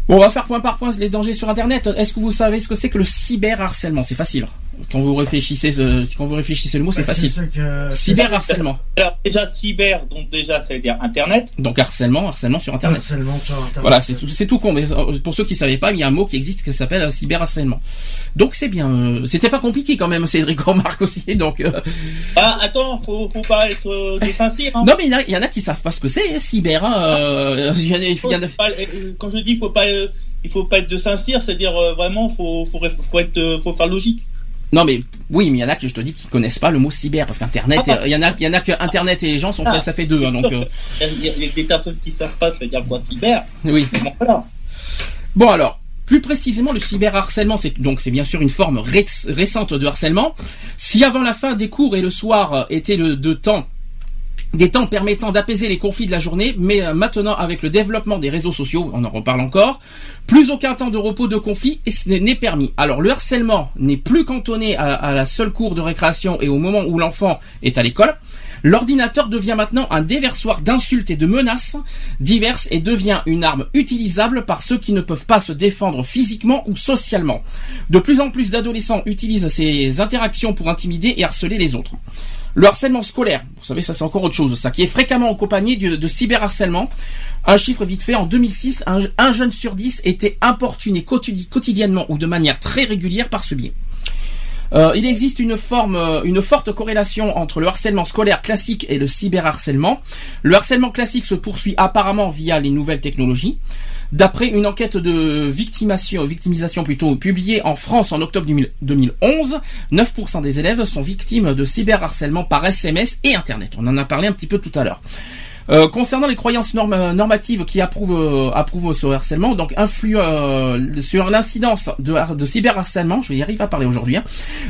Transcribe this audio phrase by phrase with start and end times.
[0.07, 1.89] Bon, on va faire point par point les dangers sur Internet.
[1.97, 4.03] Est-ce que vous savez ce que c'est que le cyberharcèlement?
[4.03, 4.45] C'est facile.
[4.91, 7.31] Quand vous réfléchissez, euh, quand vous réfléchissez le mot, c'est Bah, facile.
[7.53, 8.77] que- Cyberharcèlement.
[8.97, 11.53] Alors, déjà, cyber, donc déjà, ça veut dire Internet.
[11.57, 12.97] Donc harcèlement, harcèlement sur Internet.
[12.99, 13.79] Harcèlement sur Internet.
[13.81, 14.73] Voilà, c'est tout, c'est tout con.
[14.73, 16.73] Mais euh, pour ceux qui savaient pas, il y a un mot qui existe qui
[16.73, 17.79] s'appelle euh, cyberharcèlement.
[18.35, 18.91] Donc c'est bien.
[18.91, 21.23] euh, C'était pas compliqué quand même, Cédric remarque aussi.
[21.37, 21.71] Donc euh,
[22.35, 24.71] Ah, attends, faut, faut pas être euh, de Saint-Cyr.
[24.75, 24.83] Hein.
[24.85, 26.09] non, mais il y, en a- il y en a qui savent pas ce que
[26.09, 26.83] c'est hein, cyber.
[26.83, 29.94] Hein, euh, y a- y a- pas- euh, quand je dis faut pas, euh,
[30.43, 33.73] il faut pas être de Saint-Cyr, c'est-à-dire euh, vraiment, faut, faut, faut être, euh, faut
[33.73, 34.25] faire logique.
[34.73, 36.71] Non mais oui, mais il y en a qui je te dis qui connaissent pas
[36.71, 37.99] le mot cyber parce qu'internet, Ah.
[38.01, 39.63] euh, il y en a, il y en a que internet et les gens sont
[39.65, 39.79] Ah.
[39.79, 40.25] ça fait deux.
[40.25, 40.65] Hein, donc euh,
[41.01, 43.43] Il y, a, des personnes qui savent pas, ça veut dire quoi cyber.
[43.63, 43.87] oui.
[44.03, 44.43] Bon, voilà.
[45.35, 49.73] Bon alors, plus précisément, le cyberharcèlement, c'est donc c'est bien sûr une forme ré- récente
[49.73, 50.35] de harcèlement.
[50.77, 53.67] Si avant la fin des cours et le soir euh, était le de temps
[54.55, 58.17] des temps permettant d'apaiser les conflits de la journée, mais euh, maintenant avec le développement
[58.17, 59.79] des réseaux sociaux, on en reparle encore,
[60.27, 62.73] plus aucun temps de repos de conflit n'est permis.
[62.77, 66.57] Alors le harcèlement n'est plus cantonné à, à la seule cour de récréation et au
[66.57, 68.15] moment où l'enfant est à l'école.
[68.63, 71.77] L'ordinateur devient maintenant un déversoir d'insultes et de menaces
[72.19, 76.63] diverses et devient une arme utilisable par ceux qui ne peuvent pas se défendre physiquement
[76.67, 77.43] ou socialement.
[77.91, 81.91] De plus en plus d'adolescents utilisent ces interactions pour intimider et harceler les autres.
[82.55, 85.75] Le harcèlement scolaire, vous savez, ça c'est encore autre chose, ça qui est fréquemment accompagné
[85.75, 86.89] de, cyberharcèlement.
[87.45, 92.05] Un chiffre vite fait, en 2006, un, un jeune sur dix était importuné quotidi- quotidiennement
[92.09, 93.73] ou de manière très régulière par ce biais.
[94.73, 98.97] Euh, il existe une forme, euh, une forte corrélation entre le harcèlement scolaire classique et
[98.97, 100.01] le cyberharcèlement.
[100.41, 103.57] Le harcèlement classique se poursuit apparemment via les nouvelles technologies.
[104.11, 109.59] D'après une enquête de victimisation, victimisation plutôt publiée en France en octobre 2000 2011,
[109.91, 113.73] 9% des élèves sont victimes de cyberharcèlement par SMS et Internet.
[113.77, 115.01] On en a parlé un petit peu tout à l'heure.
[115.71, 121.01] Euh, concernant les croyances norm- normatives qui approuvent, euh, approuvent ce harcèlement, donc influent euh,
[121.01, 124.23] sur l'incidence de, har- de cyberharcèlement, je vais y arriver à parler aujourd'hui, hein.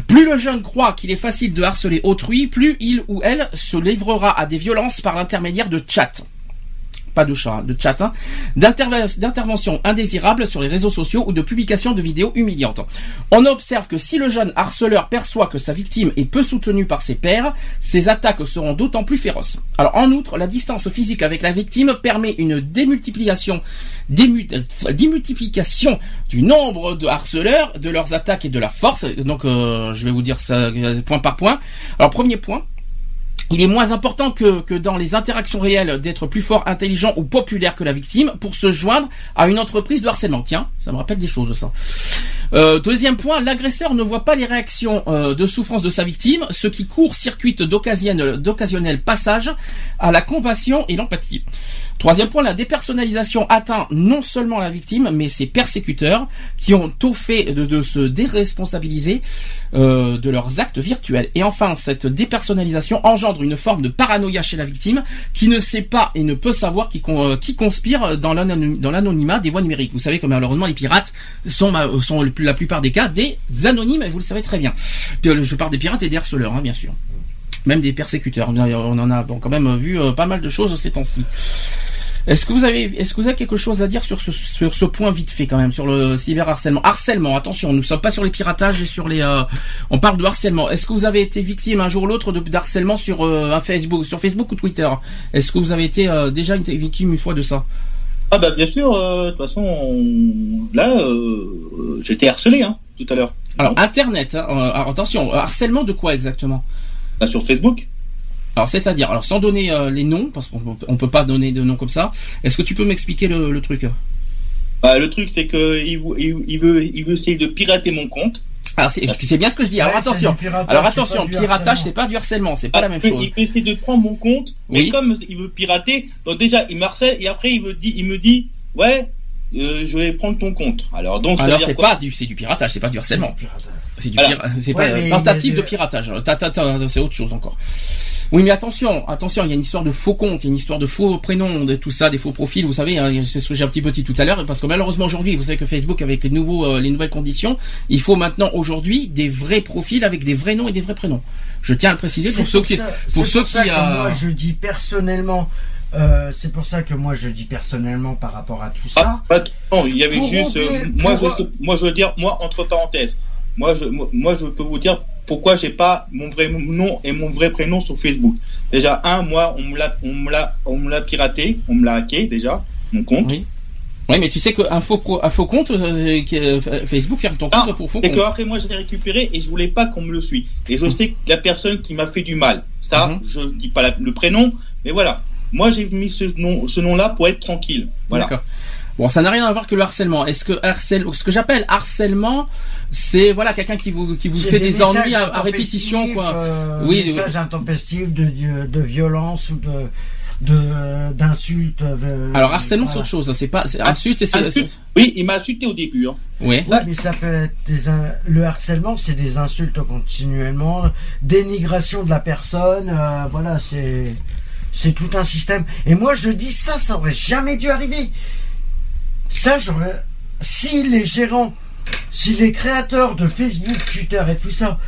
[0.07, 3.75] plus le jeune croit qu'il est facile de harceler autrui, plus il ou elle se
[3.75, 6.13] livrera à des violences par l'intermédiaire de chat
[7.15, 8.13] pas de chat, de chat, hein,
[8.55, 12.81] d'interve- d'intervention indésirable sur les réseaux sociaux ou de publication de vidéos humiliantes.
[13.31, 17.01] On observe que si le jeune harceleur perçoit que sa victime est peu soutenue par
[17.01, 19.57] ses pairs, ses attaques seront d'autant plus féroces.
[19.77, 23.61] Alors en outre, la distance physique avec la victime permet une démultiplication,
[24.11, 24.47] dému-
[24.93, 25.97] démultiplication
[26.29, 29.05] du nombre de harceleurs, de leurs attaques et de la force.
[29.05, 31.59] Donc euh, je vais vous dire ça euh, point par point.
[31.97, 32.63] Alors premier point.
[33.51, 37.75] Il est moins important que, dans les interactions réelles d'être plus fort, intelligent ou populaire
[37.75, 40.41] que la victime pour se joindre à une entreprise de harcèlement.
[40.41, 41.71] Tiens, ça me rappelle des choses ça.
[42.53, 46.45] Euh, deuxième point, l'agresseur ne voit pas les réactions euh, de souffrance de sa victime,
[46.49, 49.51] ce qui court-circuite d'occasionnels passages
[49.99, 51.43] à la compassion et l'empathie.
[51.97, 57.13] Troisième point, la dépersonnalisation atteint non seulement la victime, mais ses persécuteurs qui ont tout
[57.13, 59.21] fait de, se déresponsabiliser
[59.73, 61.29] euh, de leurs actes virtuels.
[61.35, 65.81] Et enfin, cette dépersonnalisation engendre une forme de paranoïa chez la victime qui ne sait
[65.81, 69.49] pas et ne peut savoir qui, con- euh, qui conspire dans l'anony- dans l'anonymat des
[69.49, 69.91] voies numériques.
[69.93, 71.13] Vous savez que malheureusement les pirates
[71.47, 71.71] sont,
[72.39, 74.73] la plupart des cas des anonymes, et vous le savez très bien.
[75.25, 76.93] Euh, Je parle des pirates et des harceleurs, hein, bien sûr.
[77.65, 78.49] Même des persécuteurs.
[78.49, 81.23] On en a bon, quand même vu euh, pas mal de choses ces temps-ci.
[82.27, 84.73] Est-ce que vous avez, est-ce que vous avez quelque chose à dire sur ce, sur
[84.73, 86.81] ce point vite fait quand même, sur le cyberharcèlement?
[86.83, 89.43] Harcèlement, attention, nous sommes pas sur les piratages et sur les, euh,
[89.91, 90.71] on parle de harcèlement.
[90.71, 93.59] Est-ce que vous avez été victime un jour ou l'autre de d'harcèlement sur euh, un
[93.59, 94.89] Facebook, sur Facebook ou Twitter?
[95.33, 97.63] Est-ce que vous avez été euh, déjà victime une fois de ça?
[98.31, 100.95] Ah bah bien sûr, de toute façon, on- là,
[102.01, 103.35] j'étais harcelé hein, tout à l'heure.
[103.59, 106.65] Alors Internet, hein, attention, harcèlement de quoi exactement?
[107.21, 107.87] Là, sur Facebook.
[108.55, 111.51] Alors c'est-à-dire, alors sans donner euh, les noms, parce qu'on peut- on peut pas donner
[111.51, 112.11] de noms comme ça.
[112.43, 113.85] Est-ce que tu peux m'expliquer le, le truc?
[114.81, 118.43] Bah, le truc, c'est que il, veut, il veut essayer de pirater mon compte.
[118.77, 119.79] Alors c'est bien ce que je dis.
[119.79, 120.35] Alors Ouais, attention,
[120.67, 121.83] alors c'est attention, pas du piratage harcèlement.
[121.85, 123.31] c'est pas du harcèlement, c'est pas la même il, chose.
[123.37, 124.89] il essayer de prendre mon compte, mais Oui.
[124.89, 128.05] comme il veut pirater, donc déjà il me harcèle et après il me dit, il
[128.05, 129.09] me dit, ouais,
[129.55, 130.87] euh, je vais prendre ton compte.
[130.93, 133.33] Alors donc Alors c'est pas du c'est du piratage, c'est pas du harcèlement.
[133.97, 134.43] C'est du Voilà.
[134.61, 136.11] c'est Ouais, pas tentative de de- piratage.
[136.23, 137.55] Ta- ta- ta- c'est autre chose encore.
[138.31, 140.51] Oui, mais attention, attention, il y a une histoire de faux comptes, il y a
[140.51, 142.65] une histoire de faux prénoms, de tout ça, des faux profils.
[142.65, 144.59] Vous savez, hein, c'est ce que j'ai un petit peu dit tout à l'heure, parce
[144.59, 148.01] que malheureusement aujourd'hui, vous savez que Facebook, avec les nouveaux, euh, les nouvelles conditions, il
[148.01, 151.21] faut maintenant aujourd'hui des vrais profils avec des vrais noms et des vrais prénoms.
[151.61, 153.69] Je tiens à le préciser pour ceux qui, ça- pour c'est ceux pour ça qui,
[153.69, 155.47] que euh, moi je dis personnellement,
[155.93, 159.21] euh, c'est pour ça que moi je dis personnellement par rapport à tout ça.
[159.29, 159.39] Ah,
[159.71, 163.17] non, il y avait juste, euh, moi, je, moi je veux dire, moi entre parenthèses,
[163.57, 167.29] moi je, moi, je peux vous dire pourquoi j'ai pas mon vrai nom et mon
[167.29, 168.35] vrai prénom sur Facebook.
[168.71, 171.85] Déjà un, moi on me l'a, on me l'a, on me l'a piraté, on me
[171.85, 173.25] l'a hacké déjà mon compte.
[173.29, 173.45] Oui.
[174.07, 177.49] Oui, mais tu sais qu'un faux, pro- un faux compte, euh, euh, Facebook ferme ton
[177.49, 178.19] compte Ah, pour faux et compte.
[178.19, 180.45] que après moi je l'ai récupéré et je voulais pas qu'on me le suive.
[180.69, 183.21] Et je sais que la personne qui m'a fait du mal, ça, Mhm.
[183.27, 185.23] je dis pas la- le prénom, mais voilà.
[185.51, 187.87] Moi j'ai mis ce nom, ce nom-là pour être tranquille.
[188.09, 188.25] Voilà.
[188.25, 188.43] D'accord.
[188.99, 190.25] Bon, ça n'a rien à voir que le harcèlement.
[190.25, 192.45] Est-ce que harcèle, ce que j'appelle harcèlement,
[192.97, 196.33] c'est voilà quelqu'un qui vous qui vous fait des, messages ennuis à, à répétition, quoi.
[196.33, 199.87] euh, Oui, des messages intempestifs de, de, de violence ou de
[200.41, 201.81] de d'insultes.
[201.81, 203.31] euh, Alors harcèlement, c'est autre chose.
[203.37, 204.37] C'est pas c'est insulte et c'est.
[204.45, 204.79] Insulte.
[204.95, 206.07] Oui, il m'a insulté au début.
[206.07, 206.15] Hein.
[206.39, 207.91] Oui, mais ça peut être des
[208.27, 210.83] le harcèlement, c'est des insultes continuellement,
[211.21, 214.13] dénigration de la personne, euh, voilà, c'est
[214.71, 215.65] c'est tout un système.
[215.85, 218.09] Et moi, je dis ça, ça aurait jamais dû arriver.
[219.29, 220.01] Ça, j'aurais.
[220.41, 221.53] Si les gérants,
[222.15, 224.79] si les créateurs de Facebook, Twitter et tout ça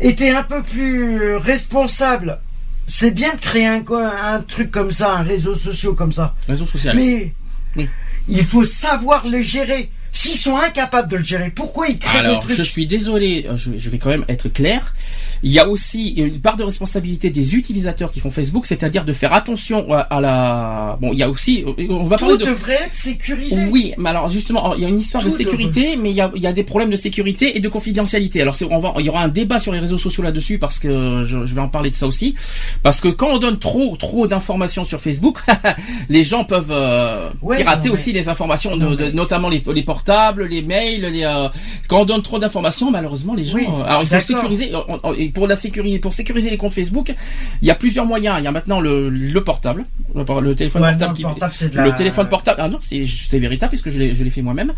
[0.00, 2.40] étaient un peu plus responsables,
[2.86, 6.34] c'est bien de créer un, truc comme ça, un réseau social comme ça.
[6.46, 6.96] Réseau social.
[6.96, 7.34] Mais
[7.76, 7.86] Oui.
[8.28, 9.90] il faut savoir le gérer.
[10.10, 13.46] S'ils sont incapables de le gérer, pourquoi ils créent Alors, des trucs je suis désolé,
[13.56, 14.94] je, je vais quand même être clair.
[15.42, 19.12] Il y a aussi une part de responsabilité des utilisateurs qui font Facebook, c'est-à-dire de
[19.12, 20.98] faire attention à, à la.
[21.00, 22.46] Bon, il y a aussi, on va parler Tout de.
[22.50, 23.68] devrait être sécurisé.
[23.70, 26.30] Oui, mais alors justement, il y a une histoire de sécurité, mais il y a,
[26.34, 28.42] il y a des problèmes de sécurité et de confidentialité.
[28.42, 30.78] Alors c'est- on va, il y aura un débat sur les réseaux sociaux là-dessus parce
[30.78, 32.34] que je, je vais en parler de ça aussi,
[32.82, 35.38] parce que quand on donne trop trop d'informations sur Facebook,
[36.08, 39.12] les gens peuvent euh, Ouais, pirater non, mais- aussi les informations, de, Non, de- mais-
[39.12, 41.48] notamment les, les, por- portables, les mails, les euh,
[41.88, 43.56] quand on donne trop d'informations, malheureusement les gens.
[43.56, 44.70] Oui, euh, alors il faut sécuriser.
[44.74, 47.14] on- on- pour la sécurité, pour sécuriser les comptes Facebook,
[47.62, 48.36] il y a plusieurs moyens.
[48.38, 51.52] Il y a maintenant le, le portable, le, téléphone Ouais, portable non, qui le portable,
[51.74, 52.60] la- le téléphone portable.
[52.62, 54.72] Ah non, c'est c'est véritable puisque je l'ai je l'ai fait moi-même.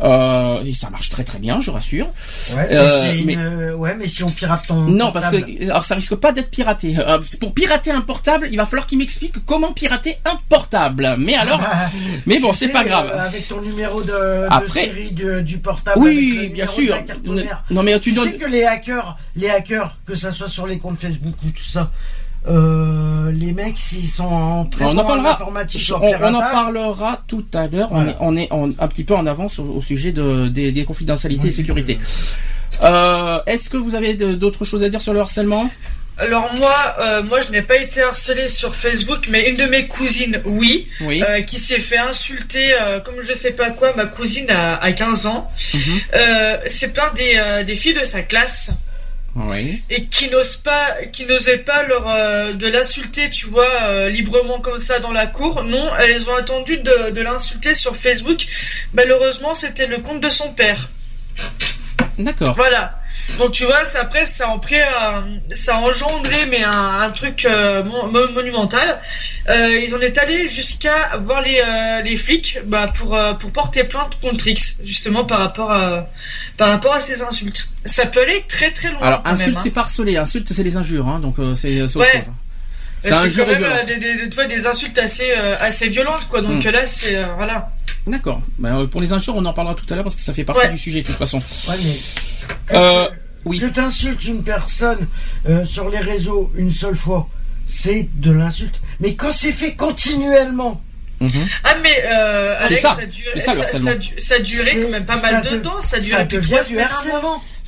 [0.00, 2.06] Euh, et ça marche très très bien, je rassure.
[2.54, 4.74] Ouais, mais Euh, c'est une- mais- euh, ouais, mais si on pirate ton.
[4.82, 6.96] Non, parce que alors ça risque pas d'être piraté.
[6.98, 11.16] Euh, pour pirater un portable, il va falloir qu'il m'explique comment pirater un portable.
[11.18, 11.88] Mais alors, Ah,
[12.26, 13.10] mais bon, c'est pas grave.
[13.18, 16.00] avec ton numéro de, de Après- série du portable.
[16.00, 16.94] avec le oui, bien de sûr.
[16.94, 17.64] la carte mère.
[17.70, 18.30] Non mais tu Tu donnes.
[18.30, 21.62] sais que les hackers, les hackers, que ça soit sur les comptes Facebook ou tout
[21.62, 21.90] ça,
[22.48, 25.32] euh, les mecs, s'ils sont en très On en bons en parlera.
[25.34, 27.88] informatique, On, en on en piratage, parlera tout à l'heure.
[27.90, 28.16] Voilà.
[28.20, 30.72] On est, on est en- un petit peu en avance au, au sujet de, des,
[30.72, 31.98] des confidentialités Oui, et sécurité.
[32.82, 35.68] Euh, Est-ce que vous avez d'autres choses à dire sur le harcèlement?
[36.20, 39.86] Alors moi, euh, moi je n'ai pas été harcelé sur Facebook, mais une de mes
[39.86, 41.22] cousines, oui, Oui.
[41.22, 44.90] euh, qui s'est fait insulter, euh, comme je sais pas quoi, ma cousine a, a
[44.92, 45.48] 15 ans.
[45.74, 45.80] Mhm.
[46.14, 48.72] Euh, c'est par des, euh, des filles de sa classe
[49.46, 49.82] Oui.
[49.88, 54.60] et qui n'osent pas, qui n'osaient pas leur euh, de l'insulter, tu vois, euh, librement
[54.60, 55.62] comme ça dans la cour.
[55.64, 58.46] Non, elles ont attendu de, de l'insulter sur Facebook.
[58.94, 60.88] Malheureusement, c'était le compte de son père.
[62.18, 62.54] D'accord.
[62.56, 63.00] Voilà.
[63.36, 64.48] Donc tu vois, ça, après ça
[64.82, 65.20] euh,
[65.54, 69.00] ça a engendré mais un, un truc euh, mon- mo- monumental.
[69.48, 71.60] Euh, ils en est allés jusqu'à voir les,
[72.04, 76.06] les flics bah, pour pour porter plainte contre X justement par rapport à
[76.56, 77.70] par rapport à ces insultes.
[77.84, 79.00] Ça peut aller très très loin.
[79.02, 79.60] Alors insulte même, hein.
[79.62, 82.12] c'est pas harceler, insulte c'est les injures, hein, donc c'est c'est autre Ouais.
[82.12, 82.32] chose.
[83.02, 86.40] C'est quand et même euh, des, des, des, des insultes assez euh, assez violentes quoi.
[86.40, 86.70] Donc Mm.
[86.70, 87.70] là c'est euh, voilà.
[88.06, 88.40] D'accord.
[88.58, 90.44] Ben, euh, pour les injures, on en parlera tout à l'heure parce que ça fait
[90.44, 90.72] partie Ouais.
[90.72, 91.38] du sujet de toute façon.
[91.68, 92.76] Ouais, mais.
[92.76, 93.08] Euh,
[93.44, 93.58] oui.
[93.60, 95.06] Que t'insultes une personne
[95.48, 97.28] euh, sur les réseaux une seule fois,
[97.66, 98.76] c'est de l'insulte.
[99.00, 100.82] Mais quand c'est fait continuellement,
[101.20, 101.30] Mhm.
[101.64, 102.94] Ah mais euh, Alex, ça.
[102.94, 103.52] ça, dure- C'est ça,
[104.18, 105.80] ça, a duré quand même pas ça mal de temps.
[105.80, 106.86] Ça a duré ça depuis trois semaines.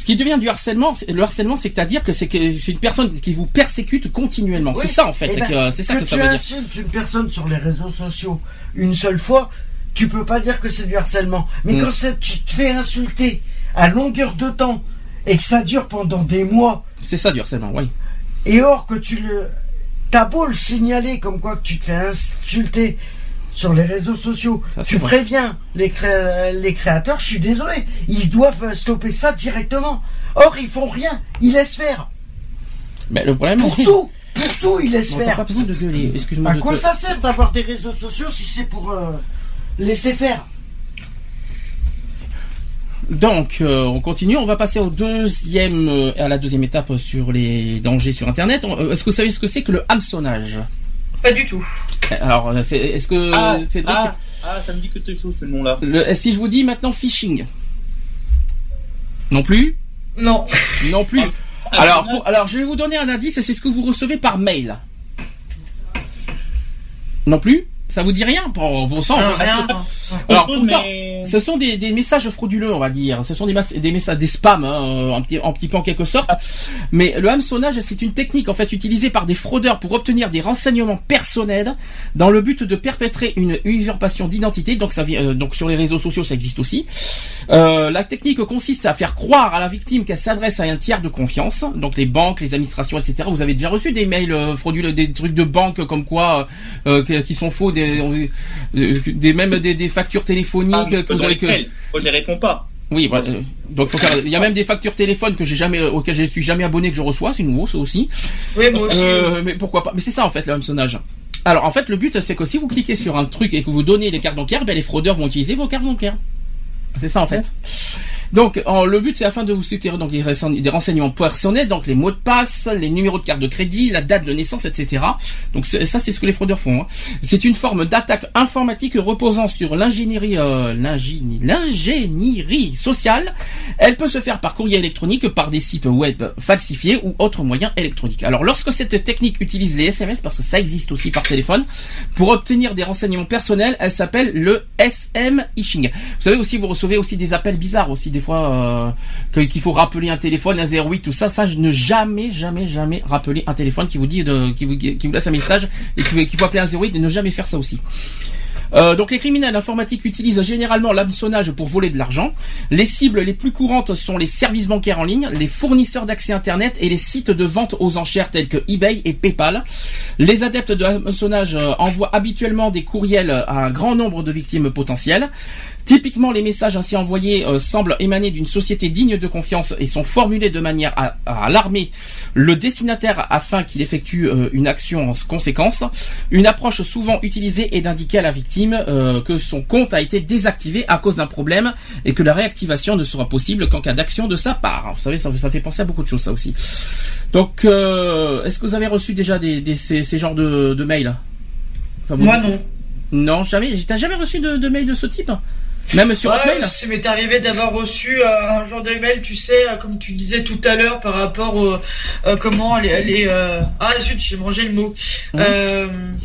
[0.00, 2.72] Ce qui devient du harcèlement, c'est- le harcèlement, c'est à dire que c'est que c'est
[2.72, 4.72] une personne qui vous persécute continuellement.
[4.74, 4.78] Oui.
[4.86, 5.26] C'est ça en fait.
[5.26, 6.32] Eh c'est ben, que c'est ça que, ça tu veut dire.
[6.32, 8.40] insultes une personne sur les réseaux sociaux
[8.74, 9.50] une seule fois,
[9.92, 11.46] tu peux pas dire que c'est du harcèlement.
[11.66, 11.80] Mais Mm.
[11.82, 13.42] quand tu te fais insulter
[13.74, 14.82] à longueur de temps
[15.26, 17.90] et que ça dure pendant des mois, C'est ça du harcèlement, oui.
[18.46, 19.48] et or que tu le.
[20.10, 22.96] T'as beau le signaler comme quoi que tu te fais insulter
[23.50, 25.08] sur les réseaux sociaux, Ça, tu vrai.
[25.16, 27.74] préviens les, cré- les créateurs, je suis désolé,
[28.08, 30.02] ils doivent stopper ça directement.
[30.36, 31.10] Or, ils font rien,
[31.40, 32.08] ils laissent faire.
[33.10, 35.36] Mais le problème, Pour tout, pour tout, ils laissent t'as faire.
[35.36, 36.12] pas besoin de gueuler.
[36.14, 39.10] Excuse-moi À quoi te- ça sert d'avoir des réseaux sociaux si c'est pour euh,
[39.78, 40.46] laisser faire?
[43.10, 44.36] Donc, euh, on continue.
[44.36, 48.64] On va passer au deuxième, euh, à la deuxième étape sur les dangers sur Internet.
[48.64, 50.60] Est-ce que vous savez ce que c'est que le hameçonnage?
[51.22, 51.64] Pas du tout.
[52.20, 55.78] Alors, est-ce que Ah, Cédric, ah, ah, ça me dit quelque chose ce nom-là.
[56.14, 57.44] si je vous dis maintenant phishing,
[59.30, 59.76] non plus,
[60.16, 60.44] Non.
[60.90, 61.20] non plus.
[61.72, 63.40] Ah, alors, pour- alors, je vais vous donner un indice.
[63.40, 64.76] C'est ce que vous recevez par mail.
[67.26, 67.66] Non plus.
[67.90, 69.18] Ça vous dit rien Bon, bon sang.
[69.20, 69.66] Non, rien.
[70.28, 73.24] Alors, Pourtant, mais- Ce sont des, des messages frauduleux, on va dire.
[73.24, 73.52] Ce sont des,
[73.92, 76.30] messages, des spams, hein, euh, un petit, un petit peu en quelque sorte.
[76.92, 80.40] Mais le hameçonnage, c'est une technique en fait utilisée par des fraudeurs pour obtenir des
[80.40, 81.76] renseignements personnels
[82.16, 84.76] dans le but de perpétrer une usurpation d'identité.
[84.76, 86.86] Donc ça, vient- euh, donc sur les réseaux sociaux, ça existe aussi.
[87.50, 91.00] Euh, la technique consiste à faire croire à la victime qu'elle s'adresse à un tiers
[91.02, 93.28] de confiance, donc les banques, les administrations, etc.
[93.28, 96.48] Vous avez déjà reçu des mails euh, frauduleux, des trucs de banque comme quoi
[96.86, 101.12] euh, que- qui sont faux, des, euh, des même des, des factures téléphoniques Ah, que
[101.12, 101.46] vous avez que.
[101.46, 101.56] Moi,
[101.96, 102.68] je les réponds pas.
[102.90, 103.28] Oui, voilà.
[103.28, 104.10] euh, donc faut faire.
[104.24, 106.90] Il y a même des factures téléphone que j'ai jamais, auxquelles je suis jamais abonné
[106.90, 108.08] que je reçois, c'est nouveau ça aussi.
[108.56, 108.98] Oui, moi aussi.
[109.02, 109.92] Euh, mais pourquoi pas?
[109.94, 110.98] Mais c'est ça en fait le hameçonnage.
[111.44, 113.70] Alors en fait le but c'est que si vous cliquez sur un truc et que
[113.70, 116.16] vous donnez les cartes bancaires, ben les fraudeurs vont utiliser vos cartes bancaires.
[116.98, 117.52] C'est ça en fait.
[118.32, 121.68] Donc en- le but c'est afin de vous soutenir donc des, renseign- des renseignements personnels,
[121.68, 124.64] donc les mots de passe, les numéros de carte de crédit, la date de naissance,
[124.64, 125.04] etc.
[125.52, 126.82] Donc ça c'est ce que les fraudeurs font.
[126.82, 126.86] hein.
[127.22, 130.74] C'est une forme d'attaque informatique reposant sur l'ingénierie euh,
[132.78, 133.34] sociale.
[133.78, 137.72] Elle peut se faire par courrier électronique, par des sites web falsifiés ou autres moyens
[137.76, 138.22] électroniques.
[138.22, 141.64] Alors lorsque cette technique utilise les SMS, parce que ça existe aussi par téléphone,
[142.14, 145.88] pour obtenir des renseignements personnels, elle s'appelle le SM phishing.
[145.90, 148.94] Vous savez aussi, vous recevez aussi des appels bizarres aussi des fois
[149.34, 151.28] euh, qu'il faut rappeler un téléphone, un 08, tout ça.
[151.28, 154.76] Ça, je ne jamais, jamais, jamais rappeler un téléphone qui vous dit de, qui vous,
[154.76, 157.30] qui vous laisse un message et qui- qu'il faut appeler un 08 et ne jamais
[157.30, 157.78] faire ça aussi.
[158.72, 162.32] Euh, donc les criminels informatiques utilisent généralement l'hameçonnage pour voler de l'argent.
[162.70, 166.78] Les cibles les plus courantes sont les services bancaires en ligne, les fournisseurs d'accès Internet
[166.80, 169.64] et les sites de vente aux enchères tels que eBay et PayPal.
[170.20, 174.70] Les adeptes de l'hameçonnage euh, envoient habituellement des courriels à un grand nombre de victimes
[174.70, 175.30] potentielles.
[175.84, 180.04] Typiquement, les messages ainsi envoyés euh, semblent émaner d'une société digne de confiance et sont
[180.04, 181.90] formulés de manière à, à alarmer
[182.34, 185.82] le destinataire afin qu'il effectue euh, une action en conséquence.
[186.30, 190.20] Une approche souvent utilisée est d'indiquer à la victime euh, que son compte a été
[190.20, 191.72] désactivé à cause d'un problème
[192.04, 194.92] et que la réactivation ne sera possible qu'en cas d'action de sa part.
[194.94, 196.54] Vous savez, ça, ça fait penser à beaucoup de choses, ça aussi.
[197.32, 201.14] Donc, est-ce que vous avez reçu déjà des, des- ces, ces genres de, de mails?
[202.24, 202.58] Moi non.
[203.12, 203.76] Non, jamais.
[203.86, 205.30] T'as jamais reçu de, de mails de ce type?
[205.94, 209.68] Même sur Ouais, Hotmail ça m'est arrivé d'avoir reçu euh, un genre d'email, tu sais,
[209.68, 211.74] euh, comme tu disais tout à l'heure, par rapport au
[212.26, 213.60] euh, comment les, les euh...
[213.80, 214.94] ah zut, j'ai mangé le mot.
[215.34, 216.16] Mhm.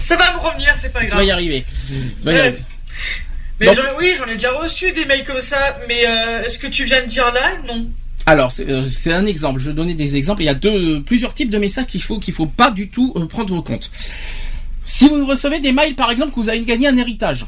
[0.00, 1.24] Ça va me revenir, c'est pas grave.
[1.24, 1.64] y arriver.
[1.88, 2.58] Tu vas y arriver.
[3.60, 6.00] Mais Donc- oui, j'en ai déjà reçu des mails comme ça, mais
[6.44, 7.86] est-ce que tu viens de dire là Non?
[8.26, 9.60] Alors, c'est un exemple.
[9.60, 10.42] Je vais donner des exemples.
[10.42, 13.12] Il y a deux, plusieurs types de messages qu'il faut qu'il faut pas du tout
[13.28, 13.90] prendre en compte.
[14.84, 17.46] Si vous recevez des mails, par exemple, que vous avez gagné un héritage,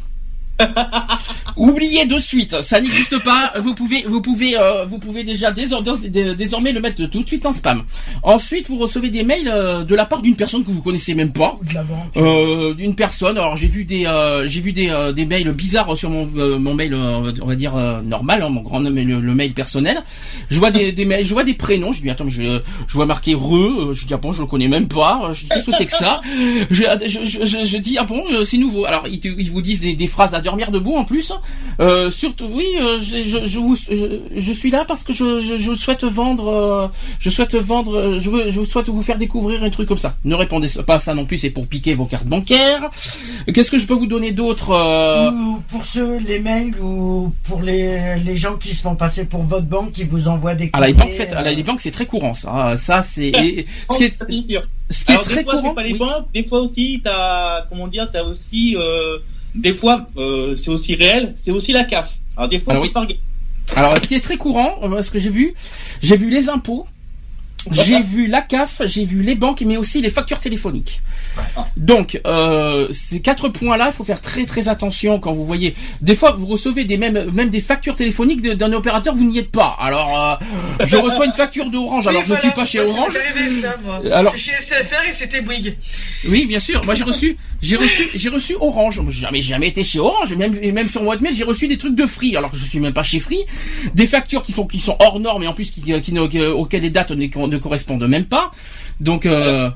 [1.57, 2.61] oubliez de suite.
[2.63, 3.53] Ça n'existe pas.
[3.61, 7.29] Vous pouvez, vous pouvez, euh, vous pouvez déjà désor- dés- désormais le mettre tout de
[7.29, 7.83] suite en spam.
[8.23, 11.33] Ensuite, vous recevez des mails euh, de la part d'une personne que vous connaissez même
[11.33, 11.57] pas.
[11.61, 12.17] Ou de la banque.
[12.17, 13.37] Euh, d'une personne.
[13.39, 14.03] Alors j'ai vu des
[14.47, 16.27] j'ai vu des, des mails bizarres sur mon
[16.59, 20.03] mon mail on va dire normal hein, mon grand nom le, le mail personnel.
[20.51, 21.93] Je vois des, des mails, je vois des prénoms.
[21.93, 23.93] Je dis attends je je vois marqué re.
[23.93, 25.31] Je dis ah bon je le connais même pas.
[25.33, 26.21] Je dis qu'est-ce que c'est que ça?
[26.71, 28.85] Je, je, je, je- je dis ah bon c'est nouveau.
[28.87, 31.33] Alors ils, te- ils vous disent des, des phrases à dormir debout en plus.
[31.81, 35.41] Euh, surtout oui euh, je, je, je, vous- je, je suis là parce que je,
[35.41, 39.71] je, je souhaite vendre je souhaite vendre euh, je, je souhaite vous faire découvrir un
[39.71, 40.15] truc comme ça.
[40.25, 42.91] Ne répondez pas à ça non plus c'est pour piquer vos cartes bancaires.
[43.53, 44.69] Qu'est-ce que je peux vous donner d'autre
[45.33, 49.43] Ou pour ceux, les mails, ou pour les, les gens qui se font passer pour
[49.43, 52.07] votre banque, qui vous envoient des à la banque, faites, à la banque, c'est très
[52.07, 52.75] courant, ça.
[52.77, 54.63] Ça, c'est, et ce qui est, Ça, c'est sûr.
[54.91, 55.69] ce qui est Alors, très des fois, courant.
[55.71, 55.99] c'est pas les oui.
[55.99, 59.19] banques, des fois aussi, t'as, comment dire, t'as aussi, euh,
[59.55, 62.19] des fois, euh, c'est aussi réel, c'est aussi la CAF.
[62.37, 62.93] Alors, des fois, Alors, faut oui.
[62.93, 63.21] pas regarder.
[63.77, 65.55] Alors, ce qui est très courant, euh, ce que j'ai vu,
[66.03, 66.87] j'ai vu les impôts,
[67.71, 71.01] j'ai vu la CAF, j'ai vu les banques, mais aussi les factures téléphoniques.
[71.77, 75.75] Donc, euh, ces quatre points-là, il faut faire très très attention quand vous voyez.
[76.01, 79.51] Des fois, vous recevez des mêmes même des factures téléphoniques d'un opérateur, vous n'y êtes
[79.51, 79.77] pas.
[79.81, 83.13] Alors, euh, je reçois une facture d'Orange, alors Oui, je ne suis pas chez Orange.
[83.49, 84.01] ça, moi.
[84.13, 85.77] Alors- Je suis chez SFR et c'était Bouygues.
[86.29, 86.85] Oui, bien sûr.
[86.85, 89.01] Moi, j'ai reçu, j'ai reçu, j'ai reçu Orange.
[89.09, 90.35] J'ai jamais, jamais été chez Orange.
[90.35, 92.37] Même, même sur mon mail, j'ai reçu des trucs de Free.
[92.37, 93.45] Alors que je suis même pas chez Free.
[93.95, 95.93] Des factures qui sont, qui sont hors normes et en plus qui, qui,
[96.29, 97.13] qui- auxquelles les dates
[97.53, 98.51] ne correspondent même pas.
[99.01, 99.71] Donc, euh,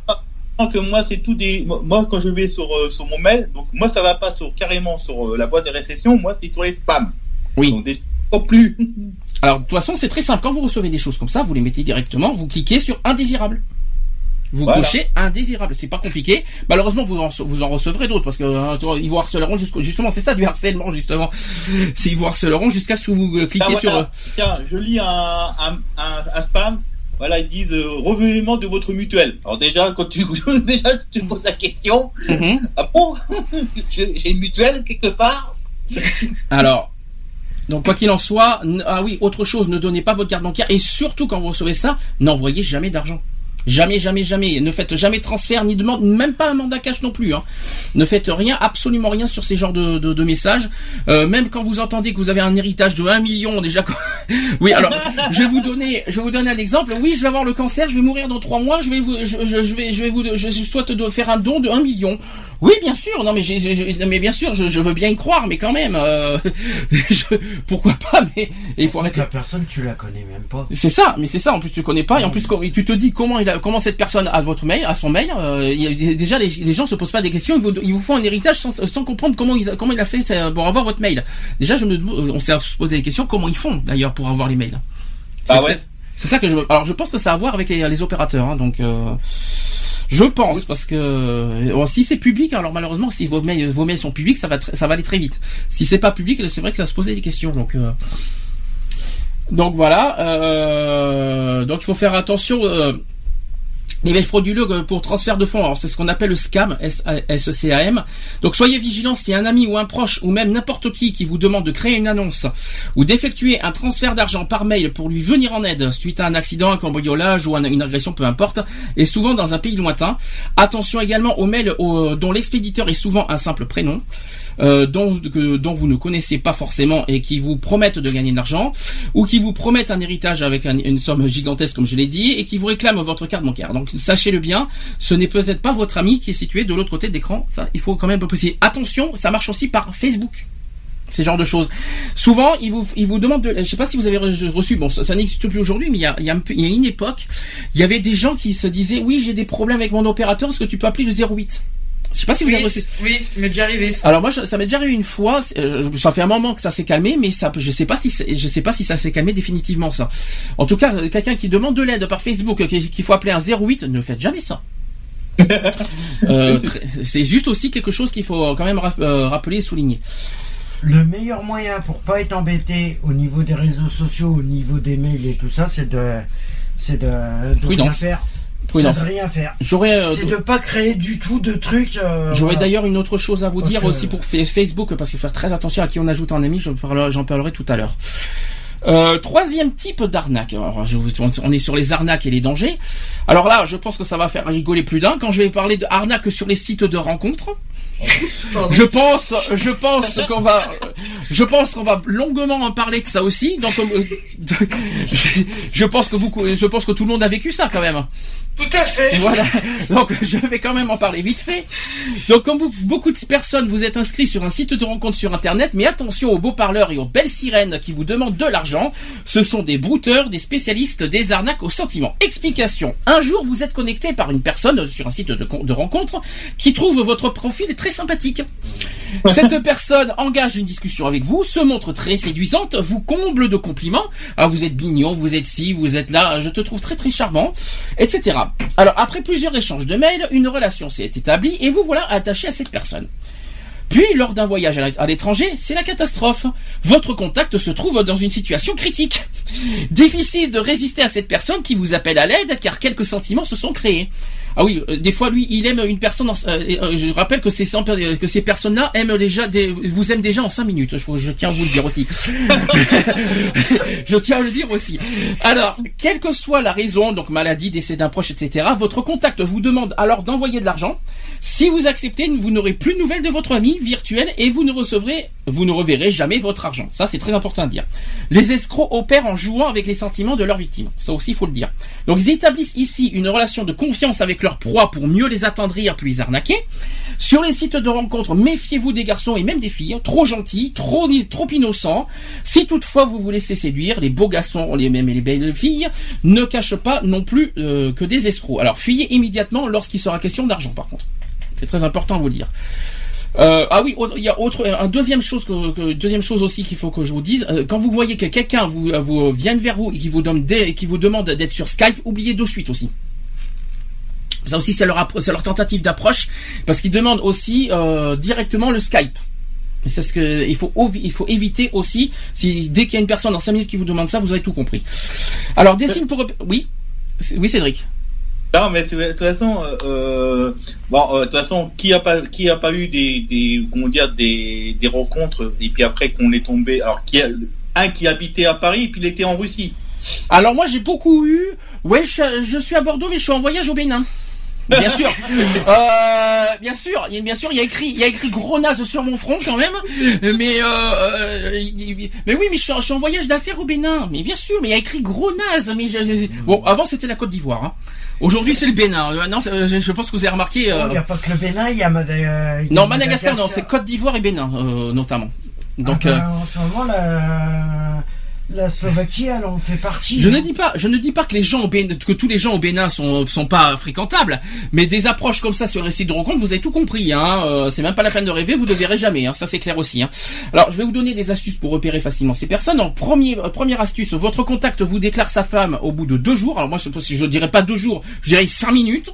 [0.72, 3.66] que moi c'est tout des moi quand je vais sur euh, sur mon mail donc
[3.74, 6.62] moi ça va pas sur carrément sur euh, la boîte de réception moi c'est sur
[6.62, 7.12] les spams
[7.58, 7.70] oui.
[7.70, 8.00] donc des
[8.48, 8.76] plus
[9.42, 10.42] Alors, de toute façon, c'est très simple.
[10.42, 13.62] Quand vous recevez des choses comme ça, vous les mettez directement, vous cliquez sur indésirable.
[14.52, 14.80] Vous Voilà.
[14.80, 15.74] cochez indésirable.
[15.74, 16.44] C'est pas compliqué.
[16.68, 20.10] Malheureusement, vous en, vous en recevrez d'autres parce que hein, ils vous harceleront jusqu'au, justement,
[20.10, 21.30] c'est ça du harcèlement, justement.
[21.94, 25.04] C'est ils vous harceleront jusqu'à ce que vous cliquez Ah, sur, tiens je lis un
[25.04, 26.80] un, un, un spam
[27.18, 30.24] voilà ils disent euh, revenez-moi de votre mutuelle alors déjà quand tu
[30.64, 32.58] déjà tu poses la question Mhm.
[32.76, 33.14] ah bon?
[33.90, 35.54] J'ai une mutuelle quelque part?
[36.50, 36.90] Alors,
[37.68, 40.66] donc quoi qu'il en soit, ah oui, autre chose, ne donnez pas votre carte bancaire
[40.68, 43.20] et surtout quand vous recevez ça, n'envoyez jamais d'argent.
[43.66, 44.60] Jamais, jamais, jamais.
[44.60, 47.34] Ne faites jamais transfert, ni de man- même pas un mandat cash non plus.
[47.34, 47.42] Hein.
[47.94, 50.68] Ne faites rien, absolument rien sur ces genres de, messages.
[51.08, 53.84] Euh, même quand vous entendez que vous avez un héritage de 1 million déjà.
[54.60, 54.92] oui, alors
[55.30, 56.94] je vais vous donner, je vais vous donner un exemple.
[57.00, 58.80] Oui, je vais avoir le cancer, je vais mourir dans trois mois.
[58.80, 59.36] Je vais vous, je,
[59.74, 62.18] vais, je vais vous, je souhaite faire un don de 1 million.
[62.60, 63.22] Oui, bien sûr.
[63.24, 65.72] Non, mais j'ai- non, mais bien sûr, je, je veux bien y croire, mais quand
[65.72, 66.38] même, euh,
[66.90, 69.20] je- pourquoi pas Mais il faut arrêter.
[69.20, 70.66] La personne, tu la connais même pas.
[70.72, 71.52] C'est ça, mais c'est ça.
[71.52, 73.58] En plus, tu connais pas, et en plus, quand- tu te dis comment il a,
[73.58, 75.30] comment cette personne a votre mail, a son mail.
[75.36, 77.56] euh, il déjà, les, les gens se posent pas des questions.
[77.56, 80.00] Ils vous, ils vous font un héritage sans, sans comprendre comment il, a- comment il
[80.00, 81.24] a fait ça, pour avoir votre mail.
[81.60, 81.98] Déjà, je me,
[82.32, 83.26] on s'est posé des questions.
[83.26, 84.78] Comment ils font d'ailleurs pour avoir les mails
[85.48, 85.78] Ah ouais.
[86.16, 86.56] C'est ça que je.
[86.70, 88.48] Alors, je pense que ça a à voir avec les, les opérateurs.
[88.48, 88.80] hein, donc.
[88.80, 89.12] euh,
[90.08, 93.98] je pense parce que euh, si c'est public, alors malheureusement si vos mails, vos mails
[93.98, 95.40] sont publics, ça va ça va aller très vite.
[95.68, 97.50] Si c'est pas public, c'est vrai que ça se poser des questions.
[97.50, 97.90] Donc euh,
[99.50, 100.18] donc voilà.
[100.20, 102.60] euh, donc il faut faire attention.
[104.06, 106.78] Les mails frauduleux euh, pour transfert de fonds, c'est ce qu'on appelle le scam.
[108.40, 111.38] Donc soyez vigilants si un ami ou un proche ou même n'importe qui qui vous
[111.38, 112.46] demande de créer une annonce
[112.94, 116.34] ou d'effectuer un transfert d'argent par mail pour lui venir en aide suite à un
[116.36, 118.60] accident, un cambriolage ou un- une agression, peu importe,
[118.96, 120.16] et souvent dans un pays lointain.
[120.56, 124.02] Attention également aux mails dont l'expéditeur est souvent un simple prénom.
[124.60, 128.30] Euh, dont, que- dont vous ne connaissez pas forcément et qui vous promettent de gagner
[128.30, 128.72] de l'argent,
[129.14, 132.32] ou qui vous promettent un héritage avec un- une somme gigantesque, comme je l'ai dit,
[132.32, 133.72] et qui vous réclament votre carte bancaire.
[133.72, 137.08] Donc sachez-le bien, ce n'est peut-être pas votre ami qui est situé de l'autre côté
[137.08, 137.46] de l'écran.
[137.50, 138.56] Ça, il faut quand même préciser.
[138.60, 140.46] Attention, ça marche aussi par Facebook
[141.08, 141.68] ces genres de choses.
[142.16, 145.14] Souvent, ils vous, vous demandent de, je sais pas si vous avez reçu, bon, ça,
[145.14, 146.34] n'existe plus aujourd'hui, mais il y a, il y a
[146.68, 147.28] une époque,
[147.76, 150.48] il y avait des gens qui se disaient, oui, j'ai des problèmes avec mon opérateur,
[150.48, 151.62] est-ce que tu peux appeler le 08?
[152.14, 152.80] Je sais pas si vous Oui, avez reçu.
[153.02, 153.92] oui, ça m'est déjà arrivé.
[153.92, 154.08] Ça.
[154.08, 155.40] Alors moi, je- ça m'est déjà arrivé une fois.
[155.58, 158.10] euh, Ça fait un moment que ça s'est calmé, mais ça, je sais pas si,
[158.10, 160.08] je sais pas si ça s'est calmé définitivement ça.
[160.58, 163.40] En tout cas, euh, quelqu'un qui demande de l'aide par Facebook, qu'il faut appeler un
[163.40, 164.62] 08, ne faites jamais ça.
[166.22, 166.58] Euh,
[167.04, 170.00] c'est juste aussi quelque chose qu'il faut quand même rap- rappeler et souligner.
[170.82, 174.96] Le meilleur moyen pour pas être embêté au niveau des réseaux sociaux, au niveau des
[174.96, 176.20] mails et tout ça, c'est de,
[176.78, 178.04] c'est de, de rien Prudence.
[178.68, 178.96] Prudence.
[178.98, 179.54] C'est de rien faire.
[179.60, 181.96] J'aurais, euh, C'est de pas créer du tout de trucs.
[181.98, 182.58] euh, J'aurais voilà.
[182.58, 185.18] d'ailleurs une autre chose à vous Parce dire que- aussi pour fa- Facebook, parce qu'il
[185.18, 187.96] faut faire très attention à qui on ajoute en ami, j'en parlerai, tout à l'heure.
[188.86, 190.54] Euh, troisième type d'arnaque.
[190.58, 192.78] On est sur les arnaques et les dangers.
[193.26, 195.76] Alors là, je pense que ça va faire rigoler plus d'un quand je vais parler
[195.76, 197.56] de arnaques sur les sites de rencontres.
[198.70, 200.68] Je pense, je pense qu'on va,
[201.30, 203.58] je pense qu'on va longuement en parler de ça aussi.
[203.58, 203.72] Donc,
[205.06, 205.40] je,
[205.72, 208.04] je pense que beaucoup, je pense que tout le monde a vécu ça quand même.
[208.56, 209.16] Tout à fait.
[209.18, 209.44] Voilà.
[209.90, 211.66] Donc je vais quand même en parler vite fait.
[212.28, 215.34] Donc comme vous- beaucoup de personnes, vous êtes inscrits sur un site de rencontre sur
[215.34, 218.92] Internet, mais attention aux beaux parleurs et aux belles sirènes qui vous demandent de l'argent.
[219.24, 222.16] Ce sont des brouteurs, des spécialistes des arnaques au sentiment.
[222.20, 222.94] Explication.
[223.04, 226.20] Un jour, vous êtes connecté par une personne sur un site de, con- de rencontre
[226.56, 228.42] qui trouve votre profil très sympathique.
[229.26, 234.06] Cette personne engage une discussion avec vous, se montre très séduisante, vous comble de compliments.
[234.36, 237.10] Ah, vous êtes mignon, vous êtes ci, vous êtes là, je te trouve très très
[237.10, 237.52] charmant,
[237.98, 238.38] etc.
[238.76, 242.52] Alors, après plusieurs échanges de mails, une relation s'est établie et vous voilà attaché à
[242.52, 243.08] cette personne.
[243.88, 246.46] Puis, lors d'un voyage à l'étranger, c'est la catastrophe.
[246.84, 249.22] Votre contact se trouve dans une situation critique.
[249.90, 253.56] Difficile de résister à cette personne qui vous appelle à l'aide car quelques sentiments se
[253.56, 254.10] sont créés.
[254.56, 256.30] Ah oui, euh, des fois lui, il aime une personne.
[256.30, 260.22] En, euh, euh, je rappelle que ces que ces personnes-là aiment déjà, des, vous aiment
[260.22, 260.96] déjà en cinq minutes.
[260.96, 262.06] Je, je tiens à vous le dire aussi.
[264.06, 264.98] je tiens à le dire aussi.
[265.42, 269.60] Alors, quelle que soit la raison, donc maladie, décès d'un proche, etc., votre contact vous
[269.60, 270.98] demande alors d'envoyer de l'argent.
[271.42, 274.72] Si vous acceptez, vous n'aurez plus de nouvelles de votre ami virtuel et vous ne
[274.72, 276.88] recevrez, vous ne reverrez jamais votre argent.
[276.90, 277.84] Ça, c'est très important à dire.
[278.30, 280.88] Les escrocs opèrent en jouant avec les sentiments de leurs victimes.
[280.96, 281.70] Ça aussi, il faut le dire.
[282.06, 285.96] Donc, ils établissent ici une relation de confiance avec leur proie pour mieux les attendrir
[285.96, 286.56] puis les arnaquer.
[287.18, 291.08] Sur les sites de rencontres, méfiez-vous des garçons et même des filles, trop gentils, trop,
[291.50, 292.06] innocents.
[292.44, 295.88] Si toutefois vous vous laissez séduire, les beaux garçons, les mêmes et les belles filles,
[296.24, 298.60] ne cachent pas non plus euh, que des escrocs.
[298.60, 301.06] Alors, fuyez immédiatement lorsqu'il sera question d'argent, par contre.
[301.56, 302.48] C'est très important à vous dire.
[303.38, 305.44] Euh, ah oui, il y a autre, un deuxième chose
[305.94, 307.46] deuxième chose aussi qu'il faut que je vous dise.
[307.50, 310.22] Euh, quand vous voyez que quelqu'un vous, euh, vous vienne vers vous et qui vous
[310.22, 312.90] donne qui vous demande d'être sur Skype, oubliez de suite aussi.
[314.46, 316.28] Ça aussi, c'est leur, leur tentative d'approche
[316.64, 319.18] parce qu'ils demandent aussi euh, directement le Skype.
[319.88, 322.10] C'est ce que il faut ovi- il faut éviter aussi.
[322.34, 324.32] Si dès qu'il y a une personne dans 5 minutes qui vous demande ça, vous
[324.32, 324.82] avez tout compris.
[325.56, 326.66] Alors des signes pour oui,
[327.36, 327.86] oui Cédric.
[328.54, 330.52] Non, mais de toute façon, euh, euh,
[330.90, 333.88] bon, euh, de toute façon, qui a pas, qui a pas eu des, des, comment
[333.88, 337.28] dire, des, des rencontres et puis après qu'on est tombé, alors qui a,
[337.74, 339.74] un qui habitait à Paris et puis il était en Russie.
[340.30, 341.42] Alors moi j'ai beaucoup eu.
[341.84, 344.04] Ouais, je, je suis à Bordeaux, mais je suis en voyage au Bénin.
[344.68, 345.08] Bien sûr,
[345.68, 348.08] euh, bien sûr, il y a, bien sûr, il y a écrit, il y a
[348.08, 349.70] écrit gros naze sur mon front quand même,
[350.22, 351.64] mais euh, euh,
[352.26, 354.36] mais oui, mais je suis, en- je suis en voyage d'affaires au Bénin, mais bien
[354.36, 357.14] sûr, mais il y a écrit gros naze, mais je- je- bon, avant c'était la
[357.14, 357.72] Côte d'Ivoire, hein.
[358.20, 359.12] aujourd'hui c'est le Bénin.
[359.12, 360.72] Euh, Maintenant, c'est- je, je pense que vous avez remarqué.
[360.72, 362.74] euh, Il n'y a pas que le Bénin, il y a, euh, il y a
[362.80, 365.30] non, Madagascar, non, c'est Côte d'Ivoire et Bénin euh, notamment.
[365.78, 366.06] Donc.
[366.06, 368.02] Ah euh, ben, en ce moment, la,
[368.54, 370.20] la Slovaquie, elle en fait partie.
[370.20, 372.28] Je ne dis pas, je ne dis pas que les gens au Bénin, que tous
[372.28, 374.40] les gens au Bénin sont sont pas fréquentables,
[374.72, 377.12] mais des approches comme ça sur les sites de rencontres, vous avez tout compris.
[377.12, 379.26] Hein, euh, c'est même pas la peine de rêver, vous ne le verrez jamais.
[379.26, 380.02] Hein, ça c'est clair aussi.
[380.02, 380.10] Hein.
[380.52, 382.80] Alors je vais vous donner des astuces pour repérer facilement ces personnes.
[382.80, 386.36] En premier, euh, première astuce, votre contact vous déclare sa femme au bout de deux
[386.36, 386.58] jours.
[386.58, 389.12] Alors moi je je dirais pas deux jours, je dirais cinq minutes.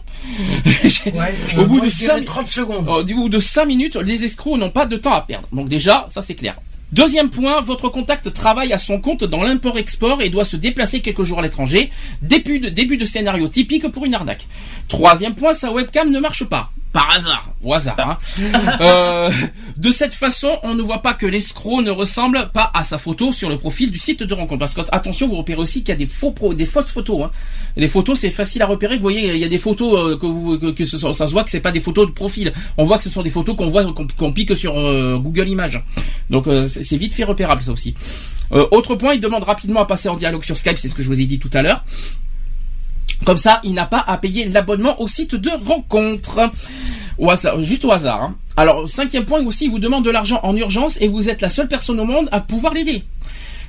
[1.06, 2.88] Ouais, au bout de cinq 30 secondes.
[2.88, 5.48] au bout de 5 minutes, les escrocs n'ont pas de temps à perdre.
[5.52, 6.56] Donc déjà, ça c'est clair.
[6.92, 11.24] Deuxième point, votre contact travaille à son compte dans l'import-export et doit se déplacer quelques
[11.24, 11.90] jours à l'étranger.
[12.20, 14.46] Début de, scénario typique pour une arnaque.
[14.92, 16.70] Troisième point, sa webcam ne marche pas.
[16.92, 17.96] Par hasard, au hasard.
[17.98, 18.18] Hein.
[18.82, 19.30] Euh,
[19.78, 23.32] de cette façon, on ne voit pas que l'escroc ne ressemble pas à sa photo
[23.32, 24.58] sur le profil du site de rencontre.
[24.58, 27.24] Parce que attention, vous repérez aussi qu'il y a des faux pro, des fausses photos.
[27.24, 27.30] Hein.
[27.76, 28.96] Les photos, c'est facile à repérer.
[28.96, 31.26] Vous voyez, il y a des photos euh, que, vous, que, que ce sont- ça
[31.26, 32.52] se voit que c'est pas des photos de profil.
[32.76, 33.84] On voit que ce sont des photos qu'on voit
[34.18, 35.82] qu'on pique sur euh, Google Images.
[36.28, 37.94] Donc euh, c'est c'est vite fait repérable ça aussi.
[38.52, 41.02] Euh, autre point, il demande rapidement à passer en dialogue sur Skype, c'est ce que
[41.02, 41.82] je vous ai dit tout à l'heure.
[43.24, 46.50] Comme ça, il n'a pas à payer l'abonnement au site de rencontre.
[47.18, 47.30] Au
[47.60, 48.22] juste au hasard.
[48.22, 48.36] hein.
[48.56, 51.48] Alors, cinquième point aussi, il vous demande de l'argent en urgence et vous êtes la
[51.48, 53.04] seule personne au monde à pouvoir l'aider.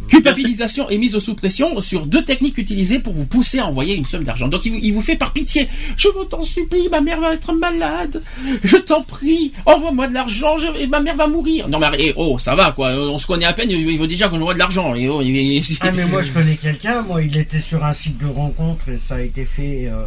[0.08, 4.06] Culpabilisation et mise sous pression sur deux techniques utilisées pour vous pousser à envoyer une
[4.06, 4.48] somme d'argent.
[4.48, 5.68] Donc il vous, il vous fait par pitié.
[5.98, 8.22] Je vous t'en supplie, ma mère va être malade.
[8.64, 11.68] Je t'en prie, envoie-moi de l'argent, je- et ma mère va mourir.
[11.70, 12.90] Non mais eh, oh, ça va quoi.
[12.94, 13.70] On se connaît à peine.
[13.72, 14.94] Il veut déjà qu'on envoie de l'argent.
[14.96, 15.22] Et oh,
[15.82, 18.98] Ah mais moi je connais quelqu'un, moi il était sur un site de rencontre et
[18.98, 20.04] ça a été fait, euh,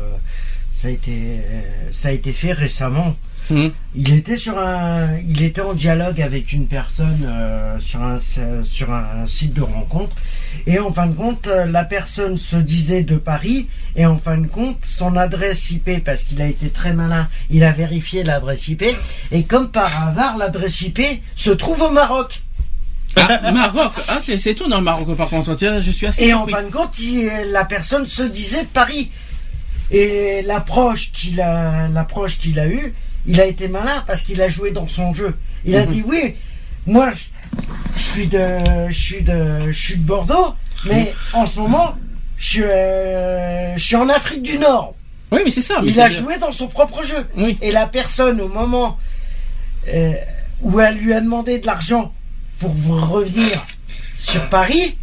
[0.75, 3.17] ça a été, euh, ça a été fait récemment.
[3.51, 3.71] Mhm.
[3.95, 8.93] Il était sur un, il était en dialogue avec une personne euh, sur un sur
[8.93, 10.17] un site de rencontre
[10.67, 14.37] et en fin de compte euh, la personne se disait de Paris et en fin
[14.39, 18.67] de compte son adresse IP parce qu'il a été très malin, il a vérifié l'adresse
[18.69, 18.85] IP
[19.31, 21.01] et comme par hasard l'adresse IP
[21.37, 22.43] se trouve au Maroc.
[23.17, 23.93] Ah, Maroc.
[24.09, 25.55] Ah, c'est c'est étonnant, Maroc, par contre.
[25.55, 28.69] Tiens, je suis assez Et en fin de compte, il- la personne se disait de
[28.69, 29.11] Paris.
[29.91, 32.93] Et l'approche qu'il a, l'approche qu'il a eue,
[33.27, 35.35] il a été malin parce qu'il a joué dans son jeu.
[35.65, 35.93] Il a Mhm.
[35.93, 36.35] dit oui,
[36.87, 37.13] moi,
[37.97, 38.41] je, suis de,
[38.89, 40.55] je suis de, je suis de Bordeaux,
[40.87, 41.97] mais en ce moment,
[42.37, 44.95] je, suis, euh, je suis en Afrique du Nord.
[45.33, 45.81] Oui, mais c'est ça.
[45.83, 46.21] mais Il a bien.
[46.21, 47.27] joué dans son propre jeu.
[47.37, 47.59] Oui.
[47.63, 48.97] Et la personne, au moment
[49.89, 50.13] euh,
[50.63, 52.13] où elle lui a demandé de l'argent
[52.61, 52.71] pour
[53.11, 53.65] revenir
[54.21, 54.97] sur Paris,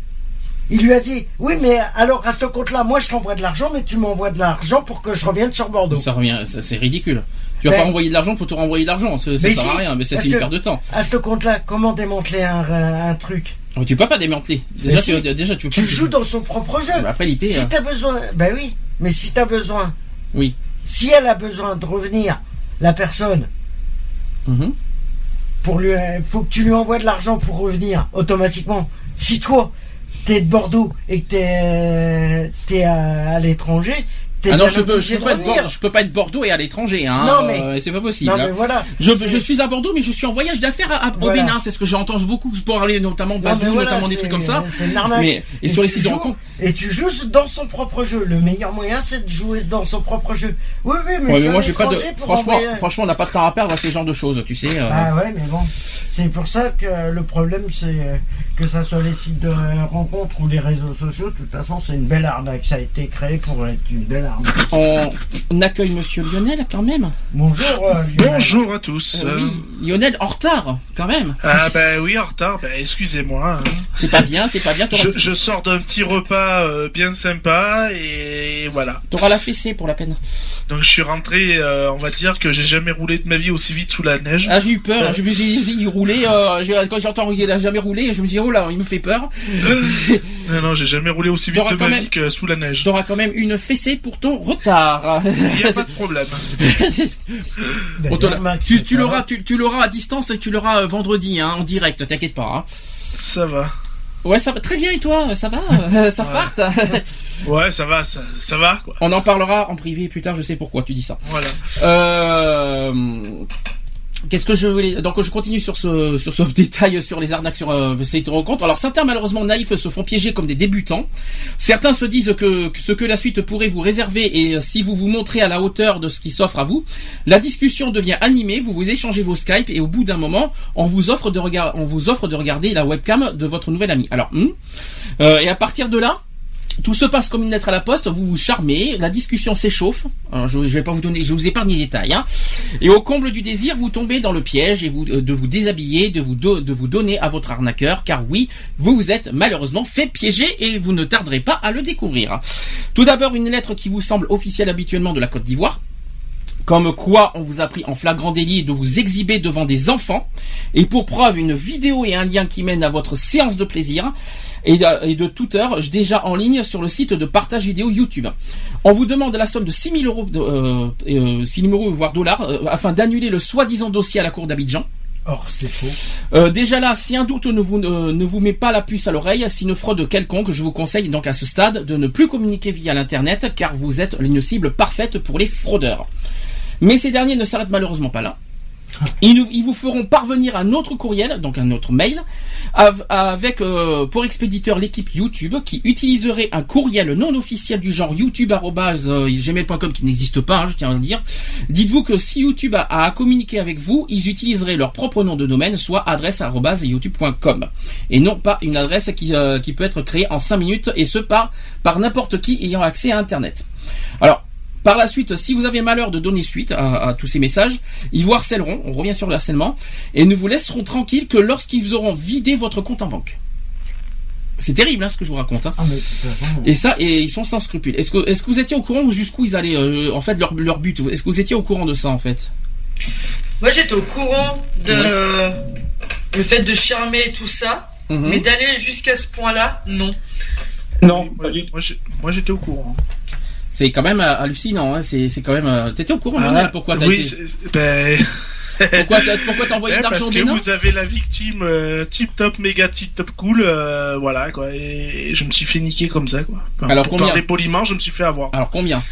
[0.69, 3.69] il lui a dit Oui, mais alors à ce compte-là, moi je t'envoie de l'argent,
[3.73, 5.97] mais tu m'envoies de l'argent pour que je revienne sur Bordeaux.
[5.97, 7.23] Ça revient, c'est ridicule.
[7.63, 9.77] Tu vas Ben- pas envoyer de l'argent pour te renvoyer de l'argent, ça, sert à
[9.77, 10.81] rien, mais ça c'est une perte de temps.
[10.91, 12.59] À ce compte-là, comment démanteler un,
[13.09, 13.55] un truc?
[13.87, 14.61] Tu peux pas démanteler.
[14.71, 15.21] Déjà, Mais tu, si.
[15.33, 16.91] déjà tu joues dans son propre jeu.
[17.01, 17.67] Bah, Après l'IP, Si hein.
[17.69, 19.93] t'as besoin, ben oui, mais si t'as besoin,
[20.35, 20.55] oui.
[20.83, 22.41] si elle a besoin de revenir,
[22.81, 23.47] la personne,
[24.45, 24.73] Mhm.
[25.63, 28.89] pour lui, euh, faut que tu lui envoies de l'argent pour revenir automatiquement.
[29.15, 29.71] Si toi,
[30.25, 33.95] t'es de Bordeaux et que t'es, euh, t'es à, à l'étranger,
[34.51, 35.53] Ah non, je peux, je peux de pas être revenir.
[35.55, 37.25] Bordeaux, je peux pas être Bordeaux et à l'étranger, hein.
[37.25, 38.31] Non, mais- euh, c'est pas possible.
[38.31, 38.43] Non hein.
[38.47, 38.83] mais voilà.
[38.99, 41.31] Je, suis à Bordeaux, mais je suis en voyage d'affaires au.
[41.31, 41.59] Bénin.
[41.59, 44.63] C'est ce que j'entends beaucoup pour aller notamment mais voilà, notamment des trucs comme ça.
[44.67, 45.21] C'est une arnaque.
[45.21, 46.37] Mais et, sur les tu sites de joues- rencontre.
[46.59, 48.23] Et tu joues dans son propre jeu.
[48.25, 50.55] Le meilleur moyen, c'est de jouer dans son propre jeu.
[50.83, 51.93] Oui, oui, mais, Ouais, je mais moi suis j'ai pas de.
[51.95, 54.05] étranger pour Franchement, envoyer- franchement, on n'a pas de temps à perdre à ces genres
[54.05, 54.79] de choses, tu sais.
[54.79, 54.89] euh.
[54.91, 55.59] Ah ouais, mais bon,
[56.09, 58.21] c'est pour ça que le problème, c'est
[58.55, 59.49] que ça soit les sites de
[59.89, 62.65] rencontres ou les réseaux sociaux, de toute façon, c'est une belle arnaque.
[62.65, 64.32] Ça a été créé pour être une belle arnaque.
[64.71, 65.11] On,
[65.51, 67.11] on accueille Monsieur Lionel quand même.
[67.33, 68.33] Bonjour, euh, Lionel.
[68.33, 69.23] Bonjour à tous.
[69.25, 71.35] Euh, oui, Lionel en retard quand même.
[71.43, 73.59] Ah ben oui, en retard, ben excusez-moi.
[73.59, 73.69] hein.
[73.93, 74.87] C'est pas bien, c'est pas bien.
[74.91, 79.01] Je, je sors d'un petit repas euh, bien sympa et voilà.
[79.09, 80.15] t'auras la fessée pour la peine.
[80.69, 83.51] Donc je suis rentré, euh, on va dire que j'ai jamais roulé de ma vie
[83.51, 84.47] aussi vite sous la neige.
[84.49, 85.13] Ah j'ai eu peur.
[85.13, 86.27] Je me suis dit il roulait.
[86.27, 88.77] Euh, j'ai- quand j'entends qu'il a jamais roulé, je me suis dit oh là, il
[88.77, 89.29] me fait peur.
[90.49, 92.83] Non, non, j'ai jamais roulé aussi vite de ma même- vie que sous la neige.
[92.83, 95.21] T'auras quand même une fessée pour ton retard.
[95.25, 96.25] Il n'y a pas de problème.
[98.09, 100.31] On te D'ailleurs, la- Max, tu, ça tu va l'auras, tu, tu l'auras à distance
[100.31, 102.07] et tu l'auras euh, vendredi, hein, en direct.
[102.07, 102.51] T'inquiète pas.
[102.57, 102.63] Hein.
[102.67, 103.69] Ça va.
[104.23, 105.59] Ouais, ça va très bien et toi, ça va,
[105.93, 106.31] Euh, ça Ouais.
[106.33, 106.61] farte.
[107.47, 108.95] Ouais, ça va, ça, ça va quoi.
[109.01, 110.33] On en parlera en privé plus tard.
[110.35, 111.17] Je sais pourquoi tu dis ça.
[111.25, 111.47] Voilà.
[111.81, 112.93] Euh,
[114.29, 117.57] Qu'est-ce que je voulais donc je continue sur ce sur ce détail sur les arnaques
[117.57, 118.63] sur euh, sites de rencontre.
[118.63, 121.07] Alors certains malheureusement naïfs se font piéger comme des débutants.
[121.57, 124.81] Certains se disent que, que ce que la suite pourrait vous réserver et euh, si
[124.81, 126.85] vous vous montrez à la hauteur de ce qui s'offre à vous,
[127.25, 130.85] la discussion devient animée, vous vous échangez vos Skype et au bout d'un moment, on
[130.85, 134.07] vous offre de regard on vous offre de regarder la webcam de votre nouvel ami.
[134.09, 134.47] Alors hmm,
[135.21, 136.21] euh, et à partir de là,
[136.81, 140.07] tout se passe comme une lettre à la poste, vous vous charmez, la discussion s'échauffe.
[140.33, 142.13] Je, je vais pas vous donner, je vous épargne les détails.
[142.13, 142.25] Hein.
[142.81, 146.09] Et au comble du désir, vous tombez dans le piège et euh, de vous déshabiller,
[146.09, 150.07] de vous de vous donner à votre arnaqueur, car oui, vous vous êtes malheureusement fait
[150.07, 152.39] piéger et vous ne tarderez pas à le découvrir.
[152.93, 155.81] Tout d'abord, une lettre qui vous semble officielle habituellement de la Côte d'Ivoire.
[156.65, 160.27] Comme quoi on vous a pris en flagrant délit de vous exhiber devant des enfants.
[160.73, 164.13] Et pour preuve, une vidéo et un lien qui mènent à votre séance de plaisir
[164.65, 167.89] et de, et de toute heure déjà en ligne sur le site de partage vidéo
[167.89, 168.27] YouTube.
[168.83, 171.91] On vous demande la somme de 6 000 euros, de, euh, euh, 6 000 euros
[171.91, 174.85] voire dollars euh, afin d'annuler le soi-disant dossier à la cour d'Abidjan.
[175.25, 175.87] Or, c'est faux.
[176.33, 179.07] Euh, déjà là, si un doute ne vous, euh, ne vous met pas la puce
[179.07, 182.07] à l'oreille, si une fraude quelconque, je vous conseille donc à ce stade de ne
[182.07, 186.07] plus communiquer via l'internet car vous êtes une cible parfaite pour les fraudeurs.
[186.83, 188.37] Mais ces derniers ne s'arrêtent malheureusement pas là.
[189.23, 192.21] Ils, vous feront parvenir un autre courriel, donc un autre mail,
[192.75, 198.13] av- avec euh, pour expéditeur l'équipe YouTube qui utiliserait un courriel non officiel du genre
[198.13, 201.23] youtube@gmail.com qui n'existe pas, hein, je tiens à le dire.
[201.69, 205.35] Dites-vous que si YouTube a, a à communiquer avec vous, ils utiliseraient leur propre nom
[205.35, 207.65] de domaine, soit adresse@youtube.com,
[208.11, 211.17] et non pas une adresse qui, euh, peut être créée en 5 minutes et ce
[211.17, 213.65] par par n'importe qui ayant accès à Internet.
[214.21, 214.43] Alors
[214.83, 217.79] par la suite, si vous avez malheur de donner suite à, à tous ces messages,
[218.11, 219.75] ils vous harcèleront, on revient sur le harcèlement,
[220.13, 223.39] et ne vous laisseront tranquille que lorsqu'ils auront vidé votre compte en banque.
[224.59, 225.65] C'est terrible hein, ce que je vous raconte.
[225.65, 225.73] Hein.
[225.77, 227.95] Ah, mais Et ça, et ils sont sans scrupules.
[227.97, 230.99] Est-ce que, vous étiez au courant jusqu'où ils allaient, euh, en fait, leur, leur but?
[231.11, 232.51] Est-ce que vous étiez au courant de ça, en fait?
[233.61, 234.93] Moi, j'étais au courant de
[236.37, 238.29] le fait de charmer et tout ça, Mhm.
[238.29, 240.13] mais d'aller jusqu'à ce point-là, non.
[241.01, 241.29] Non,
[242.21, 242.95] moi, j'étais au courant.
[243.83, 244.95] C'est quand même euh, hallucinant.
[244.95, 245.01] Hein.
[245.01, 245.67] C'est, quand même.
[245.67, 247.35] euh, T'étais au courant, Lionel Pourquoi t'as oui, été
[247.73, 248.17] ben,
[249.05, 249.19] Pourquoi
[249.67, 252.87] t'as, envoyé Ouais, de l'argent parce que vous avez la victime euh, tip top méga
[252.87, 256.63] tip top cool euh, voilà quoi et je me suis fait niquer comme ça quoi
[256.77, 259.03] Enfin, Alors, pour combien poliment je me suis fait avoir Alors combien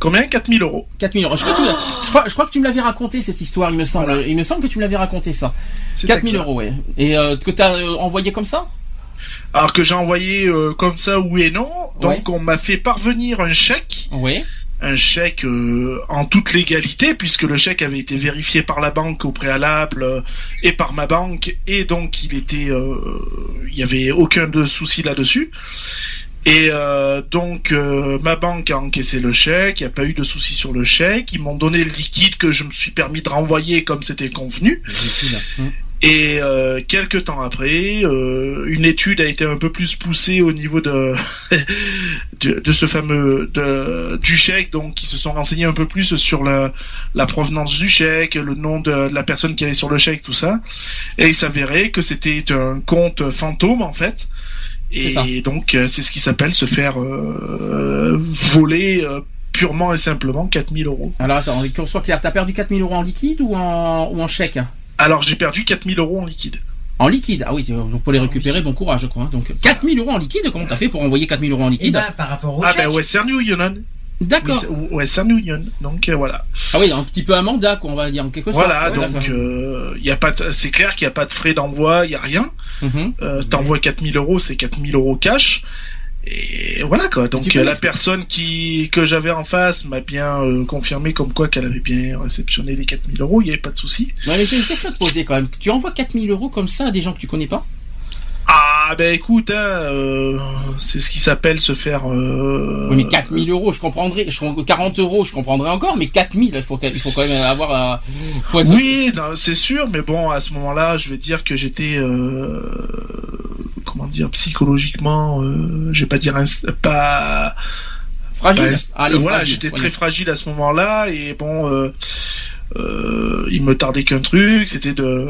[0.00, 0.22] combien?
[0.22, 1.36] 4000 euros 4000 euros.
[1.36, 3.40] Je crois, que tu l'as- je, crois, je crois que tu me l'avais raconté cette
[3.40, 4.06] histoire, il me semble.
[4.06, 4.26] Voilà.
[4.26, 5.54] Il me semble que tu me l'avais raconté ça.
[5.96, 6.44] C'est 4000 exact.
[6.44, 6.72] euros, ouais.
[6.98, 8.66] Et euh, que t'as envoyé comme ça?
[9.54, 11.70] Alors que j'ai envoyé euh, comme ça oui et non.
[12.00, 12.34] Donc Ouais.
[12.34, 14.08] on m'a fait parvenir un chèque.
[14.10, 14.44] Oui.
[14.84, 19.24] un chèque euh, en toute légalité puisque le chèque avait été vérifié par la banque
[19.24, 20.20] au préalable euh,
[20.64, 21.54] et par ma banque.
[21.68, 22.96] Et donc il était euh,
[23.70, 25.50] il y avait aucun de souci là-dessus.
[26.44, 30.12] Et euh, donc euh, ma banque a encaissé le chèque, il n'y a pas eu
[30.14, 33.22] de souci sur le chèque, ils m'ont donné le liquide que je me suis permis
[33.22, 34.82] de renvoyer comme c'était convenu.
[36.04, 40.52] Et euh, quelques temps après, euh, une étude a été un peu plus poussée au
[40.52, 41.14] niveau de
[42.40, 46.16] de, de ce fameux de, du chèque, donc ils se sont renseignés un peu plus
[46.16, 46.72] sur la,
[47.14, 50.22] la provenance du chèque, le nom de, de la personne qui avait sur le chèque,
[50.22, 50.60] tout ça.
[51.18, 54.26] Et il s'avérait que c'était un compte fantôme en fait.
[54.92, 58.18] Et donc euh, c'est ce qui s'appelle se faire euh,
[58.52, 59.20] voler euh,
[59.52, 61.12] purement et simplement 4000 euros.
[61.18, 64.28] Alors attends, qu'on soit clair, t'as perdu 4000 euros en liquide ou en, ou en
[64.28, 64.58] chèque?
[65.02, 66.58] Alors j'ai perdu 4000 euros en liquide.
[66.98, 69.28] En liquide Ah oui, donc pour les récupérer, bon courage, je crois.
[69.32, 71.94] Donc 4000 euros en liquide, comment t'as fait pour envoyer 4000 euros en Et liquide
[71.94, 73.74] ben, par rapport au Ah ben Western Union.
[74.20, 74.64] D'accord.
[74.92, 75.64] Western Union.
[75.80, 76.44] Donc euh, voilà.
[76.72, 78.64] Ah oui, un petit peu un mandat, quoi, on va dire, en quelque sorte.
[78.64, 81.54] Voilà, Ouais, donc euh, y a pas, c'est clair qu'il n'y a pas de frais
[81.54, 82.50] d'envoi, il y a rien.
[82.82, 83.14] Mhm.
[83.22, 85.64] Euh, T'envoies 4000 euros, c'est 4000 euros cash.
[86.24, 87.26] Et voilà quoi.
[87.26, 91.48] Donc euh, la personne qui que j'avais en face m'a bien euh, confirmé comme quoi
[91.48, 93.40] qu'elle avait bien réceptionné les 4000 euros.
[93.42, 94.12] Il n'y avait pas de souci.
[94.28, 95.48] Ouais, mais j'ai une question à te poser quand même.
[95.58, 97.66] Tu envoies 4000 euros comme ça à des gens que tu connais pas?
[98.46, 100.36] Ah ben écoute, hein, euh,
[100.78, 102.02] c'est ce qui s'appelle se faire.
[102.12, 104.26] Euh, Oui, mais 4000 euros, je comprendrais.
[104.28, 108.02] Je, 40 euros, je comprendrais encore, mais 4000, il faut, il faut quand même avoir.
[108.48, 111.96] faut être- Oui, c'est sûr, mais bon, à ce moment-là, je vais dire que j'étais,
[114.12, 116.34] dire, psychologiquement, euh, je vais pas dire
[116.80, 117.54] pas,
[118.34, 118.76] fragile.
[118.94, 121.92] pas Allez, voilà, j'étais très fragile à ce moment-là, et bon, euh,
[122.76, 125.28] euh, il me tardait qu'un truc, c'était de,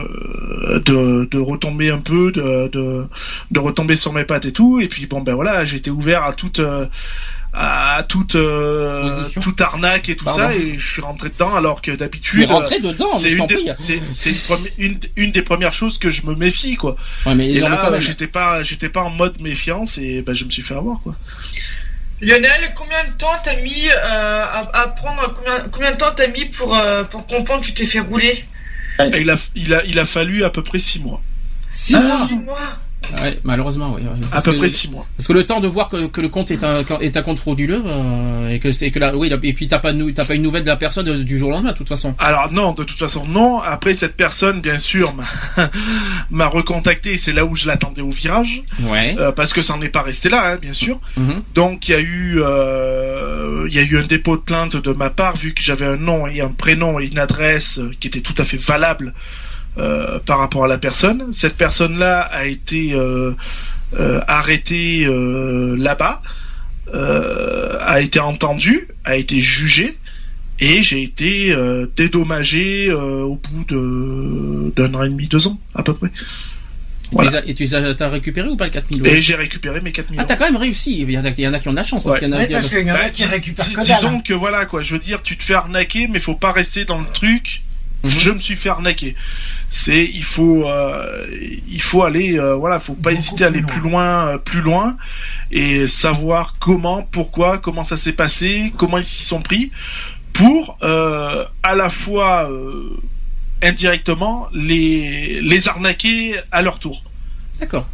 [0.85, 3.05] de, de retomber un peu, de, de,
[3.51, 6.35] de retomber sur mes pattes et tout, et puis bon, ben voilà, j'étais ouvert à
[6.35, 6.87] toute, euh,
[7.55, 10.39] à toute, euh, toute arnaque et tout Pardon.
[10.49, 12.45] ça, et je suis rentré dedans, alors que Tu es d'habitude.
[12.51, 13.71] rentré dedans, mais c'est je une, t'en des- prie.
[13.79, 14.35] c'est- c'est
[14.79, 16.97] une, une, une des premières choses que je me méfie quoi.
[17.27, 20.51] Ouais, mais Et là j'étais pas j'étais pas en mode méfiance et bah, je me
[20.51, 21.15] suis fait avoir quoi.
[22.23, 26.29] Lionel, combien de temps t'as mis euh, à, à prendre combien, combien de temps t'as
[26.29, 28.45] mis pour euh, pour comprendre que tu t'es fait rouler?
[29.15, 31.21] Il a il a il a fallu à peu près six mois.
[31.71, 32.79] Six mois Six mois?
[33.23, 34.03] Ouais, malheureusement, oui.
[34.33, 35.07] À peu que- près six mois.
[35.17, 37.39] Parce que le temps de voir que, que le compte est un, est un compte
[37.39, 40.77] frauduleux, euh, et que que oui, et puis t'as pas, pas une nouvelle de la
[40.77, 42.15] personne de- du jour au lendemain, de toute façon.
[42.19, 43.61] Alors non, de toute façon non.
[43.61, 45.15] Après cette personne bien sûr
[46.31, 47.15] m'a recontacté.
[47.15, 49.17] et C'est là où je l'attendais au virage Ouais.
[49.19, 51.01] euh, parce que ça n'en est pas resté là hein, bien sûr.
[51.17, 51.43] Mhm.
[51.55, 54.93] Donc il y a eu euh, il y a eu un dépôt de plainte de
[54.93, 58.09] ma part vu que j'avais un nom et un prénom et une adresse euh, qui
[58.09, 59.15] étaient tout à fait valables
[59.79, 61.33] euh, par rapport à la personne.
[61.33, 63.33] Cette personne-là a été euh,
[63.99, 66.23] euh, arrêtée euh, là-bas,
[66.95, 69.99] euh, a été entendue, a été jugée.
[70.61, 75.59] Et j'ai été euh, dédommagé euh, au bout de d'un an et demi, deux ans
[75.75, 76.11] à peu près.
[77.11, 77.43] Voilà.
[77.47, 80.19] Et tu les as récupéré ou pas le 4000 euros Et j'ai récupéré mes 4000
[80.19, 80.29] Ah, euros.
[80.29, 81.01] t'as quand même réussi.
[81.03, 82.05] Il y, en a, il y en a qui ont de la chance.
[82.05, 83.73] Parce qu'il y en a Ouais, qui- parce qu'il y en a Bah, qui récupèrent
[83.73, 86.53] que disons que voilà quoi, je veux dire, tu te fais arnaquer, mais faut pas
[86.53, 87.63] rester dans le truc.
[88.05, 88.11] Mhm.
[88.11, 89.15] Je me suis fait arnaquer.
[89.71, 91.27] C'est, il faut, euh,
[91.69, 94.39] il faut aller, euh, voilà, faut pas Beaucoup hésiter à aller plus plus loin, euh,
[94.39, 94.97] plus loin,
[95.51, 99.71] et savoir comment, pourquoi, comment ça s'est passé, comment ils s'y sont pris,
[100.33, 103.01] pour euh, à la fois euh,
[103.63, 107.03] indirectement les les arnaquer à leur tour.
[107.61, 107.89] D'accord.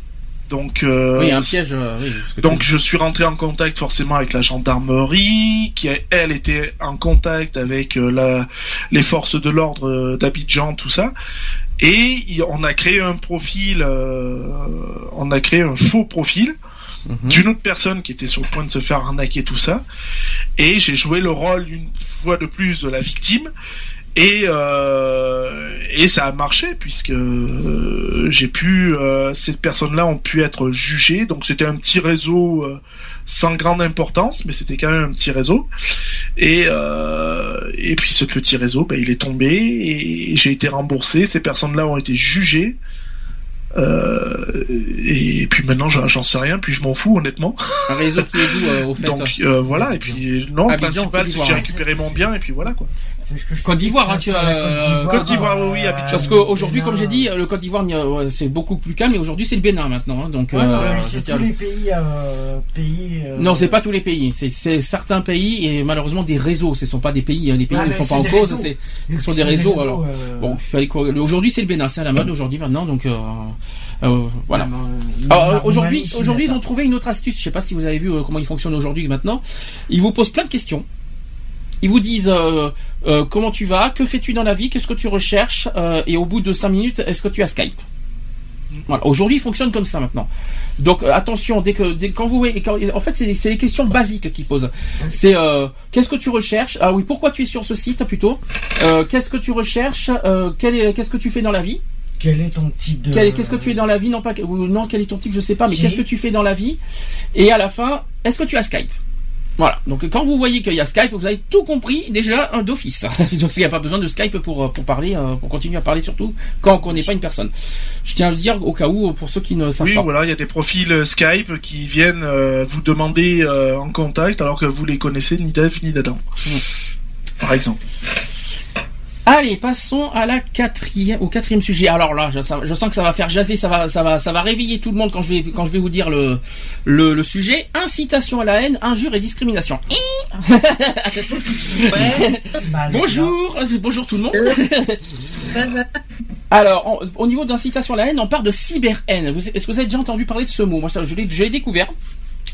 [0.48, 1.72] Donc euh, Oui, un piège.
[1.72, 6.74] euh, oui, donc je suis rentré en contact forcément avec la gendarmerie, qui elle était
[6.80, 8.48] en contact avec euh, la,
[8.90, 11.12] les forces de l'ordre euh, d'Abidjan, tout ça.
[11.80, 14.42] Et on a créé un profil, euh,
[15.12, 16.54] on a créé un faux profil
[17.06, 17.28] Mhm.
[17.30, 19.84] d'une autre personne qui était sur le point de se faire arnaquer, tout ça.
[20.58, 21.88] Et j'ai joué le rôle une
[22.22, 23.48] fois de plus de la victime.
[24.18, 30.42] Et, euh, et ça a marché puisque euh, j'ai pu euh, ces personnes-là ont pu
[30.42, 31.24] être jugées.
[31.24, 32.66] Donc c'était un petit réseau
[33.26, 35.68] sans grande importance mais c'était quand même un petit réseau.
[36.36, 41.24] Et euh, et puis ce petit réseau ben, il est tombé et j'ai été remboursé.
[41.26, 42.74] Ces personnes-là ont été jugées.
[43.76, 44.64] Euh,
[45.04, 47.54] et puis maintenant j'en sais rien puis je m'en fous honnêtement.
[47.90, 51.08] Un réseau qui est d'où euh, au fait donc euh, voilà et puis non Abidjan,
[51.08, 51.56] principal c'est que j'ai hein.
[51.56, 52.88] récupéré mon bien et puis voilà quoi
[53.48, 56.10] Que je Côte d'Ivoire, hein, tu as- Côte d'Ivoire, oui, oui, euh, Abidjan.
[56.10, 57.84] Parce euh, qu'aujourd'hui, comme j'ai dit, euh, le Côte d'Ivoire,
[58.30, 60.24] c'est beaucoup plus calme, mais aujourd'hui, c'est le Bénin maintenant.
[60.24, 63.20] hein, donc, Ouais, euh, c'est tous les pays, euh, pays.
[63.26, 64.32] euh, Non, c'est pas tous les pays.
[64.32, 66.74] C'est- C'est certains pays et malheureusement des réseaux.
[66.74, 67.50] Ce sont pas des pays.
[67.50, 68.54] hein, Les pays Ah, ne sont pas en cause.
[69.10, 70.04] ce sont des réseaux, alors.
[70.08, 70.54] euh, bon.
[70.58, 71.88] il fallait quoi- Aujourd'hui, c'est le Bénin.
[71.88, 72.86] C'est à la mode aujourd'hui maintenant.
[72.86, 73.14] Donc euh,
[74.04, 74.64] euh, voilà.
[74.64, 77.36] euh, Alors, la aujourd'hui, aujourd'hui, ils ont trouvé une autre astuce.
[77.38, 79.42] Je sais pas si vous avez vu euh, comment ils fonctionnent aujourd'hui maintenant.
[79.90, 80.84] Ils vous posent plein de questions.
[81.82, 82.70] Ils vous disent euh,
[83.06, 86.16] euh, comment tu vas, que fais-tu dans la vie, qu'est-ce que tu recherches, euh, et
[86.16, 87.80] au bout de cinq minutes, est-ce que tu as Skype
[88.86, 89.06] Voilà.
[89.06, 90.28] Aujourd'hui, ils fonctionnent comme ça maintenant.
[90.78, 93.84] Donc euh, attention, dès que dès, quand vous voyez, quand- en fait, c'est les, questions
[93.84, 94.70] basiques qu'ils posent.
[95.08, 98.38] C'est euh, qu'est-ce que tu recherches Ah oui, pourquoi tu es sur ce site plutôt
[98.84, 101.80] Euh, Qu'est-ce que tu recherches euh, quel est- Qu'est-ce que tu fais dans la vie
[102.20, 103.10] Quel est ton type de.
[103.32, 105.32] Qu'est-ce que tu es dans la vie Non pas ou non, quel est ton type
[105.32, 106.78] Je sais pas, mais qu'est-ce que tu fais dans la vie
[107.34, 108.90] Et à la fin, est-ce que tu as Skype
[109.58, 109.80] Voilà.
[109.88, 113.02] Donc quand vous voyez qu'il y a Skype, vous avez tout compris déjà un d'office.
[113.40, 115.76] Donc il n'y a pas besoin de Skype pour euh, pour parler, euh, pour continuer
[115.76, 117.50] à parler surtout quand on connaît pas une personne.
[118.04, 120.02] Je tiens à le dire au cas où pour ceux qui ne savent Oui, pas.
[120.02, 123.90] voilà, il y a des profils euh, Skype qui viennent euh, vous demander euh, en
[123.90, 126.16] contact alors que vous les connaissez ni d'Ève ni d'Adam.
[126.46, 126.50] Mm.
[127.40, 127.84] Par exemple.
[129.30, 131.86] Allez, passons à la quatrième, au quatrième sujet.
[131.88, 134.18] Alors là, je, sens- je sens que ça va faire jaser, ça va, ça va,
[134.18, 136.38] ça va réveiller tout le monde quand je vais, quand je vais vous dire le,
[136.86, 137.68] le, le sujet.
[137.74, 139.78] Incitation à la haine, injure et discrimination.
[142.70, 144.36] Mal, Bonjour, euh, bonjour tout le monde.
[146.50, 149.30] Alors, en- au niveau d'incitation à la haine, on parle de cyber-haine.
[149.32, 150.80] Vous- Est-ce que vous avez déjà entendu parler de ce mot?
[150.80, 151.88] Moi, ça, je l'ai découvert.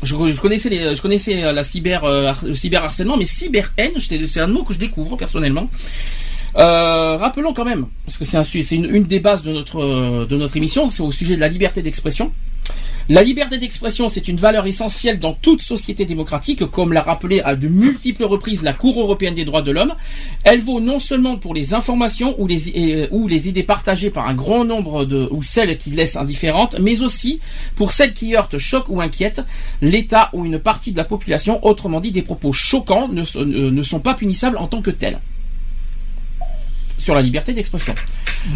[0.03, 4.27] Je, je connaissais les, je connaissais euh, la cyber, euh, le cyberharcèlement, mais cyber-haine, j'étais-
[4.27, 5.69] c'est un mot que je découvre personnellement.
[6.57, 10.25] Euh, rappelons quand même, parce que c'est un une, une des bases de notre euh,
[10.25, 12.31] de notre émission, c'est au sujet de la liberté d'expression.
[13.07, 17.55] La liberté d'expression, c'est une valeur essentielle dans toute société démocratique, comme l'a rappelé à
[17.55, 19.93] de multiples reprises la Cour européenne des droits de l'homme.
[20.43, 24.65] Elle vaut non seulement pour les informations ou les, les idées partagées par un grand
[24.65, 27.41] nombre de, ou celles qui laissent indifférentes, mais aussi
[27.75, 29.43] pour celles qui heurtent, choquent ou inquiètent
[29.83, 31.63] l'État ou une partie de la population.
[31.63, 35.19] Autrement dit, des propos choquants ne, ne sont pas punissables en tant que tels.
[36.97, 37.93] Sur la liberté d'expression.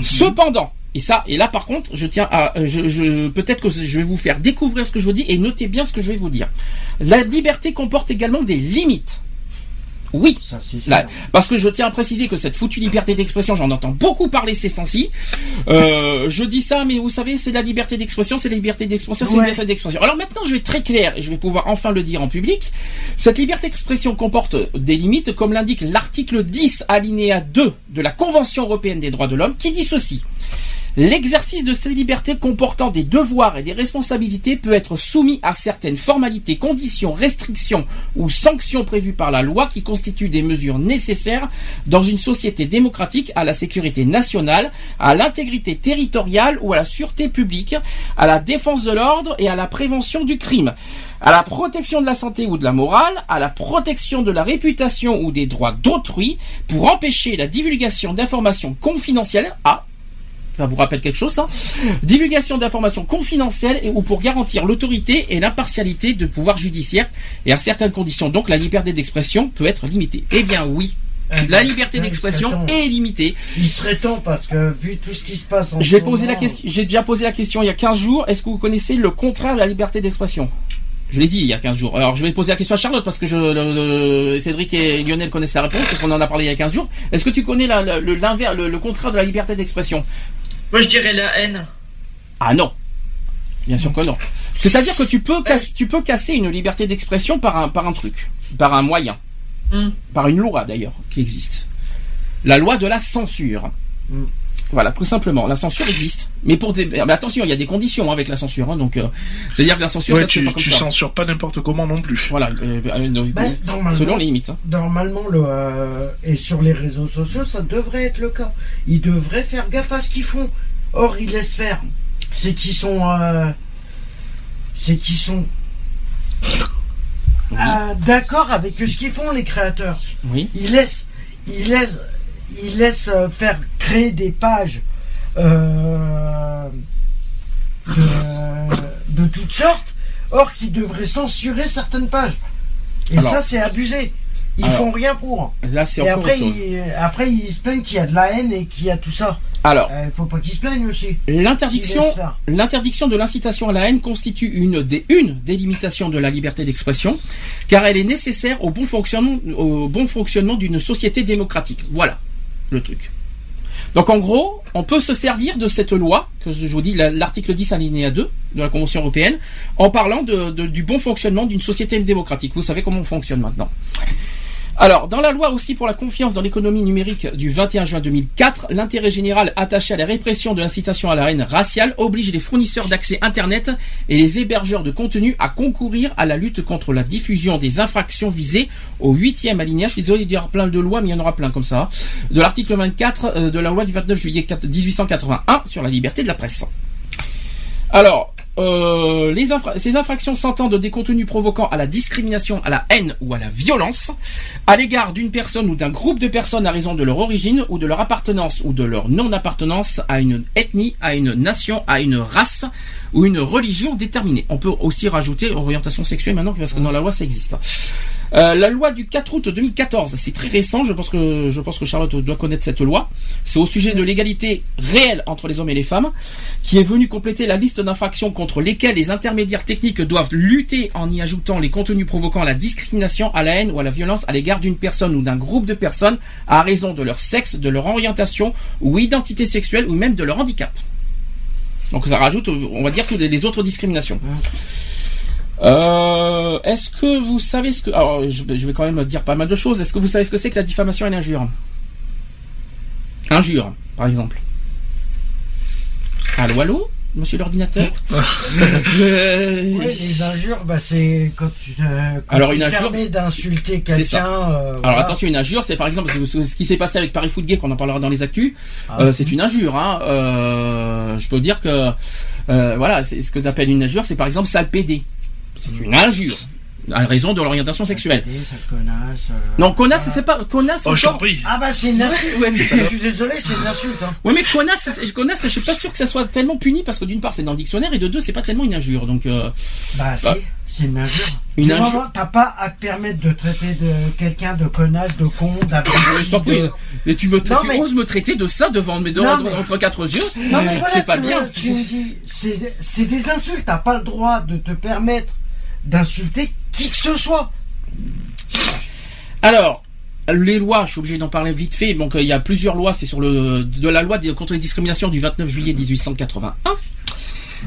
[0.04, 3.98] Cependant, et ça, et là par contre, je tiens à, je, je- peut-être que je
[3.98, 6.12] vais vous faire découvrir ce que je vous dis et notez bien ce que je
[6.12, 6.48] vais vous dire.
[7.00, 9.22] La liberté comporte également des limites.
[10.14, 10.60] Oui, Ça.
[10.88, 14.28] Là, parce que je tiens à préciser que cette foutue liberté d'expression, j'en entends beaucoup
[14.28, 15.10] parler ces temps-ci.
[15.68, 19.26] Euh, je dis ça, mais vous savez, c'est la liberté d'expression, c'est la liberté d'expression,
[19.26, 20.02] c'est la liberté d'expression.
[20.02, 22.28] Alors maintenant, je vais être très clair et je vais pouvoir enfin le dire en
[22.28, 22.72] public.
[23.18, 28.64] Cette liberté d'expression comporte des limites, comme l'indique l'article 10 alinéa 2 de la Convention
[28.64, 30.24] européenne des droits de l'homme, qui dit ceci.
[31.00, 35.96] L'exercice de ces libertés comportant des devoirs et des responsabilités peut être soumis à certaines
[35.96, 37.86] formalités, conditions, restrictions
[38.18, 41.48] ou sanctions prévues par la loi qui constituent des mesures nécessaires
[41.88, 47.30] dans une société démocratique à la sécurité nationale, à l'intégrité territoriale ou à la sûreté
[47.30, 47.78] publique,
[48.18, 50.74] à la défense de l'ordre et à la prévention du crime,
[51.22, 54.44] à la protection de la santé ou de la morale, à la protection de la
[54.44, 56.38] réputation ou des droits d'autrui,
[56.68, 59.86] pour empêcher la divulgation d'informations confidentielles à
[60.60, 61.48] ça vous rappelle quelque chose, ça?
[62.04, 67.10] Divulgation d'informations confidentielles et, ou pour garantir l'autorité et l'impartialité de pouvoir judiciaire
[67.46, 68.28] et à certaines conditions.
[68.28, 70.26] Donc la liberté d'expression peut être limitée.
[70.32, 70.96] Eh bien oui,
[71.48, 73.36] la liberté Ouais, d'expression est limitée.
[73.58, 76.64] Il serait temps parce que vu tout ce qui se passe en J'ai la question,
[76.70, 78.26] j'ai déjà posé la question il y a 15 jours.
[78.28, 80.50] Est-ce que vous connaissez le contraire de la liberté d'expression?
[81.12, 81.98] Je l'ai dit il y a 15 jours.
[81.98, 85.04] Alors je vais poser la question à Charlotte parce que je, le- le- Cédric et
[85.04, 86.88] Lionel connaissent la réponse parce qu'on en a parlé il y a 15 jours.
[87.12, 90.04] Est-ce que tu connais la- la- le, l'inverse- le- le contraire de la liberté d'expression?
[90.72, 91.66] Moi, je dirais la haine.
[92.40, 92.72] Ah non.
[93.68, 94.18] Bien sûr que non.
[94.58, 97.94] C'est-à-dire que tu peux, casser, tu peux casser une liberté d'expression par un, par un
[97.94, 99.18] truc, par un moyen,
[99.72, 99.90] Hmm.
[100.16, 101.68] par une loi d'ailleurs qui existe.
[102.44, 103.70] La loi de la censure.
[104.10, 104.24] Mm.
[104.72, 105.48] Voilà, tout simplement.
[105.48, 108.28] La censure existe, mais pour des, mais attention, il y a des conditions hein, avec
[108.28, 108.70] la censure.
[108.70, 109.08] hein, donc, euh,
[109.56, 110.78] c'est-à-dire que la censure, Ouais, ça se fait tu, pas comme tu ça.
[110.78, 112.28] censures pas n'importe comment non plus.
[112.30, 113.08] Voilà, euh, euh,
[113.66, 114.50] normalement- selon les limites.
[114.50, 114.58] hein.
[114.70, 118.54] Normalement, le, euh, et sur les réseaux sociaux, ça devrait être le cas.
[118.88, 120.50] Ils devraient faire gaffe à ce qu'ils font.
[120.94, 121.82] Or, ils laissent faire.
[122.32, 123.00] C'est qu'ils sont.
[123.10, 123.50] euh,
[124.76, 125.46] c'est qu'ils sont.
[127.54, 129.98] euh, D'accord avec ce qu'ils font, les créateurs.
[130.26, 130.50] Oui.
[130.56, 131.08] Ils laissent.
[131.48, 132.00] Ils laissent.
[132.64, 134.82] Ils laissent euh, faire créer des pages.
[135.38, 136.68] euh,
[137.88, 139.94] de, de toutes sortes.
[140.32, 142.38] Or, qu'ils devraient censurer certaines pages.
[143.12, 144.14] Et Alors- ça, c'est abusé.
[144.58, 145.54] Ils Alors- font rien pour.
[145.72, 148.34] Là, c'est Et encore après ils, après, ils se plaignent qu'il y a de la
[148.38, 149.40] haine et qu'il y a tout ça.
[149.64, 151.18] Alors, Il faut pas qu'ils se plaignent aussi.
[152.48, 156.64] L'interdiction de l'incitation à la haine constitue une des une des limitations de la liberté
[156.66, 157.18] d'expression,
[157.68, 161.86] car elle est nécessaire au bon fonctionnement au bon fonctionnement d'une société démocratique.
[161.92, 162.18] Voilà
[162.72, 163.12] le truc.
[163.96, 167.10] Donc en gros, on peut se servir de cette loi, que je vous dis la-
[167.12, 169.40] l'article 10 alinéa 2 de la Convention européenne,
[169.78, 172.52] en parlant du bon fonctionnement d'une société démocratique.
[172.56, 173.70] Vous savez comment on fonctionne maintenant.
[174.82, 178.68] Alors, dans la loi aussi pour la confiance dans l'économie numérique du 21 juin 2004,
[178.70, 182.88] l'intérêt général attaché à la répression de l'incitation à la haine raciale oblige les fournisseurs
[182.88, 183.72] d'accès Internet
[184.08, 188.30] et les hébergeurs de contenu à concourir à la lutte contre la diffusion des infractions
[188.30, 188.70] visées
[189.02, 189.90] au huitième alinéa.
[189.90, 191.66] Je suis désolé d'y avoir plein de lois, mais il y en aura plein comme
[191.66, 191.90] ça.
[192.32, 196.30] De l'article 24 euh, de la loi du 29 juillet 1881 sur la liberté de
[196.30, 196.64] la presse.
[197.90, 202.86] Alors, euh, les infra- ces infractions s'entendent des contenus provoquant à la discrimination, à la
[202.90, 204.12] haine ou à la violence
[204.68, 207.80] à l'égard d'une personne ou d'un groupe de personnes à raison de leur origine ou
[207.80, 212.18] de leur appartenance ou de leur non-appartenance à une ethnie, à une nation, à une
[212.18, 212.66] race
[213.14, 214.46] ou une religion déterminée.
[214.50, 217.56] On peut aussi rajouter orientation sexuelle maintenant parce que dans la loi ça existe.
[218.34, 221.80] Euh, la loi du 4 août 2014, c'est très récent, je pense que je pense
[221.80, 223.10] que Charlotte doit connaître cette loi.
[223.44, 226.12] C'est au sujet de l'égalité réelle entre les hommes et les femmes,
[226.62, 231.12] qui est venue compléter la liste d'infractions contre lesquelles les intermédiaires techniques doivent lutter en
[231.12, 234.32] y ajoutant les contenus provoquant la discrimination, à la haine ou à la violence à
[234.32, 237.88] l'égard d'une personne ou d'un groupe de personnes à raison de leur sexe, de leur
[237.88, 240.72] orientation ou identité sexuelle ou même de leur handicap.
[241.92, 244.20] Donc ça rajoute, on va dire, toutes les autres discriminations.
[245.62, 247.92] Euh, est-ce que vous savez ce que...
[247.92, 249.82] Alors, je, je vais quand même dire pas mal de choses.
[249.82, 251.48] Est-ce que vous savez ce que c'est que la diffamation et l'injure?
[253.30, 254.40] Injure, par exemple.
[256.38, 257.88] Allô, allô Monsieur l'ordinateur?
[258.12, 263.10] Euh, Ouais, les injures, bah, c'est quand tu, euh, quand Alors, tu une injure- permets
[263.10, 264.26] d'insulter quelqu'un.
[264.26, 265.00] euh, Alors voilà.
[265.00, 267.72] attention, une injure, c'est par exemple ce qui s'est passé avec Paris Foot Gay, qu'on
[267.72, 268.54] en parlera dans les actus.
[268.88, 269.02] Ah.
[269.02, 269.76] euh, c'est une injure.
[269.76, 270.00] Hein.
[270.04, 271.90] Euh, je peux dire que
[272.50, 275.02] euh, voilà, c'est ce que tu appelles une injure, c'est par exemple sale PD.
[275.60, 276.38] C'est une injure
[276.92, 278.24] à raison de l'orientation sexuelle.
[278.68, 280.82] Connasse, euh, Non, connasse, c'est pas connasse.
[280.86, 281.40] Oh, je t'en encore- prie.
[281.46, 282.40] Ah bah c'est une insulte.
[282.40, 284.02] Ouais, mais- Je suis désolé, c'est une insulte.
[284.02, 284.14] Hein.
[284.24, 286.98] Ouais mais connasse, c'est- connasse, je suis pas sûr que ça soit tellement puni parce
[286.98, 289.06] que d'une part c'est dans le dictionnaire et de deux c'est pas tellement une injure.
[289.06, 289.50] Donc euh,
[289.98, 290.36] Bah, si, Bah,
[290.68, 291.26] c'est une injure.
[291.58, 295.54] une injure- T'as pas à te permettre de traiter de quelqu'un de connasse, de con,
[295.70, 295.98] d'abruti.
[296.24, 296.62] je t'en prie.
[296.62, 296.72] de-
[297.06, 299.54] Mais tu me Non, tu mais- oses me traiter de ça devant mes Non, mais-
[299.54, 300.24] entre quatre yeux?
[300.38, 301.42] Non mais voilà, C'est pas tu, bien.
[301.44, 303.64] me- tu me dis, c'est c'est des insultes.
[303.68, 305.34] T'as pas le droit de te permettre
[305.86, 307.52] d'insulter qui que ce soit.
[309.42, 309.84] Alors,
[310.32, 311.94] les lois, je suis obligé d'en parler vite fait.
[311.94, 312.94] Donc, euh, il y a plusieurs lois.
[312.94, 316.54] C'est sur le de la loi contre les discriminations du 29 juillet 1881.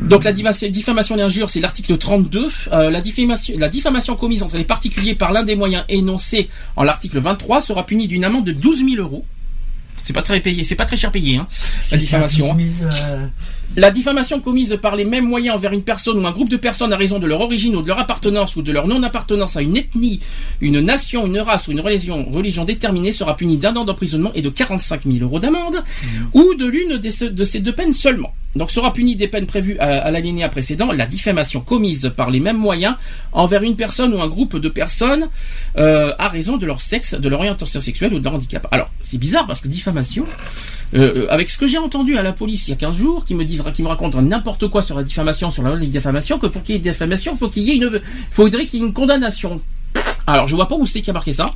[0.01, 2.49] Donc, la diffamation, et l'injure, c'est l'article 32.
[2.73, 6.83] Euh, la, diffamation, la diffamation commise entre les particuliers par l'un des moyens énoncés en
[6.83, 9.25] l'article 23 sera punie d'une amende de 12 000 euros.
[10.03, 11.47] C'est pas très payé, c'est pas très cher payé, hein,
[11.93, 12.53] la diffamation.
[12.53, 12.57] hein.
[12.57, 13.27] 12 000, euh,
[13.75, 16.93] La diffamation commise par les mêmes moyens envers une personne ou un groupe de personnes
[16.93, 19.79] à raison de leur origine ou de leur appartenance ou de leur non-appartenance à une
[19.79, 20.21] ethnie,
[20.61, 24.43] une nation, une race ou une religion, religion déterminée sera punie d'un an d'emprisonnement et
[24.43, 25.83] de 45 000 euros d'amende
[26.35, 28.35] ou de l'une de ces deux peines seulement.
[28.57, 32.41] Donc sera punie des peines prévues à, à l'alinéa précédent la diffamation commise par les
[32.41, 32.97] mêmes moyens
[33.33, 35.31] envers une personne ou un groupe de personnes
[35.79, 38.69] euh, à raison de leur sexe, de leur orientation sexuelle ou de leur handicap.
[38.71, 40.25] Alors c'est bizarre parce que diffamation,
[40.95, 43.25] euh, euh, avec ce que j'ai entendu à la police il y a 15 jours,
[43.25, 45.85] qui me disent, qui me racontent n'importe quoi sur la diffamation, sur la loi de
[45.87, 48.83] diffamation, que pour qu'il y ait diffamation, faut qu'il y ait une, faudrait qu'il y
[48.83, 49.61] ait une condamnation.
[50.27, 51.53] Alors je vois pas où c'est qui a marqué ça,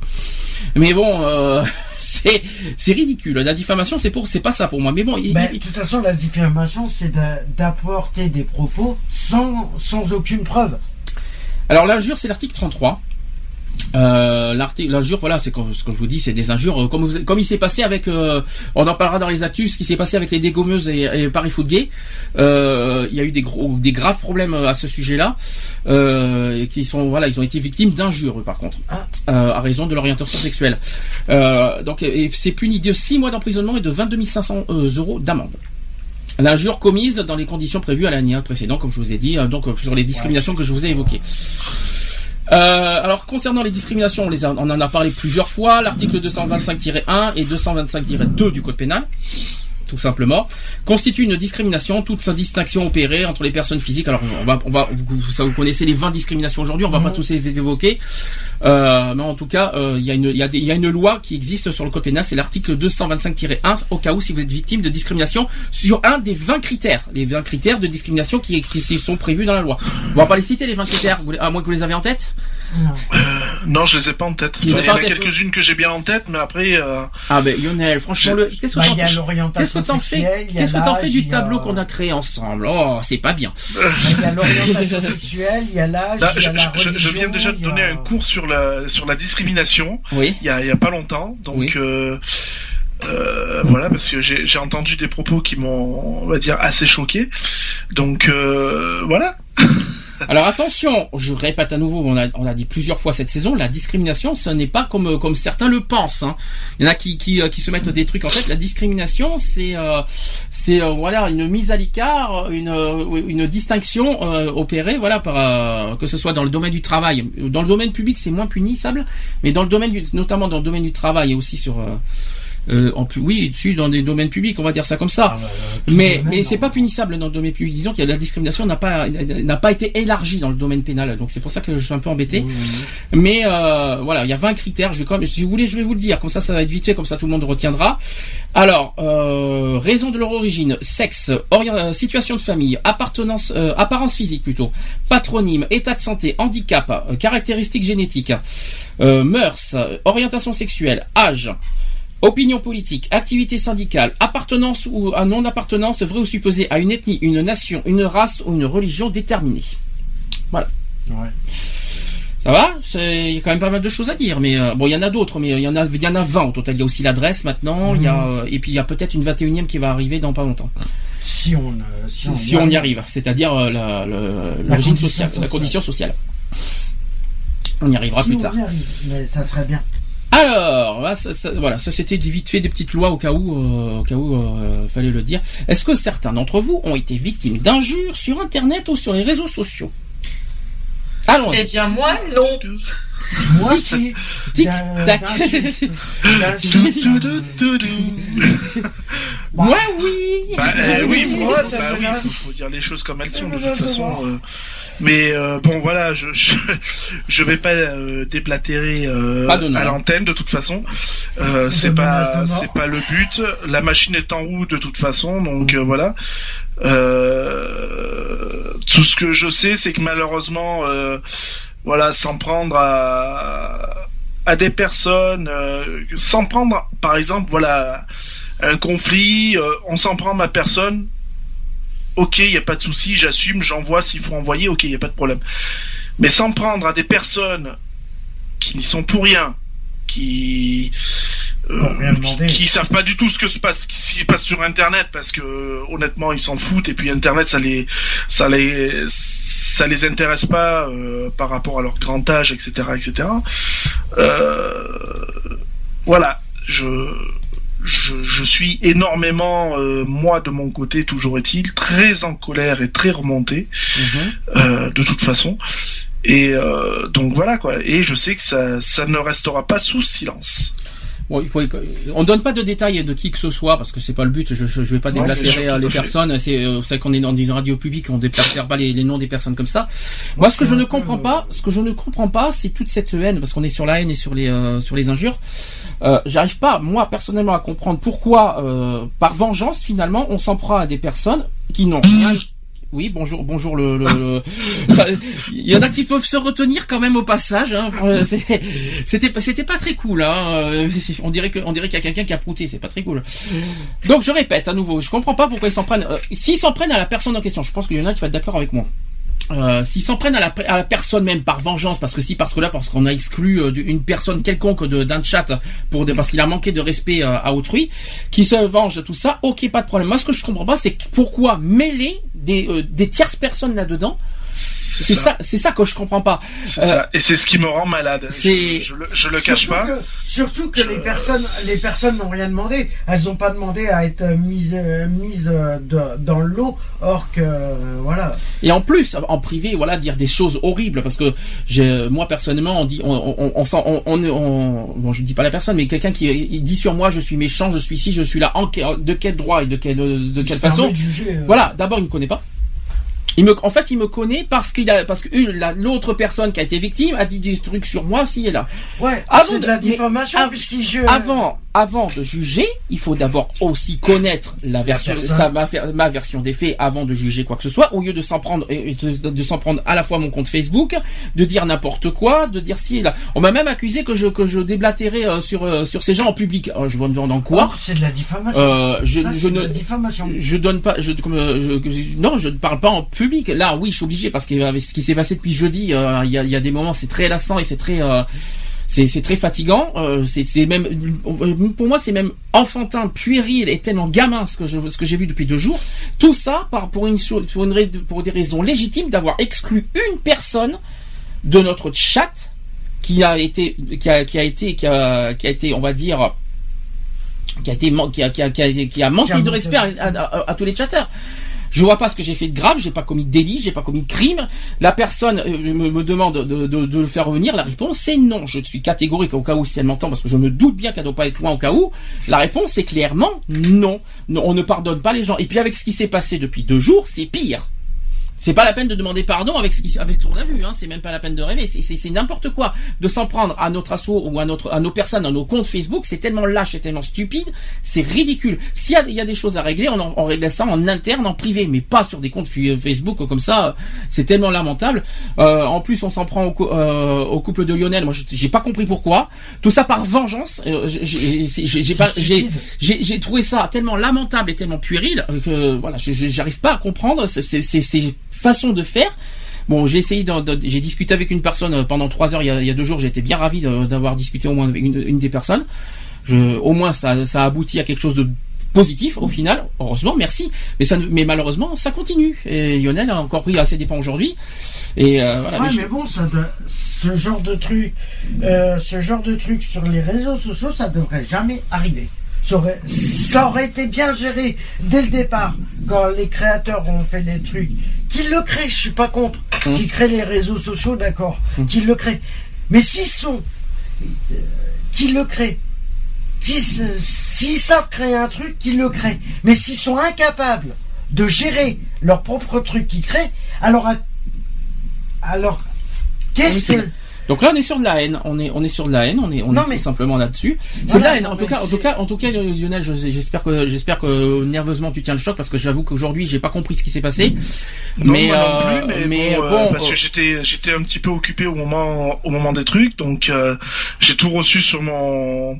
[0.75, 1.63] mais bon, euh,
[2.01, 2.41] c'est
[2.77, 3.37] c'est ridicule.
[3.39, 4.91] La diffamation, c'est pour, c'est pas ça pour moi.
[4.91, 8.97] Mais bon, il- ben, il- de toute façon, la diffamation, c'est d'a- d'apporter des propos
[9.07, 10.77] sans, sans aucune preuve.
[11.69, 13.01] Alors l'injure, c'est l'article 33.
[13.95, 17.05] Euh, l'article, l'injure, voilà, c'est ce que je vous dis, c'est des injures, euh, comme,
[17.05, 18.41] vous- comme il s'est passé avec, euh,
[18.75, 21.29] on en parlera dans les actus, ce qui s'est passé avec les dégommeuses et, et
[21.29, 21.89] Paris Foot Gay.
[22.37, 25.37] Euh, il y a eu des gros, des graves problèmes à ce sujet-là,
[25.87, 29.07] euh, et qui sont, voilà, ils ont été victimes d'injures, par contre, Ah.
[29.29, 30.77] euh, à raison de l'orientation sexuelle.
[31.29, 35.19] Euh, donc, et c'est puni de 6 mois d'emprisonnement et de 22 500 euh, euros
[35.19, 35.55] d'amende.
[36.39, 39.47] L'injure commise dans les conditions prévues à l'année précédente, comme je vous ai dit, euh,
[39.47, 41.21] donc euh, sur les discriminations que je vous ai évoquées.
[42.51, 45.81] Euh, alors concernant les discriminations, on, les a- on en a parlé plusieurs fois.
[45.81, 49.07] L'article 225-1 et 225-2 du code pénal,
[49.89, 50.47] tout simplement,
[50.85, 52.01] constitue une discrimination.
[52.01, 54.07] Toute sa distinction opérée entre les personnes physiques.
[54.07, 56.85] Alors on va, on va, vous, vous- ça, vous connaissez les 20 discriminations aujourd'hui.
[56.85, 57.99] On va pas tous les évoquer,
[58.63, 60.63] euh, mais en tout cas, euh, il y a une, il y a des- il
[60.65, 62.23] y a une loi qui existe sur le code pénal.
[62.23, 66.33] C'est l'article 225-1 au cas où si vous êtes victime de discrimination sur un des
[66.33, 69.77] 20 critères, les 20 critères de discrimination qui, qui sont prévus dans la loi.
[70.13, 71.93] On va pas les citer les 20 critères, vous à moins que vous les avez
[71.93, 72.33] en tête.
[73.65, 74.57] Non, je les ai pas en tête.
[74.63, 77.55] Il y en a quelques-unes que j'ai bien en tête, mais après, euh, Ah ben
[77.61, 78.47] Lionel, franchement, le...
[78.59, 79.51] qu'est-ce que Bah, t'en y fais?
[79.55, 80.19] Qu'est-ce que t'en fais?
[80.49, 82.67] y Qu'est-ce que t'en du y tableau qu'on a créé ensemble?
[82.69, 83.53] Oh, c'est pas bien.
[84.09, 87.57] Il y a l'orientation sexuelle, il y a l'âge, y je, je- viens déjà de
[87.57, 90.01] y donner un cours sur la sur la discrimination.
[90.11, 90.35] Oui.
[90.41, 91.57] Il y a, il y a pas longtemps, donc.
[91.57, 91.71] Oui.
[91.75, 92.17] euh,
[93.05, 96.87] euh, voilà, parce que j'ai j'ai entendu des propos qui m'ont, on va dire, assez
[96.87, 97.29] choqué.
[97.91, 99.37] Donc euh, voilà.
[100.29, 103.53] Alors attention, je répète à nouveau, on a, on a dit plusieurs fois cette saison,
[103.53, 106.23] la discrimination, ce n'est pas comme comme certains le pensent.
[106.23, 106.35] hein.
[106.79, 108.47] Il y en a qui qui, euh, qui se mettent des trucs en tête.
[108.47, 110.01] La discrimination, c'est euh,
[110.49, 115.97] c'est euh, voilà une mise à l'écart, une euh, une distinction euh, opérée, voilà par
[115.97, 119.05] que ce soit dans le domaine du travail, dans le domaine public, c'est moins punissable,
[119.43, 121.75] mais dans le domaine du, notamment dans le domaine du travail et aussi sur
[122.69, 125.35] euh, en oui, dessus dans des domaines publics, on va dire ça comme ça.
[125.35, 127.75] Ah, bah, euh, Mais, mais c'est pas punissable dans le domaine public.
[127.75, 130.83] Disons qu'il y a la discrimination n'a pas n'a pas été élargie dans le domaine
[130.83, 131.17] pénal.
[131.17, 132.43] Donc c'est pour ça que je suis un peu embêté.
[133.13, 134.93] Mais euh, voilà, il y a 20 critères.
[134.93, 136.19] Je vais quand même, si vous voulez, je vais vous le dire.
[136.19, 136.95] Comme ça, ça va être vite fait.
[136.95, 137.99] Comme ça, tout le monde retiendra.
[138.53, 141.31] Alors, euh, raison de leur origine, sexe,
[141.91, 144.71] situation de famille, appartenance, euh, apparence physique plutôt,
[145.09, 148.33] patronyme, état de santé, handicap, caractéristiques génétiques,
[148.99, 151.53] euh, mœurs, orientation sexuelle, âge.
[152.21, 157.41] Opinion politique, activité syndicale, appartenance ou à non-appartenance vraie ou supposée à une ethnie, une
[157.41, 159.63] nation, une race ou une religion déterminée.
[160.51, 160.63] Ouais.
[162.39, 162.75] Ça va?
[162.95, 164.91] Il y a quand même pas mal de choses à dire, mais euh, bon, il
[164.91, 166.51] y en a d'autres, mais il y en a, il y en a 20 au
[166.51, 166.75] total.
[166.75, 168.83] Il y a aussi l'adresse maintenant, il y a, euh, et puis il y a
[168.83, 170.69] peut-être une 21e qui va arriver dans pas longtemps.
[171.21, 176.13] Si on, euh, si, on y arrive, c'est-à-dire l'origine condition sociale, la condition sociale.
[177.81, 178.55] On y arrivera Si plus on tard.
[178.55, 179.81] y arrive, mais ça serait bien.
[180.37, 184.03] Alors, ça, voilà, ça c'était vite fait des petites lois au cas où, euh, au
[184.03, 185.41] cas où euh, fallait le dire.
[185.67, 189.47] Est-ce que certains d'entre vous ont été victimes d'injures sur Internet ou sur les réseaux
[189.47, 189.91] sociaux?
[191.25, 191.51] Allons.
[191.53, 192.59] Eh bien, moi, non.
[193.53, 194.13] Moi aussi.
[194.53, 194.69] Tic
[195.05, 195.21] tac.
[199.53, 200.55] Moi oui.
[200.55, 203.57] Bah, euh, oui, ouais, bah oui, faut, faut dire les choses comme elles sont de
[203.57, 204.25] toute façon.
[204.25, 204.37] euh.
[204.99, 206.55] mais euh, bon, voilà, je je,
[207.27, 210.83] je vais pas euh, déblatérer euh, Pas à l'antenne de toute façon.
[211.39, 213.41] Euh, c'est pas c'est pas le but.
[213.65, 216.15] La machine est en route de toute façon, donc euh, voilà.
[216.85, 221.17] Euh, tout ce que je sais, c'est que malheureusement, euh,
[221.87, 224.07] voilà, s'en prendre à
[224.47, 228.05] à des personnes, euh, s'en prendre, par exemple, voilà,
[228.61, 231.07] un conflit, euh, on s'en prend à ma personne,
[232.15, 234.95] ok, il n'y a pas de souci, j'assume, j'envoie s'il faut envoyer, ok, il n'y
[234.95, 235.39] a pas de problème.
[236.17, 237.75] Mais s'en prendre à des personnes
[238.61, 239.53] qui n'y sont pour rien,
[240.07, 240.93] qui
[241.69, 245.07] euh, qui savent pas du tout ce que se passe, qui se passe sur Internet,
[245.11, 247.85] parce que euh, honnêtement ils s'en foutent et puis Internet ça les
[248.29, 253.27] ça les ça les intéresse pas euh, par rapport à leur grand âge, etc., etc.
[254.17, 254.87] Euh,
[256.05, 256.85] voilà, je
[257.83, 262.91] je, je suis énormément, euh, moi de mon côté, toujours est-il, très en colère et
[262.91, 264.31] très remonté, Mhm.
[264.57, 265.57] euh, de toute façon.
[266.23, 267.75] Et euh, donc voilà quoi.
[267.83, 270.75] Et je sais que ça, ça ne restera pas sous silence.
[271.29, 271.61] Bon, il faut,
[272.15, 274.29] on donne pas de détails de qui que ce soit parce que c'est pas le
[274.29, 274.53] but.
[274.53, 276.37] Je, je, je vais pas déblatérer euh, les personnes.
[276.39, 279.17] C'est, euh, c'est qu'on est dans une radio publique, on déblatère pas les, les noms
[279.17, 279.89] des personnes comme ça.
[280.37, 282.87] Moi, ce que je ne comprends pas, ce que je ne comprends pas, c'est toute
[282.87, 285.37] cette haine parce qu'on est sur la haine et sur les euh, sur les injures.
[286.03, 290.77] Euh, J'arrive pas, moi personnellement, à comprendre pourquoi, euh, par vengeance, finalement, on s'en prend
[290.77, 292.33] à des personnes qui n'ont rien.
[292.93, 293.97] Oui, bonjour, bonjour le.
[293.97, 294.41] le-
[295.51, 297.73] Il y en a qui peuvent se retenir quand même au passage.
[297.73, 297.89] Hein.
[298.01, 298.23] Euh,
[299.05, 299.29] C'était
[299.63, 300.23] pas- très cool.
[300.23, 300.47] Hein.
[300.53, 300.89] Euh,
[301.21, 302.67] On dirait qu'il y a quelqu'un qui a prouté.
[302.67, 303.23] C'est pas très cool.
[304.07, 306.07] Donc je répète à nouveau, je comprends pas pourquoi ils s'en prennent.
[306.09, 308.13] euh, S'ils s'en prennent à la personne en question, je pense qu'il y en a
[308.13, 308.85] qui va être d'accord avec moi.
[309.85, 312.69] s'ils s'en prennent à la, personne même par vengeance, parce que si, parce que là,
[312.69, 315.59] parce qu'on a exclu une personne quelconque d'un chat
[315.89, 317.89] pour parce qu'il a manqué de respect à autrui,
[318.31, 320.07] qui se venge de tout ça, ok, pas de problème.
[320.09, 324.17] Moi, ce que je comprends pas, c'est pourquoi mêler des, euh, des tierces personnes là-dedans.
[325.03, 326.39] C'est ça, c'est ça que je comprends pas.
[326.65, 327.09] C'est Euh, ça.
[327.13, 328.27] Et c'est ce qui me rend malade.
[328.79, 329.85] Je, je, le- je le cache surtout pas.
[329.87, 332.89] Que, surtout que les personnes, les personnes n'ont rien demandé.
[333.07, 336.77] Elles n'ont pas demandé à être mises, euh, mises euh, de- dans l'eau.
[337.01, 337.41] Or que,
[338.01, 338.35] voilà.
[338.63, 341.33] Et en plus, en privé, voilà, dire des choses horribles, parce que
[341.67, 345.33] j'ai, moi personnellement, on dit, on, on, on, sent- on, on, on- bon, je dis
[345.33, 347.95] pas la personne, mais quelqu'un qui il dit sur moi, je suis méchant, je suis
[347.95, 350.95] ici, je suis là, en, de quel droit et de quelle, de quelle façon de
[350.95, 351.43] juger, euh.
[351.45, 352.41] Voilà, d'abord, il me connaît pas.
[353.37, 356.51] Il me, en fait, il me connaît parce qu'il a, parce que la- l'autre personne
[356.51, 358.67] qui a été victime a dit des trucs sur moi, si et là.
[358.99, 360.99] Ouais, Avant c'est de- de la diffamation puisqu'il je...
[361.07, 366.41] Avant, avant de juger, il faut d'abord aussi connaître la version, sa- ma, ma version
[366.41, 368.95] des faits avant de juger quoi que ce soit, au lieu de s'en prendre, et
[368.95, 370.95] de, de s'en prendre à la fois mon compte Facebook,
[371.35, 373.13] de dire n'importe quoi, de dire si là.
[373.35, 376.25] On m'a même accusé que je que je déblatérais euh, sur euh, sur ces gens
[376.25, 376.71] en public.
[376.75, 377.63] Euh, je me demande en quoi.
[377.65, 378.59] Or, c'est de la diffamation.
[378.61, 380.29] Euh, je, Ça, je de ne la diffamation.
[380.39, 383.91] je donne pas comme, euh, je- non je ne parle pas en public là oui
[383.91, 386.43] je suis obligé parce qu'avec ce qui s'est passé depuis jeudi euh, il y, a,
[386.43, 388.23] il y a des moments c'est très lassant et c'est très euh,
[388.89, 389.91] c'est très fatigant.
[389.97, 390.87] Euh, c'est même
[391.75, 395.17] pour moi c'est même enfantin puéril et tellement gamin ce que je ce que j'ai
[395.17, 395.77] vu depuis deux jours.
[396.19, 399.87] Tout ça par pour une cho- pour une rais- pour des raisons légitimes d'avoir exclu
[399.93, 400.79] une personne
[401.43, 402.31] de notre chat
[403.01, 405.91] qui a été qui a, qui a été qui a, qui a été on va
[405.91, 406.33] dire
[407.65, 410.07] qui a été qui a, qui a, qui a, qui a manqué de respect à,
[410.07, 411.09] à- à tous les chatteurs.
[411.71, 413.71] Je vois pas ce que j'ai fait de grave, j'ai pas commis de délit, j'ai
[413.71, 414.47] pas commis de crime.
[414.81, 417.55] La personne euh, me, demande de, le faire revenir.
[417.55, 418.45] La réponse c'est non.
[418.45, 420.91] Je suis catégorique au cas où si elle m'entend parce que je me doute bien
[420.91, 421.91] qu'elle doit pas être loin au cas où.
[422.27, 423.99] La réponse est clairement non.
[424.29, 425.37] Non, on ne pardonne pas les gens.
[425.37, 427.67] Et puis avec ce qui s'est passé depuis deux jours, c'est pire.
[428.39, 430.63] C'est pas la peine de demander pardon avec ce qui- avec ce qu'on a vu,
[430.63, 430.71] hein.
[430.73, 431.67] C'est même pas la peine de rêver.
[431.67, 434.79] C'est- C'est c'est n'importe quoi de s'en prendre à notre assaut ou à notre à
[434.79, 436.05] nos personnes, à nos comptes Facebook.
[436.05, 437.47] C'est tellement lâche, c'est tellement stupide,
[437.81, 438.57] c'est ridicule.
[438.75, 440.65] S'il y a, il y a des choses à régler, on, en- on règle ça
[440.65, 443.75] en interne, en privé, mais pas sur des comptes Facebook comme ça.
[444.09, 445.03] C'est tellement lamentable.
[445.39, 448.05] Euh, en plus, on s'en prend au, euh, au couple de Lionel.
[448.05, 449.29] Moi, j'ai pas compris pourquoi.
[449.61, 450.61] Tout ça par vengeance.
[450.67, 452.47] Euh, j'ai- j'ai j'ai- j'ai pas, j'ai
[452.79, 457.25] j'ai j'ai trouvé ça tellement lamentable et tellement puéril que voilà, j'arrive pas à comprendre
[457.25, 457.81] ces, ces,
[458.37, 459.11] façons de faire.
[459.69, 460.25] Bon, j'ai essayé,
[460.63, 462.73] j'ai discuté avec une personne euh, pendant trois heures il y a, il y a
[462.73, 462.99] deux jours.
[462.99, 465.65] J'étais bien ravi d'avoir discuté au moins avec une, une des personnes.
[466.23, 468.29] Je, au moins, ça, ça aboutit à quelque chose de
[468.73, 469.65] positif au final.
[469.79, 470.51] Heureusement, merci.
[470.79, 472.37] Mais ça, mais malheureusement, ça continue.
[472.45, 474.35] Et Lionel a encore pris assez dépens aujourd'hui.
[474.97, 475.59] Et euh, voilà.
[475.61, 477.93] Ouais, mais je- bon, ça de- ce genre de truc,
[478.43, 482.07] euh, ce genre de truc sur les réseaux sociaux, ça devrait jamais arriver.
[482.47, 485.53] Ça aurait, ça aurait été bien géré dès le départ,
[485.85, 487.71] quand les créateurs ont fait les trucs.
[488.07, 489.39] Qu'ils le créent, je suis pas contre.
[489.65, 489.75] Mmh.
[489.75, 491.37] Qu'ils créent les réseaux sociaux, d'accord.
[491.67, 492.21] Qu'ils le créent.
[492.69, 493.41] Mais s'ils sont,
[494.01, 494.35] euh,
[494.93, 495.59] qu'ils le créent,
[496.39, 499.19] s'ils savent créer un truc, qu'ils le créent.
[499.43, 500.73] Mais s'ils sont incapables
[501.11, 503.31] de gérer leur propre truc qu'ils créent,
[503.61, 503.91] alors,
[505.21, 505.61] alors,
[506.33, 506.89] qu'est-ce que,
[507.27, 508.19] Donc là, on est sur de la haine.
[508.25, 509.19] On est, on est sur de la haine.
[509.21, 510.57] On est, on Non, est mais- tout simplement là-dessus.
[510.85, 511.23] C'est Voilà, de la haine.
[511.25, 513.99] non, En tout cas, en tout cas, en tout cas, Lionel, je- j'espère que, j'espère
[513.99, 516.89] que nerveusement tu tiens le choc parce que j'avoue qu'aujourd'hui, j'ai pas compris ce qui
[516.89, 517.35] s'est passé.
[517.97, 520.83] Non, mais, moi non euh, plus, mais, bon, euh, bon, parce que j'étais j'étais un
[520.83, 523.55] petit peu occupé au moment au moment des trucs, donc euh,
[523.99, 525.59] j'ai tout reçu sur mon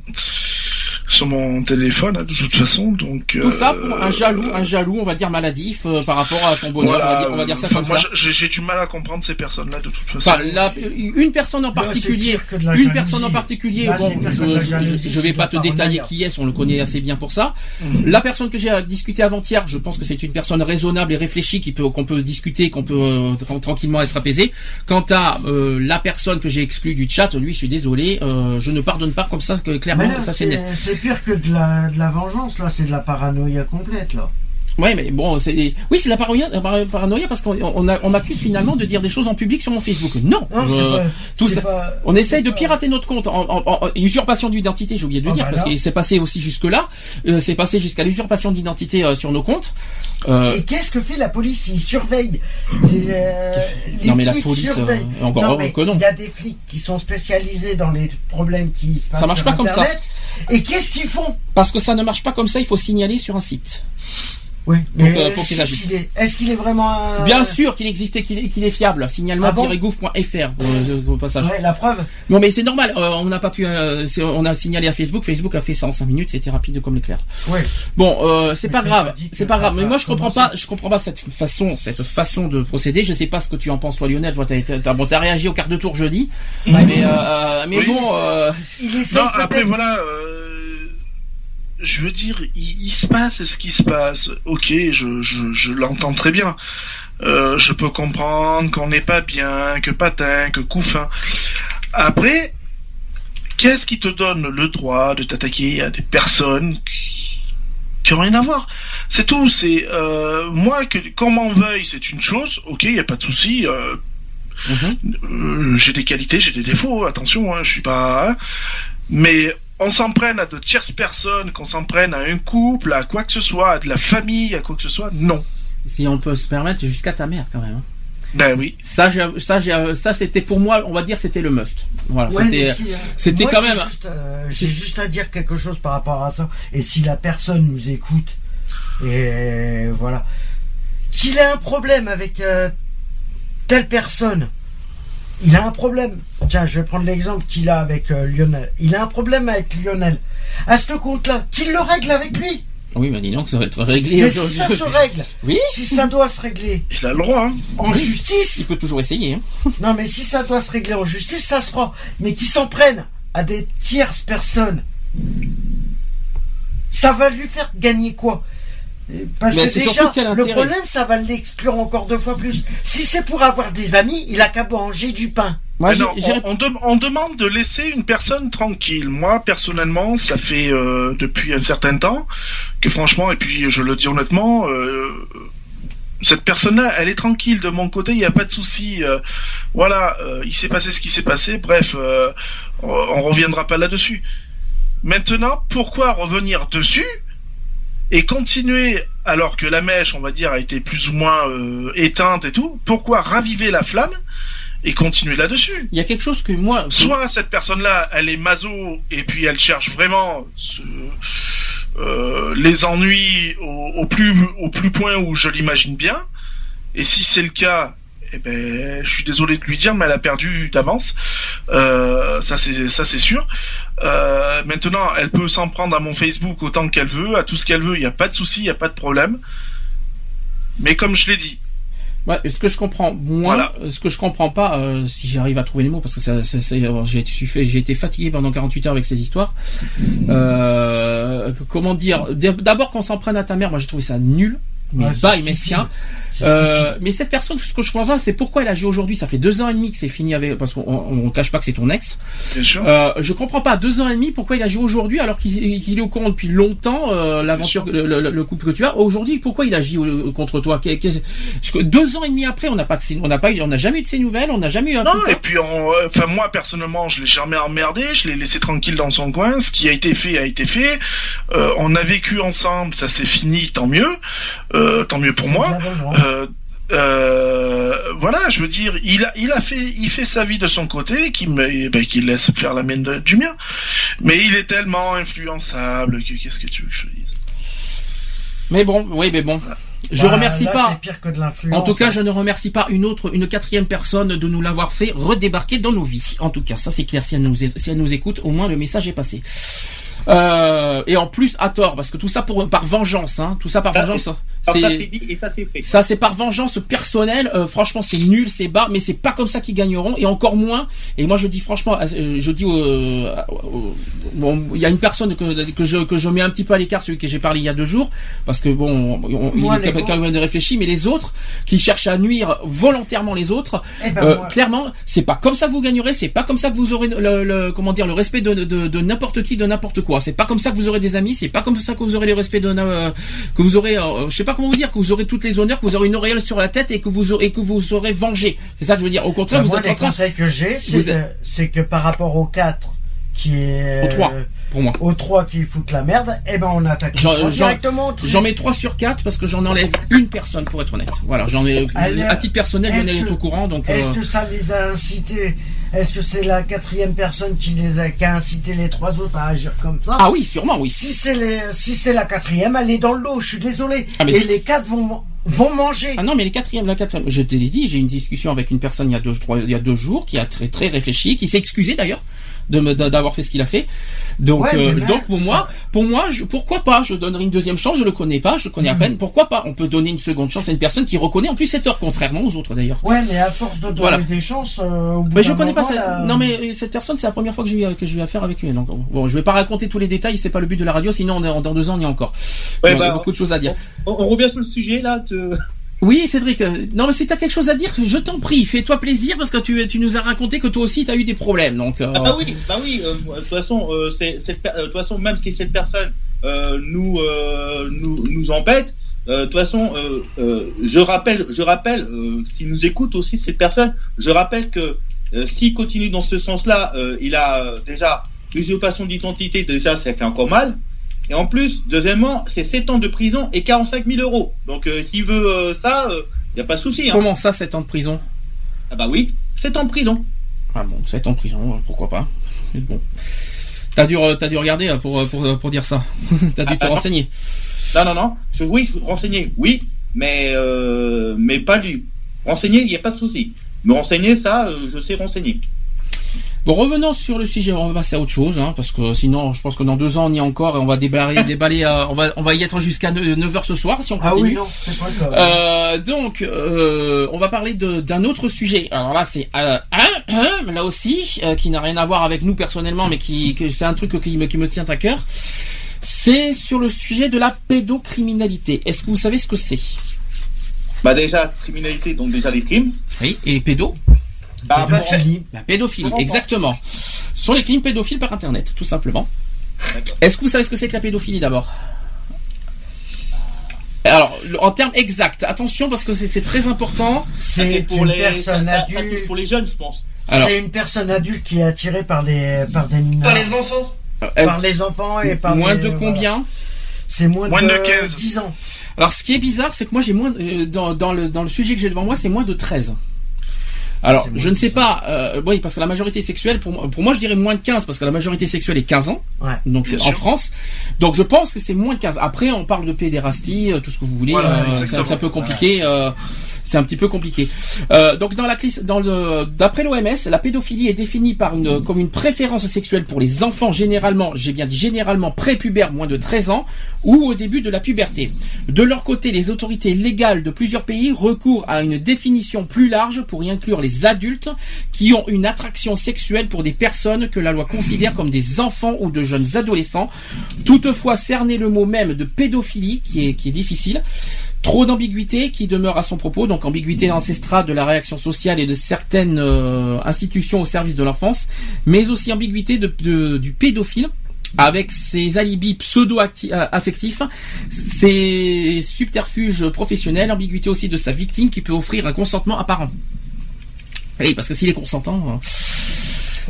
[1.07, 4.63] sur mon téléphone hein, de toute façon, donc tout ça euh, pour un jaloux, un
[4.63, 6.91] jaloux, on va dire maladif euh, par rapport à ton bonheur.
[6.99, 8.07] voilà, on, va dire, on va dire ça comme moi, ça.
[8.13, 10.29] j'ai j'ai du mal à comprendre ces personnes-là de toute façon.
[10.29, 12.37] Enfin, la- une personne en particulier,
[12.75, 16.45] une personne en particulier, Là, bon, je, je, vais pas te détailler qui est, on
[16.45, 17.53] le connaît assez bien pour ça.
[17.81, 18.05] Mhm.
[18.05, 21.61] La personne que j'ai discuté avant-hier, je pense que c'est une personne raisonnable et réfléchie
[21.61, 24.51] qui peut, qu'on peut discuter, qu'on peut euh, tra- tranquillement être apaisé.
[24.85, 28.59] Quant à euh, la personne que j'ai exclue du chat, lui, je suis désolé, euh,
[28.59, 30.61] je ne pardonne pas comme ça, que clairement, là, ça c'est net.
[30.97, 34.29] C'est pire que de la, la vengeance, là, c'est de la paranoïa complète, là.
[34.77, 38.37] Ouais, mais bon, c'est oui, c'est la paranoïa, la para- paranoïa parce qu'on on, m'accuse
[38.37, 40.13] finalement de dire des choses en public sur mon Facebook.
[40.21, 41.03] Non, Non, euh, pas-
[41.35, 41.61] tout c'est ça.
[41.61, 45.19] pas- On essaye de pirater notre compte en, en- en- en- usurpation d'identité, j'ai oublié
[45.21, 46.89] de le Ah, dire, bah parce que c'est passé aussi jusque là.
[47.27, 49.73] Euh, c'est passé jusqu'à l'usurpation d'identité euh, sur nos comptes.
[50.27, 51.67] Euh, Et qu'est-ce que fait la police?
[51.67, 52.39] Ils surveillent.
[52.83, 53.53] Les, euh,
[54.05, 55.93] Non, mais la police, euh, encore Non, mais que non.
[55.95, 59.27] Il y a des flics qui sont spécialisés dans les problèmes qui se passent Ça
[59.27, 59.87] marche sur pas comme ça.
[60.51, 61.35] Et qu'est-ce qu'ils font?
[61.55, 63.83] Parce que ça ne marche pas comme ça, il faut signaler sur un site.
[64.67, 65.89] Ouais, Pour mais que- pour qu'ils agissent.
[66.15, 66.91] est-ce qu'il est vraiment.
[67.21, 69.07] euh, Bien sûr qu'il existait, qu'il est, qu'il est fiable.
[69.07, 70.49] Signalement-gouv.fr
[71.07, 71.47] au, au passage.
[71.47, 71.97] Ouais, la preuve.
[72.29, 72.93] Non mais c'est normal.
[72.97, 73.65] euh, on n'a pas pu.
[73.65, 75.23] euh, on a signalé à Facebook.
[75.23, 76.29] Facebook a fait ça en 5 minutes.
[76.29, 77.19] C'était rapide comme l'éclair.
[77.47, 77.63] Ouais.
[77.95, 79.13] Bon, euh, c'est Mais pas grave.
[79.31, 79.73] C'est pas grave.
[79.75, 80.51] Mais moi je comprends pas.
[80.53, 83.03] Je comprends pas cette façon, cette façon de procéder.
[83.03, 84.33] Je sais pas ce que tu en penses toi, Lionel.
[84.35, 86.29] Toi, t'as, bon, t'as réagi au quart de tour jeudi.
[86.65, 87.85] Mais, euh, mais Oui.
[87.87, 87.99] bon.
[88.17, 88.51] euh,
[88.81, 90.86] Il Non, après voilà, euh,
[91.79, 94.29] je veux dire, il, il se passe ce qui se passe.
[94.45, 96.55] Ok, je, je, je l'entends très bien.
[97.21, 101.09] Euh, je peux comprendre qu'on n'est pas bien, que patin, que couffin.
[101.93, 102.53] Après,
[103.57, 107.39] qu'est-ce qui te donne le droit de t'attaquer à des personnes qui,
[108.03, 108.67] qui ont rien à voir?
[109.09, 109.49] C'est tout.
[109.49, 112.61] C'est euh, moi que qu'on m'en veuille, c'est une chose.
[112.67, 113.65] Ok, il y a pas de souci.
[113.65, 113.95] Euh,
[114.69, 114.97] mhm.
[115.73, 118.29] euh, j'ai des qualités, j'ai des défauts, attention, hein, je suis pas.
[118.29, 118.37] hein.
[119.09, 123.03] Mais on s'en prenne à de tierces personnes, qu'on s'en prenne à un couple, à
[123.03, 125.43] quoi que ce soit, à de la famille, à quoi que ce soit, non.
[125.85, 127.75] Si on peut se permettre, jusqu'à ta mère quand même.
[127.77, 127.83] hein.
[128.33, 128.75] Ben oui.
[128.83, 129.09] Ça,
[129.39, 129.61] ça,
[129.95, 130.83] ça, c'était pour moi.
[130.85, 131.87] On va dire, c'était le must.
[132.09, 132.29] Voilà.
[132.31, 132.73] Ouais, c'était.
[132.73, 135.93] si, euh, c'était quand j'ai même- juste, euh, J'ai juste à dire quelque chose par
[135.93, 136.49] rapport à ça.
[136.73, 138.35] Et si la personne nous écoute,
[139.05, 140.25] et voilà,
[141.11, 142.69] qu'il a un problème avec euh,
[143.67, 144.49] telle personne,
[145.43, 146.17] il a un problème.
[146.49, 148.71] Tiens, je vais prendre l'exemple qu'il a avec euh, Lionel.
[148.79, 150.19] Il a un problème avec Lionel.
[150.65, 152.63] À ce compte-là, qu'il le règle avec lui.
[152.95, 154.21] Oui, mais dis donc, ça va être réglé.
[154.21, 155.59] Mais si ça se règle, Oui.
[155.73, 157.55] si ça doit se régler Il a le droit, hein.
[157.77, 157.99] en Oui.
[157.99, 159.35] justice, Il peut toujours essayer.
[159.35, 159.41] hein.
[159.81, 161.93] Non, mais si ça doit se régler en justice, ça se fera.
[162.19, 164.81] Mais qu'ils s'en prennent à des tierces personnes,
[166.89, 168.43] ça va lui faire gagner quoi?
[169.39, 172.63] Parce Mais que déjà, le problème, ça va l'exclure encore deux fois plus.
[172.83, 175.57] Si c'est pour avoir des amis, il a qu'à manger du pain.
[175.79, 176.09] Moi, non,
[176.43, 179.07] on, on dem- on demande de laisser une personne tranquille.
[179.09, 182.27] Moi, personnellement, ça fait euh, depuis un certain temps
[182.81, 185.09] que franchement, et puis je le dis honnêtement, euh,
[186.21, 189.03] cette personne-là, elle est tranquille de mon côté, il n'y a pas de souci.
[189.03, 189.19] euh,
[189.73, 192.31] voilà, euh, il s'est passé ce qui s'est passé, bref, euh,
[192.81, 194.21] on, on reviendra pas là-dessus.
[195.03, 197.05] Maintenant, pourquoi revenir dessus?
[198.11, 201.91] Et continuer alors que la mèche, on va dire, a été plus ou moins euh,
[201.95, 204.13] éteinte et tout Pourquoi raviver la flamme
[204.85, 205.89] et continuer là-dessus?
[205.91, 206.85] Il y a quelque chose que moi.
[206.89, 210.81] Soit cette personne-là, elle est maso et puis elle cherche vraiment ce-
[211.99, 216.19] euh, les ennuis au, au plus au plus point où je l'imagine bien.
[216.95, 217.96] Et si c'est le cas,
[218.33, 221.15] eh ben, je suis désolé de lui dire, mais elle a perdu d'avance.
[221.69, 223.47] Euh, ça c'est ça c'est sûr.
[224.03, 227.65] Euh, maintenant, elle peut s'en prendre à mon Facebook autant qu'elle veut, à tout ce
[227.65, 227.95] qu'elle veut.
[227.95, 229.39] Il n'y a pas de souci, il n'y a pas de problème.
[230.79, 231.59] Mais comme je l'ai dit,
[232.27, 233.89] Ouais, ce que je comprends moi, Voilà.
[233.89, 236.43] ce que je comprends pas, euh, si j'arrive à trouver les mots, parce que ça,
[236.43, 239.53] ça- c'est- j'ai été fatigué pendant 48 heures avec ces histoires.
[240.29, 244.59] Euh, comment dire D'abord qu'on s'en prenne à ta mère, moi j'ai trouvé ça nul,
[244.91, 245.45] mais et stupide.
[245.45, 245.89] mesquin.
[246.41, 249.15] Euh, mais cette personne, ce que je comprends pas, c'est pourquoi elle agit aujourd'hui.
[249.15, 251.51] Ça fait deux ans et demi que c'est fini avec, parce qu'on on, on cache
[251.51, 252.17] pas que c'est ton ex.
[252.53, 252.83] bien sûr.
[252.87, 255.97] Euh, je comprends pas deux ans et demi pourquoi il agit aujourd'hui alors qu'il qu'il
[255.97, 259.39] est au courant depuis longtemps euh, l'aventure le, le- le couple que tu as aujourd'hui
[259.39, 260.79] pourquoi il agit euh, contre toi?
[260.79, 263.51] Qu'est- parce que deux ans et demi après on n'a pas de on n'a pas
[263.51, 265.31] eu on n'a jamais eu de ses nouvelles on n'a jamais eu un Non, et
[265.31, 265.35] ça.
[265.41, 269.09] puis, on- euh, enfin, moi, personnellement, je l'ai jamais emmerdé, je l'ai laissé tranquille dans
[269.11, 270.99] son coin, ce qui a été fait a été fait,
[271.53, 274.15] Euh, on a vécu ensemble, ça s'est fini, tant mieux,
[274.73, 275.77] Euh, tant mieux pour moi.
[276.27, 276.47] Euh,
[276.91, 280.67] euh, voilà, je veux dire, il a, il a fait, il fait sa vie de
[280.67, 283.55] son côté, qui me, ben, qu'il laisse faire la mienne de- du mien.
[284.21, 287.41] Mais il est tellement influençable que qu'est-ce que tu veux que je dise?
[288.69, 289.61] Mais bon oui mais bon
[290.11, 291.77] je Bah, remercie là, pas C'est pire que de l'influence.
[291.77, 292.11] en tout cas, hein.
[292.11, 295.91] je ne remercie pas une autre, une quatrième personne de nous l'avoir fait redébarquer dans
[295.91, 296.35] nos vies.
[296.39, 297.23] En tout cas, ça c'est clair.
[297.25, 299.41] Si elle nous, si elle nous écoute, au moins le message est passé.
[300.27, 303.69] Euh, et en plus à tort, parce que tout ça pour par vengeance, hein, tout
[303.69, 304.27] ça par Ça, vengeance.
[304.27, 305.81] Alors, ça c'est- dit et ça c'est fait.
[305.81, 307.49] Ça, c'est par vengeance personnelle.
[307.55, 310.57] Euh, franchement, c'est nul, c'est bas, mais c'est pas comme ça qu'ils gagneront, et encore
[310.57, 310.87] moins.
[311.17, 313.43] Et moi, je dis franchement, euh, je dis, euh, euh,
[314.33, 316.73] bon, il y a une personne que, que je que je mets un petit peu
[316.73, 318.09] à l'écart, celui que j'ai parlé il y a deux jours,
[318.45, 321.33] parce que bon, on, il Moi, est les quand même réfléchi, mais les autres
[321.65, 325.67] qui cherchent à nuire volontairement les autres, Eh ben, euh, clairement, c'est pas comme ça
[325.67, 328.13] que vous gagnerez, c'est pas comme ça que vous aurez le, le- comment dire le
[328.13, 330.16] respect de, de, de n'importe qui, de n'importe quoi.
[330.19, 332.15] C'est pas comme ça que vous aurez des amis, c'est pas comme ça que vous
[332.15, 333.11] aurez le respect de euh,
[333.55, 335.59] que vous aurez, euh, je sais pas comment vous dire, que vous aurez toutes les
[335.59, 337.59] honneurs, que vous aurez une auréole sur la tête et que vous aurez, et que
[337.61, 338.57] vous serez vengé.
[338.77, 339.25] C'est ça que je veux dire.
[339.25, 340.79] Au contraire, Bah, vous moi, êtes les train, conseils que j'ai,
[341.41, 342.89] c'est que, par rapport aux 4
[343.33, 344.31] qui est Aux trois.
[344.71, 344.93] pour moi.
[344.99, 348.15] aux 3 qui foutent la merde, eh ben on attaque trois directement.
[348.23, 351.11] J'en mets 3 sur 4 parce que j'en enlève une personne pour être honnête.
[351.27, 353.87] Voilà, j'en ai à titre personnel, Lionel est que- au courant donc.
[353.89, 355.55] Est-ce euh, que ça les a incités
[355.93, 359.37] est-ce que c'est la quatrième personne qui les a, qui a incité les trois autres
[359.37, 360.17] à agir comme ça?
[360.19, 360.89] Ah oui, sûrement, oui.
[360.89, 363.39] Si c'est les, si c'est la quatrième, elle est dans le lot.
[363.39, 364.07] Je suis désolé.
[364.19, 366.13] Ah, mais Et les quatre vont vont manger.
[366.17, 367.29] Ah non, mais les quatrièmes, la quatrième.
[367.29, 369.33] Je te l'ai dit, j'ai eu une discussion avec une personne il y a deux,
[369.33, 372.21] trois, il y a deux jours qui a très très réfléchi, qui s'est excusé d'ailleurs
[372.69, 373.87] d'avoir fait ce qu'il a fait.
[374.39, 377.77] Donc Ouais, euh, donc pour moi, pour moi, je, pourquoi pas Je donnerai une deuxième
[377.77, 377.97] chance.
[377.97, 379.17] Je le connais pas, je connais à peine.
[379.17, 381.67] Pourquoi pas On peut donner une seconde chance à une personne qui reconnaît en plus
[381.67, 382.99] cette heure, contrairement aux autres d'ailleurs.
[383.03, 384.17] Ouais, mais à force de donner Voilà.
[384.19, 386.91] des chances, euh, au bout Mais je connais pas moment, là, Non mais euh, cette
[386.91, 388.71] personne, c'est la première fois que j'ai eu que j'ai eu affaire avec lui.
[388.71, 390.91] Donc bon, je vais pas raconter tous les détails, c'est pas le but de la
[390.91, 391.11] radio.
[391.11, 392.33] Sinon, on est- dans deux ans, on y est encore.
[392.83, 393.73] Ouais, Donc, il y a bah, beaucoup de choses à dire.
[394.05, 395.19] On, on revient sur le sujet là.
[396.01, 396.61] Oui, Cédric.
[396.93, 399.57] Non, mais si t'as quelque chose à dire, je t'en prie, fais-toi plaisir parce que
[399.57, 401.75] tu, nous as raconté que toi aussi t'as eu des problèmes.
[401.75, 403.01] Donc, euh, Ah bah oui, bah oui.
[403.03, 404.37] euh, De toute façon, euh, c'est
[404.67, 406.11] euh, de toute façon, même si cette personne
[406.43, 407.19] euh, nous
[407.99, 408.93] nous nous embête,
[409.27, 409.91] de toute façon,
[410.37, 412.07] je rappelle, je rappelle,
[412.49, 414.97] s'il nous écoute aussi cette personne, je rappelle que
[415.45, 418.23] s'il continue dans ce sens-là, il a déjà
[418.55, 420.77] usurpation d'identité, déjà ça fait encore mal.
[421.29, 424.53] Et en plus, deuxièmement, c'est 7 ans de prison et 45 000 euros.
[424.65, 427.09] Donc euh, s'il veut euh, ça, il n'y a pas de souci.
[427.09, 427.13] Hein.
[427.13, 428.19] comment ça, 7 ans de prison?
[428.91, 430.23] Ah bah oui, 7 ans de prison.
[430.73, 432.27] Ah bon, 7 ans de prison, euh, pourquoi pas
[432.73, 433.01] Mais Bon.
[433.95, 436.03] T'as dû, dû regarder euh, pour, euh, pour, euh, pour dire ça.
[436.55, 436.95] t'as dû Ah, te ah, non.
[436.95, 437.29] renseigner.
[437.95, 438.33] Non, non, non.
[438.53, 439.81] Je, oui, renseigner, oui,
[440.13, 442.05] mais, euh, mais pas lui.
[442.45, 443.53] Renseigner, il n'y a pas de souci.
[443.83, 445.59] Me renseigner, ça, euh, je sais renseigner.
[446.67, 447.71] Bon, revenons sur le sujet.
[447.71, 450.17] On va passer à autre chose, hein, parce que sinon, je pense que dans deux
[450.17, 451.85] ans, on y est encore et on va déballer, déballer.
[451.85, 454.49] euh, on va, on va y être jusqu'à 9h ce soir si on Ah continue.
[454.49, 455.31] oui, non, c'est pas le cas.
[455.37, 458.89] Euh, donc, euh, on va parler d'un autre sujet.
[458.91, 460.35] Alors là, c'est euh, un,
[460.67, 463.85] un, là aussi, euh, qui n'a rien à voir avec nous personnellement, mais qui, c'est
[463.85, 465.19] un truc qui me, qui me tient à cœur.
[466.01, 468.81] C'est sur le sujet de la pédocriminalité.
[468.85, 469.79] Est-ce que vous savez ce que c'est?
[471.01, 472.91] Bah déjà, criminalité, donc déjà les crimes.
[473.21, 473.95] Oui, et pédo
[474.67, 475.43] Bah, Pédophilie.
[475.53, 476.77] La pédophilie, exactement.
[477.33, 479.27] Ce sont les crimes pédophiles par Internet, tout simplement.
[480.21, 481.67] Est-ce que vous savez ce que c'est que la pédophilie d'abord?
[484.03, 487.25] Alors, en termes exacts, attention parce que c'est très important.
[487.35, 489.25] C'est pour une les, personne ça- ça- ça touche adulte.
[489.27, 490.05] pour les jeunes, je pense.
[490.29, 493.93] C'est une personne adulte qui est attirée par les par des mineurs, Par les enfants.
[494.23, 495.99] Euh, par les enfants et par moins les- de voilà.
[495.99, 496.45] combien?
[497.09, 498.15] C'est moins, Moins de, de 15.
[498.15, 498.53] 10 ans.
[498.97, 501.43] Alors, ce qui est bizarre, c'est que moi, j'ai moins euh, dans, dans le dans
[501.43, 502.95] le sujet que j'ai devant moi, c'est moins de 13.
[504.03, 506.71] Alors, moins je ne sais 10 pas, euh, oui, parce que la majorité sexuelle, pour
[506.71, 509.09] moi, pour moi, je dirais moins de 15, parce que la majorité sexuelle est 15
[509.09, 509.53] ans, Ouais.
[509.65, 510.11] donc c'est en.
[510.11, 510.51] France.
[510.99, 512.17] Donc, je pense que c'est moins de 15.
[512.21, 515.17] Après, on parle de pédérastie, euh, tout ce que vous voulez, Voilà, euh, c'est un
[515.17, 515.79] peu compliqué.
[515.81, 516.11] euh,
[516.67, 517.47] c'est un petit peu compliqué.
[517.91, 522.09] Euh, donc dans la dans d'après l'OMS, la pédophilie est définie par une comme une
[522.09, 526.65] préférence sexuelle pour les enfants généralement, j'ai bien dit généralement prépubères moins de 13 ans
[527.03, 528.31] ou au début de la puberté.
[528.67, 533.23] De leur côté, les autorités légales de plusieurs pays recourent à une définition plus large
[533.25, 534.49] pour y inclure les adultes
[534.91, 538.97] qui ont une attraction sexuelle pour des personnes que la loi considère comme des enfants
[538.99, 540.09] ou de jeunes adolescents.
[540.65, 544.03] Toutefois, cerner le mot même de pédophilie qui est difficile.
[544.63, 548.65] Trop d'ambiguïté qui demeure à son propos, donc ambiguïté ancestrale de la réaction sociale et
[548.65, 551.47] de certaines euh, institutions au service de l'enfance,
[551.85, 554.09] mais aussi ambiguïté de, de- du pédophile
[554.57, 557.21] avec ses alibis pseudo-affectifs,
[557.69, 562.89] ses subterfuges professionnels, ambiguïté aussi de sa victime qui peut offrir un consentement apparent.
[564.19, 565.39] Oui, parce que s'il est consentant,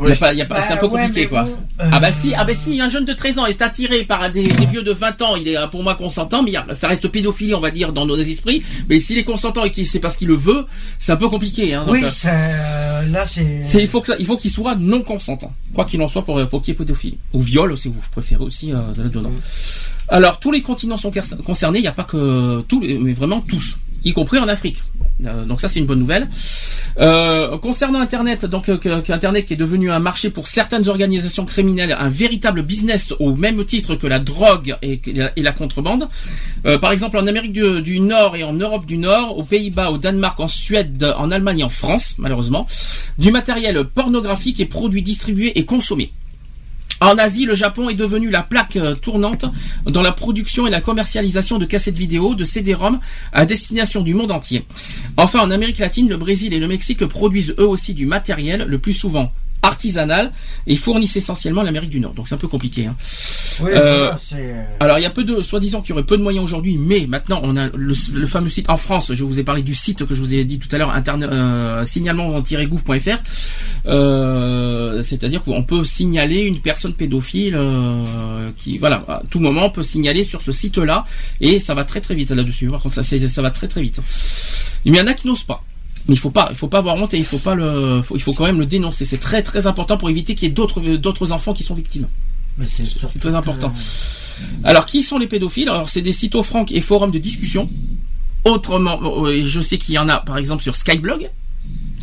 [0.06, 1.42] il y a pas, il y a pas, c'est un Bah, peu ouais, compliqué quoi.
[1.44, 4.04] bon, Ah bah euh, si, ah bah si, un jeune de 13 ans est attiré
[4.04, 6.88] par des, des vieux de 20 ans, il est euh, pour moi consentant, mais ça
[6.88, 8.62] reste pédophilie, on va dire, dans nos esprits.
[8.88, 10.66] Mais s'il est consentant et qu'il c'est parce qu'il le veut,
[10.98, 11.74] c'est un peu compliqué.
[11.74, 13.62] Hein, donc, Oui, euh, c'est, euh, là c'est.
[13.82, 16.46] il faut que ça- il faut qu'il soit non consentant, quoi qu'il en soit pour,
[16.48, 19.32] pour qu'il y ait pédophilie ou viol, si vous préférez aussi euh, de la donnant.
[20.08, 23.40] Alors tous les continents sont cer- concernés, il n'y a pas que tous, mais vraiment
[23.42, 24.82] tous, y compris en Afrique.
[25.26, 26.28] Euh, donc ça c'est une bonne nouvelle.
[27.00, 28.78] Euh, concernant Internet, donc euh,
[29.08, 33.64] Internet qui est devenu un marché pour certaines organisations criminelles, un véritable business au même
[33.64, 36.08] titre que la drogue et, que la- et la contrebande.
[36.66, 39.90] Euh, par exemple en Amérique du, du Nord et en Europe du Nord, aux Pays-Bas,
[39.90, 42.66] au Danemark, en Suède, en Allemagne et en France, malheureusement,
[43.18, 46.12] du matériel pornographique est produit, distribué et consommé.
[47.00, 49.44] En Asie, le Japon est devenu la plaque euh, tournante
[49.86, 52.98] dans la production et la commercialisation de cassettes vidéo, de CD-ROM
[53.32, 54.66] à destination du monde entier.
[55.16, 58.78] Enfin, en Amérique latine, le Brésil et le Mexique produisent eux aussi du matériel, le
[58.78, 59.32] plus souvent
[59.62, 60.32] artisanal,
[60.66, 62.14] et fournissent essentiellement l'Amérique du Nord.
[62.14, 62.86] Donc c'est un peu compliqué.
[62.86, 62.96] Hein.
[63.60, 66.22] Oui, Euh, euh, Alors il y a peu de, soi-disant qu'il y aurait peu de
[66.22, 69.12] moyens aujourd'hui, mais maintenant on a le, le fameux site en France.
[69.12, 71.84] Je vous ai parlé du site que je vous ai dit tout à l'heure, euh,
[71.84, 73.18] signalement-gouv.fr.
[73.86, 77.58] Euh, C'est-à-dire qu'on peut signaler une personne pédophile
[78.56, 81.04] qui, voilà, à tout moment on peut signaler sur ce site-là
[81.40, 82.70] et ça va très très vite là-dessus.
[82.70, 84.00] Par contre ça, va très très vite.
[84.84, 85.62] Il y en a qui n'osent pas.
[86.08, 88.16] Mais il faut pas, il faut pas avoir honte et il faut pas le, faut-
[88.16, 89.04] il faut quand même le dénoncer.
[89.04, 92.08] C'est très très important pour éviter qu'il y ait d'autres d'autres enfants qui sont victimes.
[92.64, 93.72] C'est très important.
[94.64, 95.68] Alors, qui sont les pédophiles?
[95.68, 97.68] Alors, c'est des sites francs et forums de discussion.
[98.44, 101.30] Autrement, euh, je sais qu'il y en a, par exemple, sur Skyblog.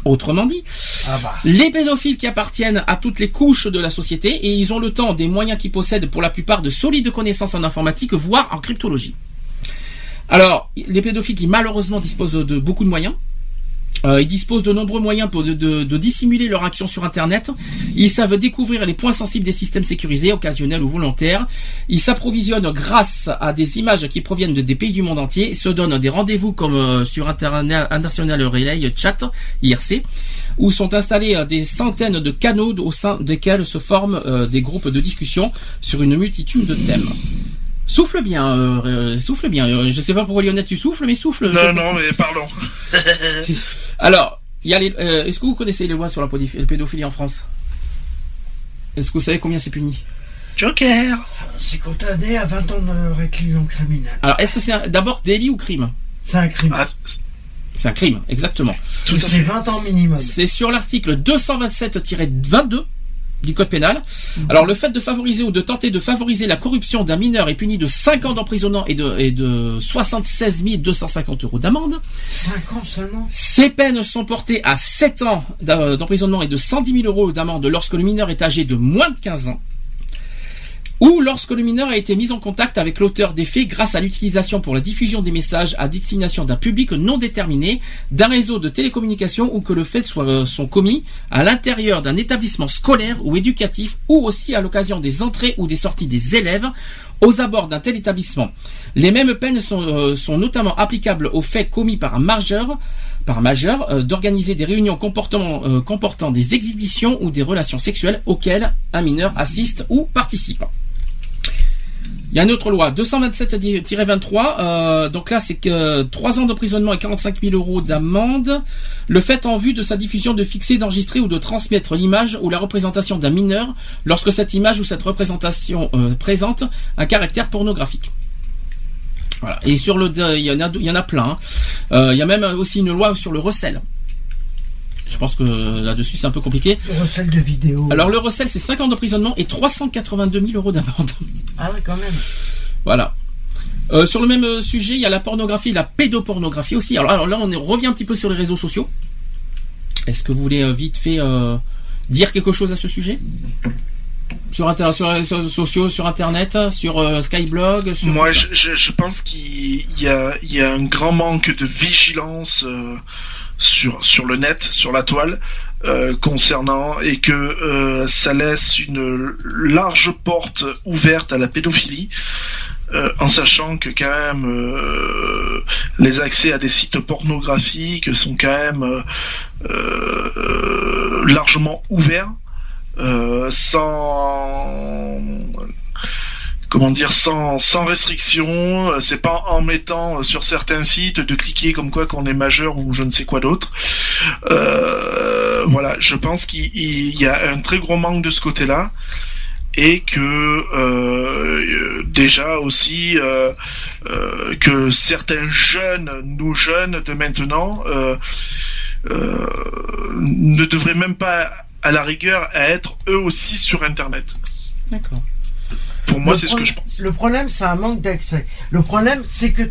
[0.04, 0.62] Autrement dit,
[1.08, 1.34] Ah bah.
[1.46, 4.94] les pédophiles qui appartiennent à toutes les couches de la société et ils ont le
[4.94, 8.60] temps des moyens qu'ils possèdent pour la plupart de solides connaissances en informatique, voire en
[8.60, 9.16] cryptologie.
[10.30, 13.16] Alors, les pédophiles qui malheureusement disposent de beaucoup de moyens,
[14.06, 17.52] euh, ils disposent de nombreux moyens pour de, de- de dissimuler leur action sur Internet.
[17.96, 21.48] Ils savent découvrir les points sensibles des systèmes sécurisés, occasionnels ou volontaires.
[21.90, 25.50] Ils s'approvisionnent grâce à des images qui proviennent de des pays du monde entier.
[25.52, 29.18] Ils se donnent des rendez-vous comme euh, sur Internet International Relay Chat,
[29.64, 30.04] IRC,
[30.58, 34.62] où sont installés euh, des centaines de canaux au sein desquels se forment euh, des
[34.62, 35.52] groupes de discussion
[35.82, 37.10] sur une multitude de thèmes.
[37.88, 39.68] Souffle bien, euh, euh, souffle bien.
[39.68, 41.52] Euh, je sais pas pourquoi Lionel tu souffles, mais souffle.
[41.52, 42.48] Non, non, mais parlons.
[44.00, 44.94] Alors, il y a les.
[45.00, 47.48] euh, Est-ce que vous connaissez les lois sur la pédophilie en France?
[48.96, 50.04] Est-ce que vous savez combien c'est puni?
[50.58, 51.18] Joker
[51.60, 54.18] C'est condamné à 20 ans de réclusion criminelle.
[54.22, 55.92] Alors, est-ce que c'est d'abord délit ou crime?
[56.24, 56.74] C'est un crime.
[56.76, 56.88] Ah,
[57.76, 58.76] C'est un crime, exactement.
[59.06, 59.42] C'est fait.
[59.42, 60.18] 20 ans minimum.
[60.18, 62.86] C'est sur l'article 227-22
[63.46, 64.04] du code pénal.
[64.50, 67.56] Alors le fait de favoriser ou de tenter de favoriser la corruption d'un mineur est
[67.56, 72.02] puni de 5 ans d'emprisonnement et de, et de 76 250 euros d'amende.
[72.26, 73.28] 5 ans seulement?
[73.30, 77.94] Ces peines sont portées à 7 ans d'emprisonnement et de 110 000 euros d'amende lorsque
[77.94, 79.62] le mineur est âgé de moins de 15 ans.
[81.02, 84.00] Ou lorsque le mineur a été mis en contact avec l'auteur des faits grâce à
[84.00, 87.82] l'utilisation pour la diffusion des messages à destination d'un public non déterminé,
[88.12, 92.16] d'un réseau de télécommunications ou que le fait soit euh, sont commis à l'intérieur d'un
[92.16, 96.72] établissement scolaire ou éducatif ou aussi à l'occasion des entrées ou des sorties des élèves
[97.22, 98.52] aux abords d'un tel établissement.
[98.96, 102.78] Les mêmes peines sont, euh, sont notamment applicables aux faits commis par un majeur,
[103.26, 108.22] par majeur euh, d'organiser des réunions comportant, euh, comportant des exhibitions ou des relations sexuelles
[108.26, 110.64] auxquelles un mineur assiste ou participe.
[112.36, 116.92] Il y a une autre loi, 227-23, euh, donc là c'est que 3 ans d'emprisonnement
[116.92, 118.62] et 45 000 euros d'amende.
[119.08, 122.50] Le fait en vue de sa diffusion de fixer, d'enregistrer ou de transmettre l'image ou
[122.50, 126.66] la représentation d'un mineur lorsque cette image ou cette représentation euh, présente
[126.98, 128.12] un caractère pornographique.
[129.40, 129.62] Voilà.
[129.64, 131.24] Et sur le, il y en a, il y en a plein.
[131.24, 131.38] hein.
[131.94, 133.80] Euh, il y a même aussi une loi sur le recel.
[135.08, 136.78] Je pense que là-dessus c'est un peu compliqué.
[136.94, 137.88] Le recel de vidéo.
[137.92, 141.12] Alors le recel c'est 5 ans d'emprisonnement et 382 000 euros d'amende.
[141.58, 142.14] Ah ouais, quand même.
[142.86, 143.16] Voilà.
[143.92, 146.98] Euh, sur le même euh, sujet, il y a la pornographie, la pédopornographie aussi.
[146.98, 148.90] Alors, alors là, on revient un petit peu sur les réseaux sociaux.
[150.08, 151.56] Est-ce que vous voulez euh, vite fait euh,
[152.10, 153.20] dire quelque chose à ce sujet?
[154.52, 158.74] Sur, inter- sur les réseaux sociaux, sur Internet, sur euh, Skyblog sur Moi, je, je,
[158.74, 162.96] je pense qu'il y a, il y a un grand manque de vigilance euh,
[163.58, 165.40] sur, sur le net, sur la toile,
[165.84, 172.10] euh, concernant, et que euh, ça laisse une large porte ouverte à la pédophilie.
[172.94, 175.64] euh, en sachant que quand même euh,
[176.00, 179.02] les accès à des sites pornographiques sont quand même euh,
[179.70, 182.32] euh, largement ouverts
[183.50, 184.72] sans
[186.76, 191.34] comment dire sans sans restriction euh, c'est pas en mettant euh, sur certains sites de
[191.34, 193.72] cliquer comme quoi qu'on est majeur ou je ne sais quoi d'autre
[194.52, 198.66] Euh, voilà je pense qu'il il y a un très gros manque de ce côté
[198.66, 198.92] là
[199.78, 203.18] et que déjà aussi
[204.62, 207.84] que certains jeunes, nos jeunes de maintenant,
[209.04, 214.34] ne devraient même pas à la rigueur être eux aussi sur Internet.
[214.90, 215.22] D'accord.
[216.08, 217.00] Pour moi, c'est ce que je pense.
[217.00, 218.46] Le problème, c'est un manque d'accès.
[218.70, 219.64] Le problème, c'est que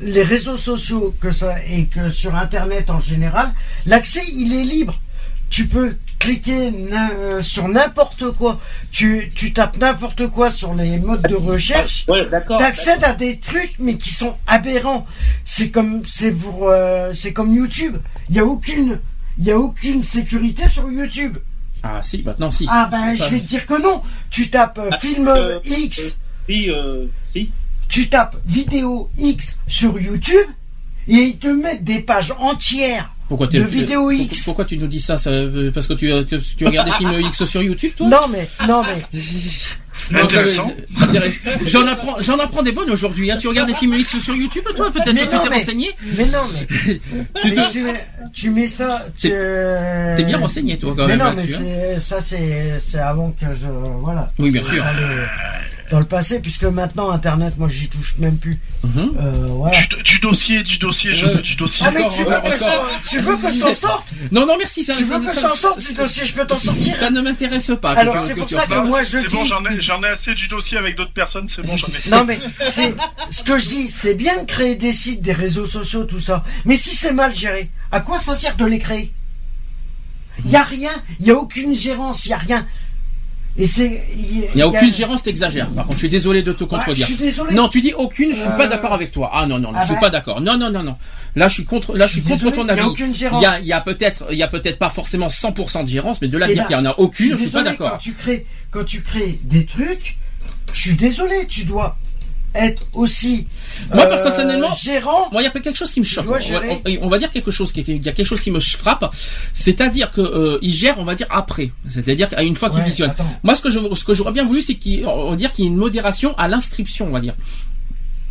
[0.00, 3.48] les réseaux sociaux que ça et que sur Internet en général,
[3.86, 5.00] l'accès il est libre.
[5.48, 8.60] Tu peux cliquer euh, sur n'importe quoi.
[8.90, 12.04] Tu, tu tapes n'importe quoi sur les modes de recherche.
[12.08, 12.58] Ouais, d'accord.
[12.58, 15.06] T'accèdes à des trucs mais qui sont aberrants.
[15.44, 17.96] C'est comme c'est pour euh, c'est comme YouTube.
[18.28, 18.98] Il y a aucune
[19.38, 21.38] il y a aucune sécurité sur YouTube.
[21.88, 22.66] Ah si, maintenant si.
[22.68, 24.02] Ah ben je vais te dire que non.
[24.30, 26.16] Tu tapes euh, Ah, film euh, X
[26.48, 27.50] Oui, euh, si.
[27.88, 30.46] tu tapes vidéo X sur YouTube
[31.08, 34.44] et ils te mettent des pages entières Pourquoi de vidéo X.
[34.44, 36.94] Pourquoi tu nous dis ça, ça, euh, Parce que tu, euh, tu, tu regardes des
[36.94, 38.08] films X sur YouTube, toi?
[38.08, 39.20] Non mais non mais
[40.10, 40.72] Non, Intéressant.
[41.66, 43.30] J'en apprends, j'en apprends des bonnes aujourd'hui.
[43.30, 43.38] Hein.
[43.40, 45.56] Tu regardes des films X sur YouTube, toi Peut-être Mais que tu non, t'es mais-
[45.58, 45.90] renseigné.
[46.16, 47.00] mais non mais,
[47.42, 51.26] Tu mais mets, tu mets ça tu T'es bien renseigné, toi, quand mais même.
[51.26, 51.94] non mais là-dessus, hein.
[51.94, 53.66] c'est ça c'est c'est avant que je
[54.02, 54.84] voilà Oui, bien sûr.
[54.84, 55.22] Allez.
[55.90, 58.58] Dans le passé, puisque maintenant Internet, moi j'y touche même plus.
[58.84, 59.12] Mhm.
[59.20, 59.78] Euh, voilà.
[59.78, 61.84] Du, du dossier, du dossier, je veux du dossier.
[61.86, 64.08] Ah mais Encore, tu veux, que je t'en- tu veux que je t'en sorte?
[64.32, 64.82] Non, non, merci.
[64.84, 66.96] Ça, Tu ça- veux que je ça- t'en sorte du dossier Je peux t'en sortir?
[66.96, 67.92] Ça ne m'intéresse pas.
[67.92, 69.36] Alors, c'est pour ça que moi je C'est dis.
[69.36, 72.10] bon, j'en ai, j'en ai assez du dossier avec d'autres personnes, c'est bon, j'en ai.
[72.10, 72.94] Non mais c'est
[73.30, 76.42] ce que je dis, c'est bien de créer des sites, des réseaux sociaux, tout ça.
[76.64, 79.12] Mais si c'est mal géré, à quoi ça sert de les créer?
[80.44, 82.66] Il y a rien, il y a aucune gérance, il y a rien.
[83.58, 85.68] Et c'est Il n'y a aucune gérance, t'exagères.
[85.70, 87.06] Par contre, je suis désolé de te Ah, contredire.
[87.06, 87.54] je suis désolé.
[87.54, 89.30] Non, tu dis aucune, je suis pas Euh, d'accord avec toi.
[89.32, 90.00] Ah non, non, non ah je suis bah.
[90.02, 90.40] pas d'accord.
[90.42, 90.96] Non, non, non, non.
[91.36, 92.82] Là, je suis contre, là, je suis suis contre ton il y a avis.
[92.82, 93.44] aucune gérance.
[93.62, 96.36] Il y a, peut-être, il y a peut-être pas forcément 100% de gérance, mais de
[96.36, 97.84] là à Eh dire ben, qu'il y en a aucune, je suis pas désolé, Quand
[97.84, 97.98] d'accord.
[97.98, 100.16] tu crées, quand tu crées des trucs,
[100.74, 101.96] je suis désolé, tu dois
[102.58, 103.46] être aussi
[103.92, 105.28] Moi, euh, personnellement, gérant.
[105.32, 106.26] Moi, il y a pas quelque chose qui me choque.
[106.28, 106.80] On va, gérer.
[106.86, 109.12] on- on va dire quelque chose qui, il y a quelque chose qui me frappe,
[109.52, 112.84] c'est-à-dire que euh, il gère, on va dire après, c'est-à-dire à une fois qu'il Ouais,
[112.86, 113.10] visionne.
[113.10, 113.26] attends.
[113.42, 115.64] Moi, ce que je, ce que j'aurais bien voulu, c'est qu'il, on va dire qu'il
[115.64, 117.34] y ait une modération à l'inscription, on va dire.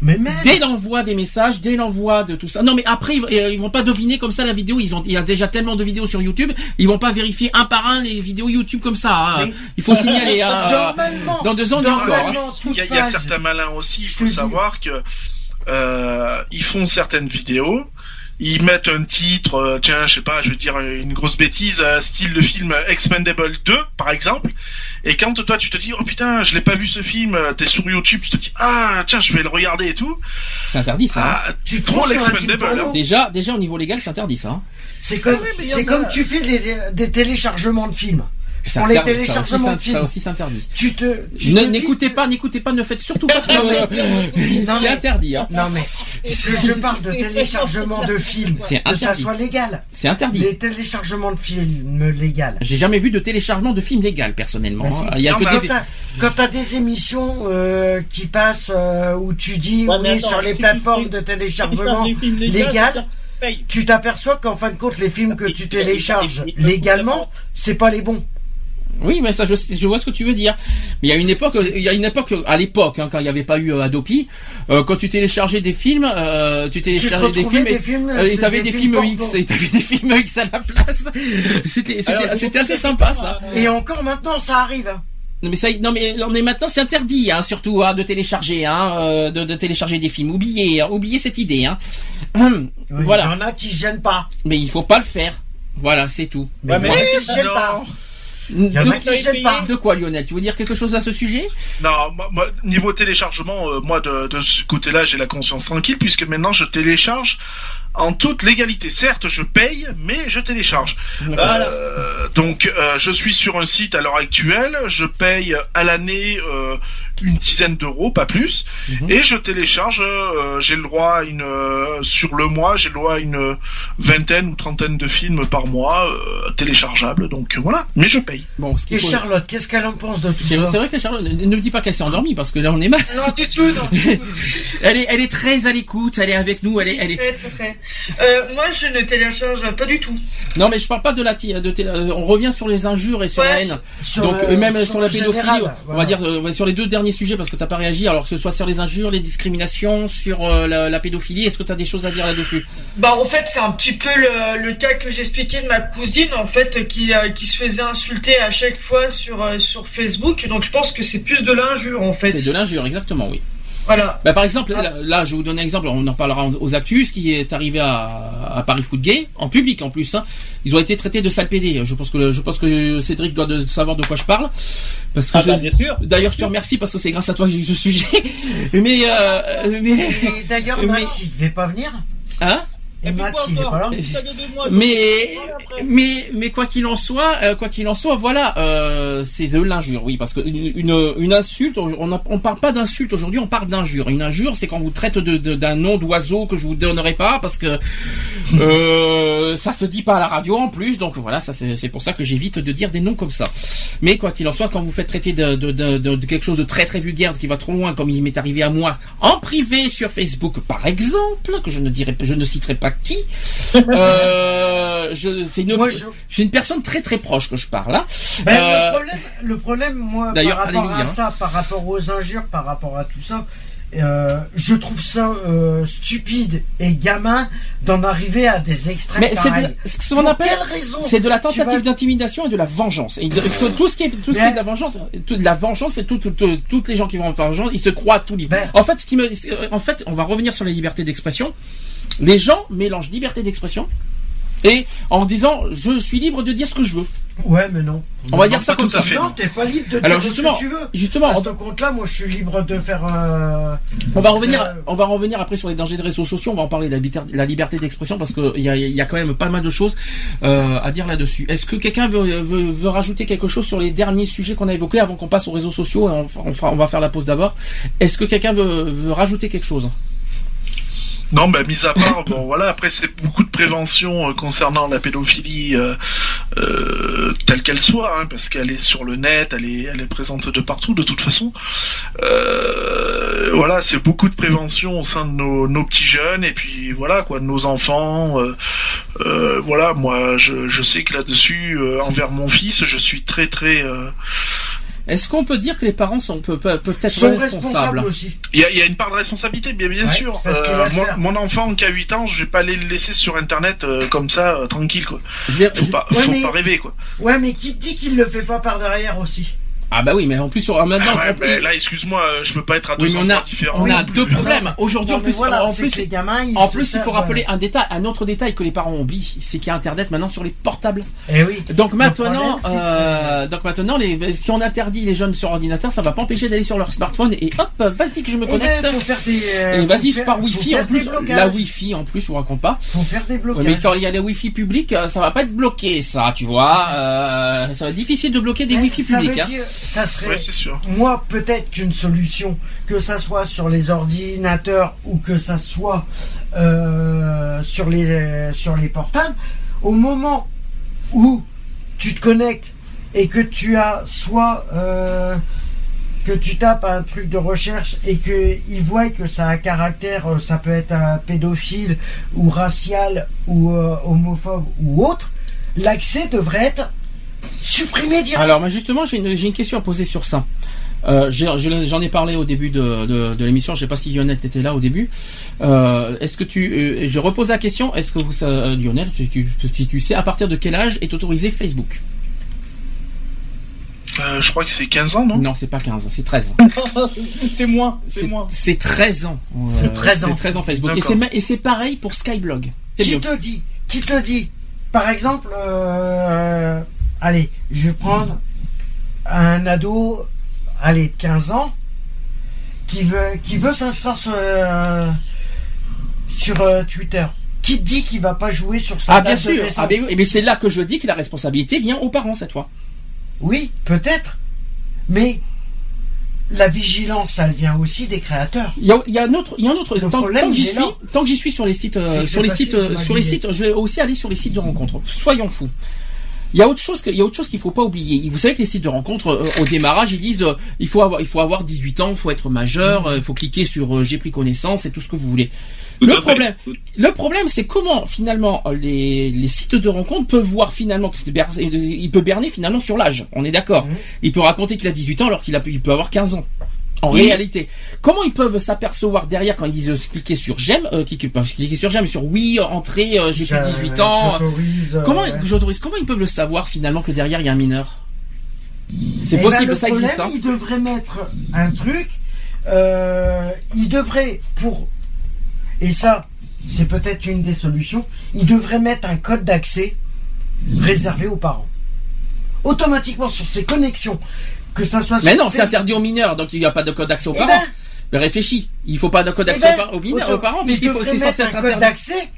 [0.01, 0.33] Mais même.
[0.43, 2.61] Dès l'envoi des messages, dès l'envoi de tout ça.
[2.61, 4.79] Non, mais après, ils, ils vont pas deviner comme ça la vidéo.
[4.79, 6.51] Ils ont, il y a déjà tellement de vidéos sur YouTube.
[6.77, 9.15] Ils vont pas vérifier un par un les vidéos YouTube comme ça.
[9.15, 9.45] hein.
[9.47, 10.41] Mais- Il faut signaler.
[10.41, 10.69] hein.
[10.71, 11.41] Normalement.
[11.43, 12.15] Dans deux ans, il y a encore.
[12.15, 12.33] hein.
[12.71, 15.01] Il y a, il y a certains malins aussi, il faut savoir que
[15.67, 17.85] euh, ils font certaines vidéos,
[18.39, 21.81] ils mettent un titre, euh, tiens, je sais pas, je veux dire une grosse bêtise,
[21.83, 24.51] euh, style le film Expendable 2, par exemple,
[25.05, 27.53] et quand toi tu te dis, oh putain, je l'ai pas vu ce film, euh,
[27.53, 30.19] t'es sur YouTube, tu te dis, ah tiens, je vais le regarder et tout,
[30.69, 31.21] C'est interdit ça.
[31.21, 31.41] hein.
[31.49, 32.91] ah, Tu tu prends l'Expendable, hein.
[32.93, 34.49] Déjà, déjà au niveau légal, c'est interdit ça.
[34.49, 34.63] hein.
[34.99, 38.23] C'est comme, Ah oui, c'est a- comme tu fais des, des téléchargements de films.
[38.73, 39.95] Pour les interdit, ça aussi, téléchargements ça- de films.
[39.95, 40.67] Ça aussi, c'est interdit.
[40.75, 41.05] Tu te,
[41.69, 44.87] N'écoutez pas, n'écoutez pas, ne faites surtout pas ce Non, mais- que Non, c'est mais-
[44.89, 45.35] interdit.
[45.37, 45.47] Hein.
[45.51, 45.83] Non mais,
[46.25, 49.21] si je parle de téléchargement de films, C'est que ça interdit.
[49.21, 49.83] soit légal.
[49.91, 50.39] C'est interdit.
[50.39, 52.57] Les téléchargements de films légal.
[52.61, 54.85] J'ai jamais vu de téléchargement de film légal personnellement.
[54.85, 55.11] Hein.
[55.17, 55.67] Il y a Non, que mais des...
[55.67, 55.83] Quand t'as,
[56.19, 60.53] quand t'as des émissions euh, qui passent euh, où tu dis oui attends, sur les
[60.55, 63.05] plateformes de téléchargement films légal,
[63.67, 68.01] tu t'aperçois qu'en fin de compte les films que tu télécharges légalement, c'est pas les
[68.01, 68.23] bons.
[69.01, 70.55] Oui, mais ça, je, je vois ce que tu veux dire.
[71.01, 73.19] Mais il y a une époque, il y a une époque, à l'époque, hein, quand
[73.19, 74.27] il n'y avait pas eu euh, Adopi,
[74.69, 78.25] euh, quand tu téléchargeais des films, euh, tu téléchargeais des films, des et, films, euh,
[78.25, 78.99] et t'avais des, films.
[79.03, 81.05] X, et t'avais des films X à la place.
[81.65, 83.39] C'était, je assez sympa, ça.
[83.55, 84.91] Et encore maintenant, ça arrive.
[85.43, 88.65] Non mais ça, non mais, non, mais maintenant c'est interdit, hein, surtout, hein, de télécharger,
[88.65, 90.31] hein, euh, de, de télécharger des films.
[90.31, 91.77] Oubliez, hein, oubliez cette idée, hein.
[92.35, 93.25] Oui, voilà.
[93.25, 94.29] Il y en a qui se gênent pas.
[94.45, 95.33] Mais il faut pas le faire.
[95.75, 96.47] Voilà, c'est tout.
[96.63, 97.53] Ouais, il y en a qui se gênent non.
[97.53, 97.83] pas.
[98.49, 101.47] De, quoi, Lionel Tu veux dire quelque chose à ce sujet?
[101.81, 105.97] Non, moi, moi, niveau téléchargement, euh, moi de, de ce côté-là, j'ai la conscience tranquille
[105.97, 107.37] puisque maintenant je télécharge
[107.97, 108.89] en toute légalité.
[108.89, 110.95] Certes, je paye, mais je télécharge.
[111.21, 111.67] Voilà.
[111.67, 116.37] Euh, donc, euh, je suis sur un site à l'heure actuelle, je paye à l'année
[116.37, 116.75] euh,
[117.21, 119.11] une dizaine d'euros, pas plus, Mhm.
[119.11, 120.01] et je télécharge.
[120.01, 123.55] euh, j'ai le droit à une euh, sur le mois, j'ai le droit à une
[123.99, 127.29] vingtaine ou trentaine de films par mois euh, téléchargeables.
[127.29, 128.45] Donc voilà, mais je paye.
[128.59, 130.89] Bon, ce Et faut- Charlotte, qu'est-ce qu'elle en pense de tout C'est ça c'est vrai
[130.89, 132.89] que Charlotte, ne ne me dis pas qu'elle s'est endormie parce que là on est
[132.89, 133.03] mal.
[133.15, 133.87] Non, du tout, non.
[134.81, 137.15] Elle est, elle est très à l'écoute, elle est avec nous, elle est, elle est.
[137.17, 137.77] Très, très, très.
[138.21, 140.15] Euh, moi, je ne télécharge pas du tout.
[140.57, 143.29] Non mais je parle pas de la, de télé- on revient sur les injures et
[143.29, 143.49] sur Ouais.
[143.49, 143.79] la haine.
[144.01, 145.99] Sur Donc le- même sur la pédophilie, général, on voilà.
[145.99, 148.07] va dire euh, sur les deux derniers sujets parce que t'as pas réagi.
[148.07, 151.57] Alors que ce soit sur les injures, les discriminations, sur euh, la, la pédophilie, est-ce
[151.57, 152.65] que t'as des choses à dire là-dessus?
[152.97, 156.33] Bah, en fait, c'est un petit peu le, le cas que j'expliquais de ma cousine,
[156.35, 160.47] en fait, qui, euh, qui se faisait insulter à chaque fois sur, euh, sur Facebook.
[160.47, 162.31] Donc, je pense que c'est plus de l'injure, en fait.
[162.37, 163.41] C'est de l'injure, exactement, oui.
[163.85, 164.19] Voilà.
[164.25, 166.75] Bah, par exemple, là, là, je vais vous donner un exemple, on en parlera aux
[166.75, 170.15] actus, ce qui est arrivé à, à Paris Foot Gay, en public en plus.
[170.15, 170.23] Hein.
[170.65, 171.81] Ils ont été traités de sale PD.
[171.83, 174.49] Je pense que je pense que Cédric doit de savoir de quoi je parle,
[175.13, 175.95] parce que Ah je- bah bien sûr.
[176.01, 178.05] D'ailleurs, je te remercie parce que c'est grâce à toi que j'ai eu ce sujet.
[178.73, 180.09] Mais, euh, mais,
[180.49, 181.91] d'ailleurs, Mais- Max, il devait pas venir.
[182.41, 182.61] hein?
[183.05, 183.89] Et, puis il est pas là.
[183.89, 183.95] De
[184.71, 185.37] mais,
[185.85, 189.61] mais, mais quoi qu'il en soit, euh, quoi qu'il en soit, voilà, euh, c'est de
[189.61, 193.39] l'injure, oui, parce que une, une, une insulte, on a- on parle pas d'insulte aujourd'hui,
[193.39, 194.09] on parle d'injure.
[194.09, 197.13] Une injure, c'est quand vous traite de, de- d'un nom d'oiseau que je vous donnerai
[197.13, 197.77] pas parce que
[198.53, 201.89] euh, ça se dit pas à la radio en plus, donc voilà, ça c'est, c'est
[201.89, 203.47] pour ça que j'évite de dire des noms comme ça.
[204.01, 206.43] Mais quoi qu'il en soit, quand vous faites traiter de, de, de, de- de quelque
[206.43, 208.97] chose de très très vulgaire, qui va trop loin, comme il m'est arrivé à moi
[209.21, 213.17] en privé sur Facebook, par exemple, que je ne dirai, je ne citerai pas qui.
[213.75, 215.77] Euh, je, c'est une,
[216.29, 218.05] j'ai personne très très proche que je parle là.
[218.45, 221.05] Ben, Euh, le problème, le problème, moi, par rapport à hein.
[221.05, 223.45] ça, par rapport aux injures, par rapport à tout ça,
[223.97, 227.47] euh, je trouve ça euh, stupide et gamin
[227.83, 230.49] d'en arriver à des extrêmes Mais c'est de, ce qu'on appelle,
[231.03, 233.17] c'est de la tentative vas- d'intimidation et de la vengeance.
[233.19, 235.37] Et de- tout, tout ce qui est, tout ce qui est de la vengeance, tout,
[235.37, 236.33] de la vengeance, et tout, tout-
[236.69, 238.51] toutes les gens qui vont en vengeance, ils se croient tout libres.
[238.55, 239.29] Ben- En fait, ce qui me,
[239.73, 241.53] en fait, on va revenir sur la liberté d'expression.
[242.19, 243.87] Les gens mélangent liberté d'expression
[244.63, 247.05] et en disant je suis libre de dire ce que je veux.
[247.43, 248.01] Ouais, mais non.
[248.31, 249.01] On va Non, dire ça comme ça.
[249.01, 249.15] fait.
[249.15, 250.79] Non, t'es pas libre de Alors dire justement, ce que tu veux.
[250.93, 253.05] justement, À ce compte-là, moi, je suis libre de faire.
[253.05, 253.75] euh,
[254.15, 256.53] On va revenir, Euh, on va revenir après sur les dangers des réseaux sociaux.
[256.53, 258.89] On va en parler de la, liberté- la liberté d'expression parce qu'il y a, il
[258.95, 259.97] y a quand même pas mal de choses
[260.43, 261.45] euh, à dire là-dessus.
[261.49, 264.73] Est-ce que quelqu'un veut, veut, veut rajouter quelque chose sur les derniers sujets qu'on a
[264.73, 267.09] évoqués avant qu'on passe aux réseaux sociaux et on, on, fera, on va faire la
[267.09, 267.53] pause d'abord?
[267.99, 269.89] Est-ce que quelqu'un veut, veut rajouter quelque chose?
[271.31, 274.99] Non, bah, mis à part, bon, voilà, après, c'est beaucoup de prévention euh, concernant la
[274.99, 275.95] pédophilie euh,
[276.57, 280.07] euh, telle qu'elle soit, hein, parce qu'elle est sur le net, elle est, elle est
[280.07, 281.51] présente de partout, de toute façon.
[283.53, 287.21] Voilà, c'est beaucoup de prévention au sein de nos, nos petits jeunes, et puis voilà,
[287.21, 288.37] quoi, de nos enfants.
[289.63, 293.83] voilà, moi, je, je sais que là-dessus, envers mon fils, je suis très, très...
[295.07, 298.37] Est-ce qu'on peut dire que les parents sont, peuvent, peuvent être sont responsables responsables aussi.
[298.53, 300.41] Il y a, il y a une part de responsabilité, bien, bien Ouais, sûr.
[300.47, 300.87] Euh,
[301.17, 303.99] mon, enfant qui a 8 ans, je vais pas aller le laisser sur Internet euh,
[304.09, 305.19] comme ça, euh, tranquille, quoi.
[305.49, 306.95] Je vais- Faut je- pas, Ouais, faut mais- pas rêver, quoi.
[307.19, 309.53] Ouais, mais qui dit qu'il le fait pas par derrière aussi?
[309.91, 312.53] Ah bah oui, mais en plus sur maintenant, Ah ouais, mais là, excuse-moi, euh, je
[312.53, 313.81] peux pas être à deux oui, mais on endroits a, différents.
[313.81, 314.73] on a deux problèmes.
[314.77, 317.11] Aujourd'hui, en plus, voilà, en plus, que les gamins, ils en se plus, il faut
[317.11, 319.75] rappeler euh, un détail, un autre détail que les parents oublient, c'est qu'il y a
[319.75, 321.01] Internet maintenant sur les portables.
[321.31, 321.61] Eh oui.
[321.73, 326.01] Donc maintenant, problème, euh, donc maintenant, les, si on interdit les jeunes sur ordinateur, ça
[326.01, 328.59] va pas empêcher d'aller sur leur smartphone et hop, vas-y que je me Eh ben,
[328.59, 328.87] connecte.
[328.91, 329.41] faut faire des.
[329.55, 332.33] euh, Et faut vas-y par Wi-Fi en plus, des la Wi-Fi en plus, je vous
[332.35, 332.77] raconte pas.
[332.81, 333.65] Faut faire des Ouais, blocages.
[333.65, 336.33] mais quand il y a les Wi-Fi publics, euh, ça va pas être bloqué, ça,
[336.35, 336.87] tu vois.
[336.93, 339.41] Euh, ça va être difficile de bloquer des Eh, Wi-Fi publics.
[339.85, 340.27] Ça serait.
[340.27, 340.79] Ouais, c'est sûr.
[340.97, 346.05] Moi, peut-être qu'une solution, que ça soit sur les ordinateurs ou que ça soit
[346.55, 349.35] euh, sur les euh, sur les portables,
[349.81, 350.47] au moment
[351.13, 351.43] où
[351.97, 352.73] tu te connectes
[353.13, 355.37] et que tu as soit euh,
[356.25, 359.57] que tu tapes un truc de recherche et que ils voient que ça a un
[359.57, 361.97] caractère, ça peut être un pédophile
[362.33, 365.31] ou racial ou homophobe ou autre,
[365.77, 366.91] l'accès devrait être
[367.65, 368.41] supprimé direct.
[368.41, 370.45] Alors, moi, justement, j'ai une, question à poser sur ça.
[371.07, 373.75] Euh, J'en ai parlé au début de, de, de l'émission.
[373.75, 375.09] Je sais pas si Lionel était là au début.
[375.61, 377.93] Euh, est-ce que tu, euh, je repose la question.
[377.95, 380.97] Est-ce que vous, euh, Lionel, tu, tu, tu, tu sais à partir de quel âge
[381.01, 382.01] est autorisé Facebook?
[384.19, 385.37] Euh, je crois que c'est 15 ans, non?
[385.37, 386.55] Non, c'est pas 15, c'est 13.
[387.53, 388.47] c'est moi, c'est C'est moi.
[388.49, 389.39] c'est 13 ans.
[389.55, 390.27] Euh, C'est 13 ans.
[390.29, 390.91] C'est 13 ans Facebook.
[391.31, 392.71] Et c'est pareil pour Skyblog.
[392.97, 394.49] Qui te dit Qui te dit
[394.91, 396.79] Par exemple, euh,
[397.21, 398.39] allez, je vais prendre
[399.25, 400.25] un ado,
[400.81, 401.73] allez, de 15 ans,
[402.87, 405.09] qui veut, qui veut s'inscrire sur, euh,
[406.29, 407.25] sur euh, Twitter.
[407.61, 409.51] Qui dit qu'il va pas jouer sur sa Ah bien de sûr.
[409.63, 412.09] naissance Ah, mais, oui, mais c'est là que je dis que la responsabilité vient aux
[412.09, 412.69] parents cette fois.
[413.41, 414.37] Oui, peut-être.
[415.09, 415.39] Mais
[416.51, 418.71] la vigilance, elle vient aussi des créateurs.
[418.77, 419.95] Il y a, il y a un autre, il y a un autre.
[419.95, 420.77] Le Tant, que j'y suis,
[421.11, 423.51] tant que j'y suis sur les sites, euh, sur les sites, euh, sur les sites,
[423.51, 425.01] je vais aussi aller sur les sites de rencontres.
[425.05, 425.69] Soyons fous.
[426.55, 428.29] Il y a autre chose que, il y a autre chose qu'il faut pas oublier.
[428.29, 431.01] Vous savez que les sites de rencontres, euh, au démarrage, ils disent, euh, il faut
[431.01, 433.97] avoir, il faut avoir 18 ans, il faut être majeur, euh, il faut cliquer sur
[433.97, 435.51] euh, j'ai pris connaissance et tout ce que vous voulez.
[435.99, 436.21] Tout Le fait.
[436.21, 436.55] problème,
[436.97, 441.31] le problème, c'est comment finalement les, les sites de rencontres peuvent voir finalement que c'est
[441.31, 443.27] ber- il peut berner finalement sur l'âge.
[443.33, 443.85] On est d'accord.
[443.87, 443.95] Mhm.
[444.23, 446.45] Il peut raconter qu'il a 18 ans alors qu'il a, il peut avoir 15 ans.
[447.01, 447.23] En Oui.
[447.27, 447.67] réalité,
[448.01, 451.43] comment ils peuvent s'apercevoir derrière quand ils disent euh, cliquer sur j'aime, euh, cliquer, pas
[451.43, 454.35] cliquer sur j'aime, sur oui, entrer, euh, j'ai plus de 18 ans.
[454.41, 457.55] Euh, Comment j'autorise Comment ils peuvent le savoir finalement que derrière il y a un
[457.55, 458.05] mineur?
[459.23, 460.19] C'est Eh possible, ben, le ça problème, existe.
[460.21, 460.31] Hein.
[460.33, 462.09] Il devrait mettre un truc.
[462.67, 464.87] Euh, il devrait pour
[465.81, 466.27] et ça,
[466.67, 468.05] c'est peut-être une des solutions.
[468.33, 469.95] Il devrait mettre un code d'accès
[470.79, 471.67] réservé aux parents.
[472.63, 474.19] Automatiquement sur ses connexions,
[474.75, 475.23] que ça soit.
[475.23, 477.33] Mais non, c'est interdit aux mineurs, donc il n'y a pas de code d'accès aux
[477.35, 477.49] Eh parents.
[477.49, 477.63] ben,
[478.13, 480.59] Mais réfléchis, il faut pas de code eh d'accès ben, aux aux, mineurs- aux parents,
[480.61, 481.79] il puisqu'il faut c'est censé être un code interdit.
[481.79, 482.29] d'accès.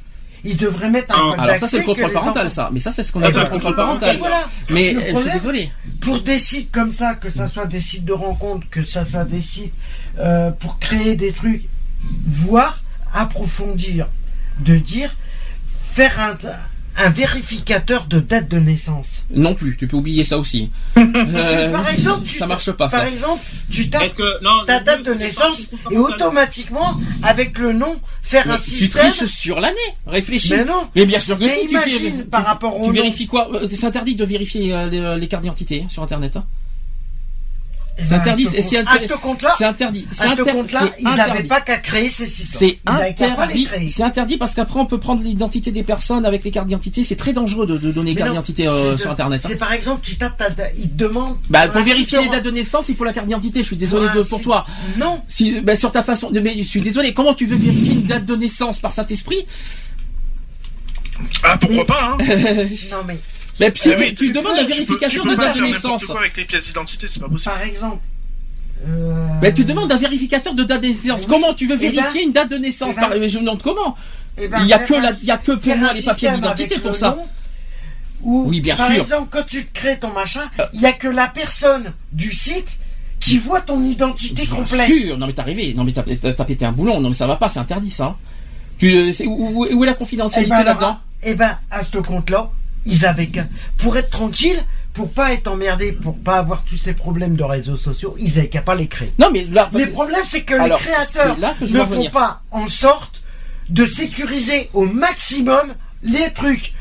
[0.44, 2.70] Il devrait mettre un Ah, code Alors ça c'est le contrôle parental, enfants- ça.
[2.72, 4.18] Mais ça c'est ce qu'on Ah, appelle le bah, contrôle Et parental.
[4.20, 4.44] voilà.
[4.70, 5.72] Mais Le euh, je suis désolé.
[6.02, 9.26] pour des sites comme ça, que ça soit des sites de rencontres, que ça soit
[9.26, 9.74] des sites
[10.20, 11.64] euh, pour créer des trucs,
[12.28, 12.82] voire
[13.14, 14.08] approfondir,
[14.60, 15.16] de dire,
[15.94, 16.38] faire un,
[16.98, 19.26] un vérificateur de date de naissance.
[19.30, 20.72] Non plus, tu peux oublier ça aussi.
[20.98, 23.10] Euh, par exemple, tu ça marche pas Par ça.
[23.10, 27.74] exemple, tu tapes Est-ce que non ta date de naissance pas- et automatiquement, avec le
[27.74, 29.12] nom, faire Mais un tu système.
[29.12, 29.78] triches sur l'année.
[30.06, 30.52] Réfléchis.
[30.54, 30.88] Mais non.
[30.96, 31.66] Mais bien sûr que Mais si.
[31.68, 32.94] tu imagine, fais- par tu- rapport au Tu nom.
[32.94, 36.38] vérifies quoi Euh, C'est interdit de vérifier euh, les, les cartes d'identité hein, sur Internet.
[36.38, 36.46] hein.
[38.04, 38.46] C'est interdit.
[38.46, 40.08] c'est interdit.
[40.12, 41.48] C'est à ce inter- compte-là, c'est ils n'avaient interdit.
[41.48, 42.46] pas qu'à créer ces sites.
[42.58, 43.68] C'est interdit.
[43.90, 47.04] C'est interdit parce qu'après on peut prendre l'identité des personnes avec les cartes d'identité.
[47.04, 49.42] C'est très dangereux de, de donner carte d'identité euh, sur Internet.
[49.44, 49.48] hein.
[49.50, 51.38] C'est par exemple, tu tapes ta, ta- ils te demandent.
[51.50, 53.62] Bah pour vérifier les dates de naissance, il faut la carte d'identité.
[53.62, 54.66] Je suis désolé de, pour toi.
[54.98, 55.22] Non.
[55.28, 57.14] Si, bah, sur ta façon, de, mais je suis désolé.
[57.14, 59.46] Comment tu veux vérifier une date de naissance par Saint-Esprit?
[61.44, 62.18] Ah, pourquoi pas, hein
[62.92, 63.18] Non mais
[63.60, 65.56] Mais si Eh tu, tu demandes peux- la tu peux- vérification tu peux de date
[65.56, 66.06] de naissance.
[66.06, 67.52] quoi avec les pièces d'identité, c'est pas possible.
[67.54, 67.98] par exemple.
[68.88, 71.22] euh, Mais tu demandes un vérificateur de date de naissance.
[71.22, 71.28] Oui.
[71.30, 72.94] Comment tu veux Eh ben- vérifier une date de naissance?
[72.98, 73.96] eh ben- par- mais Je me demande comment.
[74.38, 76.32] ben, Il y a que un- la, il y a que pour moi les papiers
[76.32, 77.18] d'identité pour ça.
[78.22, 78.96] Où, Oui, bien par sûr.
[78.98, 79.00] Euh.
[79.02, 80.42] exemple, quand tu te crées ton machin,
[80.74, 82.78] il y a que la personne du site
[83.20, 84.88] qui voit ton identité Bien complète.
[84.88, 85.18] sûr.
[85.18, 85.74] Non mais t'as rêvé.
[85.76, 87.00] Non mais t'as pété un boulon.
[87.00, 87.50] Non mais ça va pas.
[87.50, 88.16] C'est interdit ça.
[88.80, 91.00] Tu, euh, où, est la confidentialité là-dedans?
[91.24, 92.50] eh ben, à ce compte-là,
[92.88, 93.46] ils avaient qu'à,
[93.78, 94.60] pour être tranquille,
[94.94, 98.50] pour pas être emmerdé, pour pas avoir tous ces problèmes de réseaux sociaux, ils avaient
[98.50, 99.14] qu'à pas les créer.
[99.20, 99.70] Non mais là.
[99.74, 103.22] Les problèmes, c'est que Alors, les créateurs là que ne font pas en sorte
[103.70, 106.74] de sécuriser au maximum les trucs.